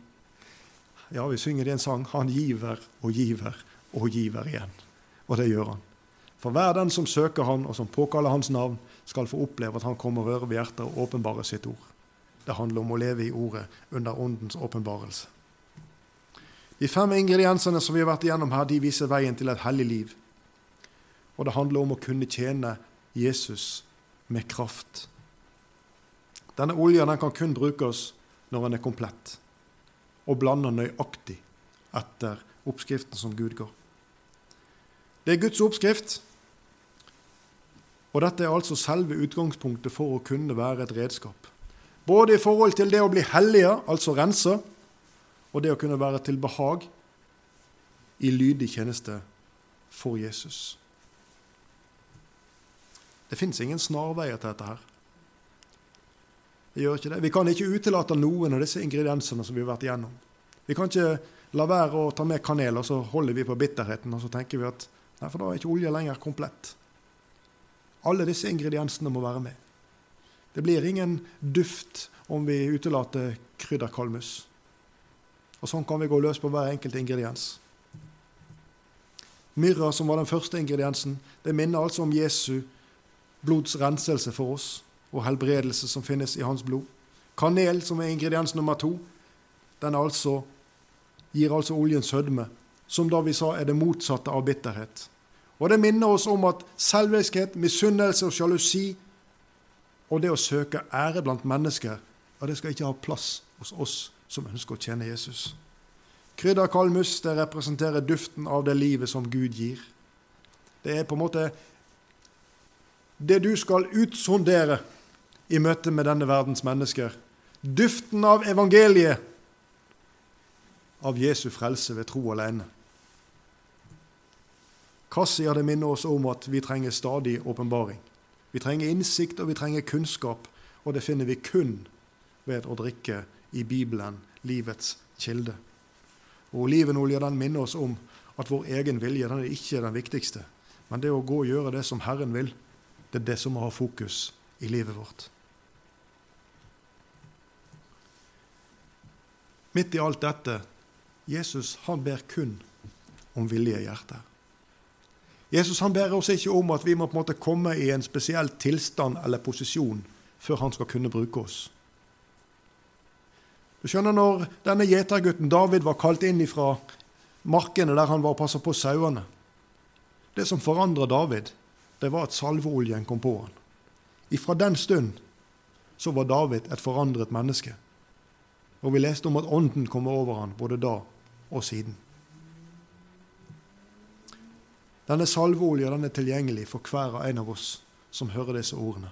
Ja, 1.14 1.24
vi 1.28 1.38
synger 1.40 1.68
i 1.68 1.72
en 1.72 1.80
sang 1.80 2.04
han 2.12 2.28
giver 2.28 2.80
og 3.00 3.12
giver 3.16 3.56
og 3.96 4.10
giver 4.12 4.48
igjen. 4.48 4.72
Og 5.28 5.38
det 5.40 5.48
gjør 5.48 5.72
han. 5.74 5.84
For 6.38 6.54
hver 6.54 6.74
den 6.76 6.90
som 6.90 7.06
søker 7.06 7.48
han, 7.48 7.64
og 7.66 7.74
som 7.76 7.88
påkaller 7.90 8.30
hans 8.30 8.50
navn, 8.50 8.76
skal 9.08 9.26
få 9.26 9.40
oppleve 9.46 9.80
at 9.80 9.86
han 9.88 9.96
kommer 9.98 10.22
og 10.22 10.28
rører 10.28 10.46
ved 10.50 10.60
hjertet 10.60 10.84
og 10.84 11.00
åpenbarer 11.08 11.46
sitt 11.46 11.66
ord. 11.66 11.88
Det 12.46 12.56
handler 12.56 12.84
om 12.84 12.92
å 12.94 13.00
leve 13.00 13.26
i 13.26 13.32
Ordet 13.34 13.66
under 13.90 14.20
Åndens 14.20 14.56
åpenbarelse. 14.56 15.26
De 16.78 16.88
fem 16.88 17.12
ingrediensene 17.16 17.80
som 17.82 17.96
vi 17.96 18.04
har 18.04 18.10
vært 18.10 18.28
igjennom 18.28 18.52
her, 18.54 18.66
de 18.70 18.78
viser 18.82 19.10
veien 19.10 19.34
til 19.36 19.50
et 19.50 19.64
hellig 19.64 19.86
liv. 19.86 20.14
Og 21.38 21.46
det 21.46 21.54
handler 21.56 21.82
om 21.82 21.94
å 21.94 22.00
kunne 22.02 22.28
tjene 22.30 22.76
Jesus 23.18 23.82
med 24.30 24.46
kraft. 24.50 25.08
Denne 26.58 26.76
olja 26.78 27.06
den 27.06 27.18
kan 27.18 27.34
kun 27.34 27.54
brukes 27.54 28.12
når 28.50 28.64
den 28.64 28.78
er 28.78 28.82
komplett, 28.82 29.34
og 30.26 30.38
blander 30.40 30.74
nøyaktig 30.74 31.38
etter 31.98 32.40
oppskriften 32.68 33.18
som 33.18 33.34
Gud 33.36 33.54
går. 33.58 33.70
Det 35.26 35.34
er 35.34 35.42
Guds 35.42 35.60
oppskrift, 35.60 36.18
og 38.14 38.24
dette 38.24 38.46
er 38.46 38.54
altså 38.54 38.76
selve 38.78 39.18
utgangspunktet 39.20 39.92
for 39.92 40.16
å 40.16 40.24
kunne 40.24 40.56
være 40.56 40.86
et 40.86 40.94
redskap. 40.96 41.50
Både 42.08 42.34
i 42.34 42.40
forhold 42.40 42.72
til 42.78 42.90
det 42.90 43.02
å 43.04 43.10
bli 43.12 43.22
hellige, 43.34 43.74
altså 43.86 44.14
rense, 44.16 44.56
og 45.52 45.64
det 45.64 45.72
å 45.72 45.78
kunne 45.80 45.98
være 46.00 46.20
til 46.26 46.40
behag 46.40 46.84
i 48.18 48.30
lydig 48.34 48.68
tjeneste 48.74 49.20
for 49.90 50.18
Jesus. 50.18 50.76
Det 53.28 53.36
fins 53.36 53.60
ingen 53.60 53.80
snarveier 53.80 54.40
til 54.40 54.50
dette 54.50 54.68
her. 54.68 54.84
Det 56.74 56.84
gjør 56.84 56.98
ikke 57.00 57.12
det. 57.12 57.20
Vi 57.24 57.32
kan 57.34 57.50
ikke 57.50 57.68
utelate 57.74 58.16
noen 58.16 58.56
av 58.56 58.62
disse 58.62 58.82
ingrediensene 58.84 59.44
som 59.44 59.56
vi 59.56 59.64
har 59.64 59.72
vært 59.72 59.86
igjennom. 59.88 60.12
Vi 60.68 60.76
kan 60.76 60.90
ikke 60.90 61.18
la 61.58 61.64
være 61.68 62.00
å 62.00 62.12
ta 62.12 62.26
med 62.28 62.42
kanel, 62.44 62.80
og 62.80 62.86
så 62.86 63.00
holder 63.12 63.36
vi 63.36 63.46
på 63.48 63.56
bitterheten, 63.58 64.12
og 64.14 64.20
så 64.22 64.30
tenker 64.32 64.60
vi 64.60 64.68
at 64.68 64.84
nei, 65.20 65.30
for 65.30 65.40
da 65.40 65.48
er 65.48 65.60
ikke 65.60 65.72
olja 65.72 65.92
lenger 65.92 66.20
komplett. 66.22 66.74
Alle 68.08 68.26
disse 68.28 68.50
ingrediensene 68.52 69.10
må 69.12 69.22
være 69.24 69.42
med. 69.48 69.64
Det 70.54 70.64
blir 70.64 70.84
ingen 70.84 71.18
duft 71.40 72.08
om 72.32 72.46
vi 72.48 72.60
utelater 72.70 73.36
krydderkalmus. 73.60 74.48
Og 75.62 75.70
sånn 75.70 75.86
kan 75.86 76.00
vi 76.00 76.10
gå 76.10 76.18
løs 76.22 76.38
på 76.38 76.50
hver 76.52 76.70
enkelt 76.70 76.94
ingrediens. 76.98 77.56
Myrra, 79.58 79.90
som 79.92 80.06
var 80.06 80.20
den 80.20 80.28
første 80.30 80.58
ingrediensen, 80.58 81.16
det 81.44 81.54
minner 81.54 81.82
altså 81.82 82.04
om 82.04 82.12
Jesu 82.14 82.60
blods 83.42 83.74
renselse 83.80 84.32
for 84.34 84.54
oss 84.54 84.68
og 85.10 85.24
helbredelse 85.26 85.88
som 85.90 86.04
finnes 86.06 86.36
i 86.38 86.44
hans 86.46 86.62
blod. 86.62 86.84
Kanel, 87.38 87.82
som 87.82 87.98
er 88.00 88.12
ingrediens 88.12 88.54
nummer 88.54 88.78
to, 88.78 88.98
den 89.82 89.94
altså, 89.94 90.42
gir 91.34 91.54
altså 91.54 91.74
oljen 91.74 92.02
sødme, 92.02 92.46
som 92.86 93.10
da 93.10 93.20
vi 93.22 93.34
sa 93.34 93.52
er 93.58 93.66
det 93.66 93.76
motsatte 93.76 94.30
av 94.30 94.44
bitterhet. 94.46 95.08
Og 95.58 95.70
det 95.70 95.80
minner 95.80 96.14
oss 96.14 96.26
om 96.30 96.44
at 96.46 96.62
selviskhet, 96.78 97.56
misunnelse 97.58 98.26
og 98.26 98.34
sjalusi 98.34 98.92
og 100.10 100.22
det 100.22 100.30
å 100.30 100.38
søke 100.38 100.84
ære 100.94 101.22
blant 101.22 101.44
mennesker, 101.44 101.98
ja, 102.38 102.46
det 102.46 102.56
skal 102.58 102.70
ikke 102.70 102.86
ha 102.86 102.94
plass 102.94 103.40
hos 103.58 103.74
oss 103.74 103.96
som 104.28 104.46
ønsker 104.46 104.76
å 104.76 104.82
tjene 104.82 105.08
Jesus. 105.08 105.52
Krydderkalmus 106.38 107.16
det 107.24 107.34
representerer 107.40 108.04
duften 108.04 108.46
av 108.46 108.62
det 108.68 108.76
livet 108.78 109.10
som 109.10 109.26
Gud 109.26 109.56
gir. 109.58 109.80
Det 110.84 111.00
er 111.00 111.08
på 111.08 111.16
en 111.16 111.24
måte 111.24 111.48
det 113.18 113.40
du 113.42 113.50
skal 113.58 113.88
utsondere 113.90 114.78
i 115.50 115.58
møte 115.58 115.90
med 115.90 116.06
denne 116.06 116.28
verdens 116.28 116.62
mennesker. 116.62 117.16
Duften 117.62 118.22
av 118.24 118.46
evangeliet, 118.46 119.24
av 121.02 121.18
Jesu 121.18 121.48
frelse 121.54 121.94
ved 121.94 122.08
tro 122.10 122.24
alene. 122.34 122.64
Kassia 125.14 125.54
det 125.54 125.64
minner 125.66 125.94
oss 125.94 126.04
om 126.04 126.26
at 126.30 126.48
vi 126.50 126.60
trenger 126.62 126.90
stadig 126.94 127.38
åpenbaring. 127.46 127.98
Vi 128.52 128.62
trenger 128.62 128.90
innsikt 128.90 129.40
og 129.40 129.50
vi 129.50 129.56
trenger 129.58 129.86
kunnskap, 129.86 130.48
og 130.84 130.94
det 130.94 131.02
finner 131.02 131.28
vi 131.28 131.38
kun 131.38 131.86
ved 132.48 132.66
å 132.66 132.76
drikke 132.78 133.22
i 133.52 133.64
Bibelen, 133.64 134.18
livets 134.42 134.96
kilde. 135.18 135.54
Og 136.52 136.66
Olivenolje 136.66 137.20
den 137.20 137.38
minner 137.38 137.64
oss 137.64 137.74
om 137.74 137.96
at 138.38 138.50
vår 138.50 138.68
egen 138.78 139.00
vilje 139.02 139.28
den 139.28 139.42
er 139.42 139.50
ikke 139.52 139.82
den 139.82 139.96
viktigste, 139.96 140.44
men 140.88 141.02
det 141.02 141.10
å 141.12 141.24
gå 141.24 141.42
og 141.42 141.50
gjøre 141.50 141.74
det 141.76 141.84
som 141.84 142.00
Herren 142.04 142.32
vil, 142.34 142.52
det 143.12 143.22
er 143.22 143.26
det 143.32 143.38
som 143.40 143.56
må 143.56 143.64
ha 143.64 143.72
fokus 143.72 144.32
i 144.60 144.70
livet 144.70 144.96
vårt. 144.96 145.28
Midt 149.76 149.94
i 149.94 150.00
alt 150.02 150.20
dette 150.24 150.60
Jesus 151.28 151.76
han 151.84 152.00
ber 152.02 152.22
kun 152.28 152.56
om 153.36 153.48
villige 153.50 153.82
hjerter. 153.84 154.22
Jesus 155.52 155.80
han 155.80 155.92
ber 155.92 156.12
oss 156.16 156.28
ikke 156.32 156.52
om 156.52 156.72
at 156.74 156.84
vi 156.84 156.96
må 156.96 157.06
på 157.06 157.16
en 157.16 157.20
måte 157.22 157.36
komme 157.40 157.74
i 157.76 157.90
en 157.92 158.04
spesiell 158.04 158.50
tilstand 158.60 159.20
eller 159.24 159.40
posisjon 159.44 160.00
før 160.40 160.64
han 160.64 160.74
skal 160.74 160.88
kunne 160.88 161.12
bruke 161.12 161.44
oss. 161.44 161.68
Du 163.82 163.88
skjønner 163.88 164.12
Når 164.12 164.46
denne 164.66 164.86
gjetergutten 164.88 165.50
David 165.52 165.86
var 165.86 165.98
kalt 166.00 166.24
inn 166.26 166.42
fra 166.50 166.74
markene 167.48 167.94
der 167.94 168.10
han 168.10 168.24
var 168.24 168.34
og 168.34 168.40
passa 168.40 168.58
på 168.62 168.74
sauene 168.74 169.24
Det 170.36 170.46
som 170.46 170.60
forandra 170.62 171.06
David, 171.06 171.50
det 172.00 172.10
var 172.14 172.28
at 172.28 172.34
salveoljen 172.34 173.04
kom 173.04 173.18
på 173.18 173.32
han. 173.40 173.54
Ifra 174.30 174.54
den 174.54 174.76
stund 174.76 175.18
så 175.98 176.12
var 176.14 176.28
David 176.30 176.68
et 176.70 176.80
forandret 176.80 177.32
menneske. 177.34 177.72
Og 178.86 178.94
vi 178.94 179.00
leste 179.02 179.26
om 179.26 179.38
at 179.40 179.48
ånden 179.50 179.88
kom 179.90 180.06
over 180.06 180.38
han 180.38 180.52
både 180.58 180.78
da 180.78 181.00
og 181.50 181.64
siden. 181.64 181.96
Denne 185.08 185.26
salveolja 185.26 185.90
den 185.90 186.04
er 186.04 186.12
tilgjengelig 186.14 186.68
for 186.68 186.84
hver 186.84 187.16
og 187.16 187.24
en 187.24 187.42
av 187.42 187.50
oss 187.50 187.80
som 188.14 188.30
hører 188.30 188.60
disse 188.60 188.76
ordene. 188.76 189.10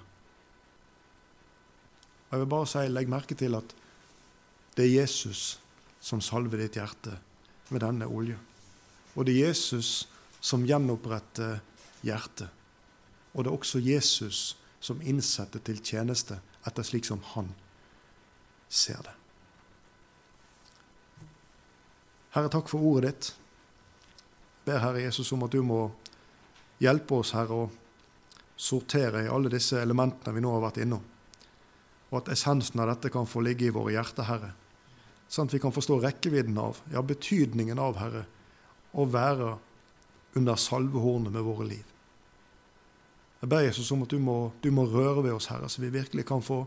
Jeg 2.31 2.43
vil 2.43 2.51
bare 2.51 2.69
si, 2.69 2.85
legg 2.91 3.11
merke 3.11 3.35
til 3.39 3.57
at 3.57 3.75
det 4.77 4.85
er 4.85 4.93
Jesus 5.01 5.59
som 6.05 6.21
salver 6.21 6.61
ditt 6.61 6.77
hjerte 6.77 7.17
med 7.73 7.83
denne 7.83 8.07
oljen. 8.07 8.41
Og 9.17 9.27
det 9.27 9.35
er 9.35 9.49
Jesus 9.49 10.07
som 10.45 10.67
gjenoppretter 10.69 11.59
hjertet. 12.05 12.53
Og 13.33 13.45
det 13.45 13.51
er 13.51 13.57
også 13.57 13.81
Jesus 13.83 14.41
som 14.81 15.01
innsetter 15.03 15.63
til 15.65 15.81
tjeneste 15.85 16.39
etter 16.69 16.87
slik 16.87 17.09
som 17.09 17.23
han 17.33 17.49
ser 18.69 19.01
det. 19.03 19.17
Herre, 22.37 22.53
takk 22.53 22.69
for 22.69 22.85
ordet 22.85 23.15
ditt 23.15 23.33
ber 24.67 24.83
Herre 24.83 25.05
Jesus 25.05 25.31
om 25.33 25.45
at 25.47 25.55
du 25.55 25.63
må 25.65 25.87
hjelpe 26.83 27.21
oss, 27.21 27.33
Herre, 27.37 27.55
å 27.55 28.57
sortere 28.57 29.23
i 29.25 29.31
alle 29.31 29.53
disse 29.53 29.79
elementene 29.79 30.35
vi 30.35 30.43
nå 30.43 30.53
har 30.57 30.65
vært 30.65 30.81
innom. 30.83 31.05
Og 32.11 32.17
at 32.19 32.33
essensen 32.35 32.83
av 32.83 32.91
dette 32.91 33.13
kan 33.15 33.29
få 33.31 33.45
ligge 33.47 33.69
i 33.69 33.75
våre 33.75 33.95
hjerter, 33.95 34.27
Herre. 34.27 34.51
Sånn 35.29 35.51
at 35.51 35.57
vi 35.57 35.61
kan 35.63 35.75
forstå 35.75 35.99
rekkevidden 36.05 36.59
av, 36.63 36.79
ja, 36.93 37.03
betydningen 37.03 37.81
av, 37.83 37.99
Herre, 37.99 38.25
å 38.97 39.07
være 39.11 39.57
under 40.39 40.61
salvehornet 40.61 41.35
med 41.35 41.45
våre 41.45 41.67
liv. 41.73 41.93
Jeg 43.41 43.51
ber 43.53 43.67
Jesus 43.67 43.91
om 43.93 44.05
at 44.07 44.13
du 44.13 44.21
må, 44.23 44.37
du 44.63 44.71
må 44.73 44.87
røre 44.89 45.27
ved 45.27 45.35
oss, 45.37 45.51
Herre, 45.51 45.69
så 45.69 45.83
vi 45.83 45.93
virkelig 45.93 46.25
kan 46.29 46.45
få, 46.45 46.63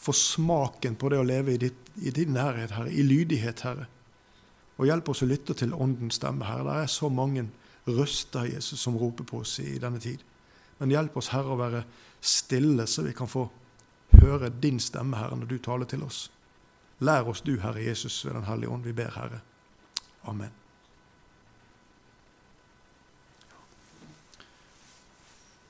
få 0.00 0.14
smaken 0.16 0.96
på 0.98 1.12
det 1.12 1.20
å 1.20 1.28
leve 1.28 1.54
i, 1.54 1.60
ditt, 1.68 1.92
i 2.02 2.14
din 2.14 2.34
nærhet, 2.34 2.74
Herre, 2.74 2.90
i 2.92 3.04
lydighet, 3.06 3.62
Herre 3.66 3.86
og 4.78 4.86
hjelp 4.86 5.10
oss 5.10 5.24
å 5.24 5.28
lytte 5.28 5.56
til 5.58 5.74
Åndens 5.74 6.20
stemme, 6.20 6.46
Herre. 6.46 6.66
Det 6.66 6.82
er 6.84 6.92
så 6.92 7.10
mange 7.10 7.48
røster, 7.88 8.46
Jesus, 8.46 8.80
som 8.80 8.98
roper 8.98 9.26
på 9.26 9.42
oss 9.42 9.56
i 9.62 9.74
denne 9.82 9.98
tid. 10.02 10.22
Men 10.78 10.92
hjelp 10.94 11.16
oss, 11.18 11.32
Herre, 11.34 11.54
å 11.54 11.58
være 11.58 11.82
stille, 12.22 12.86
så 12.86 13.02
vi 13.06 13.14
kan 13.16 13.30
få 13.30 13.48
høre 14.22 14.52
din 14.62 14.78
stemme, 14.82 15.18
Herre, 15.18 15.38
når 15.40 15.50
du 15.50 15.56
taler 15.62 15.90
til 15.90 16.04
oss. 16.06 16.28
Lær 16.98 17.28
oss 17.30 17.40
du, 17.40 17.60
Herre 17.60 17.84
Jesus, 17.84 18.24
ved 18.26 18.34
Den 18.34 18.44
hellige 18.44 18.68
ånd. 18.68 18.84
Vi 18.84 18.92
ber, 18.92 19.10
Herre. 19.14 19.40
Amen. 20.24 20.50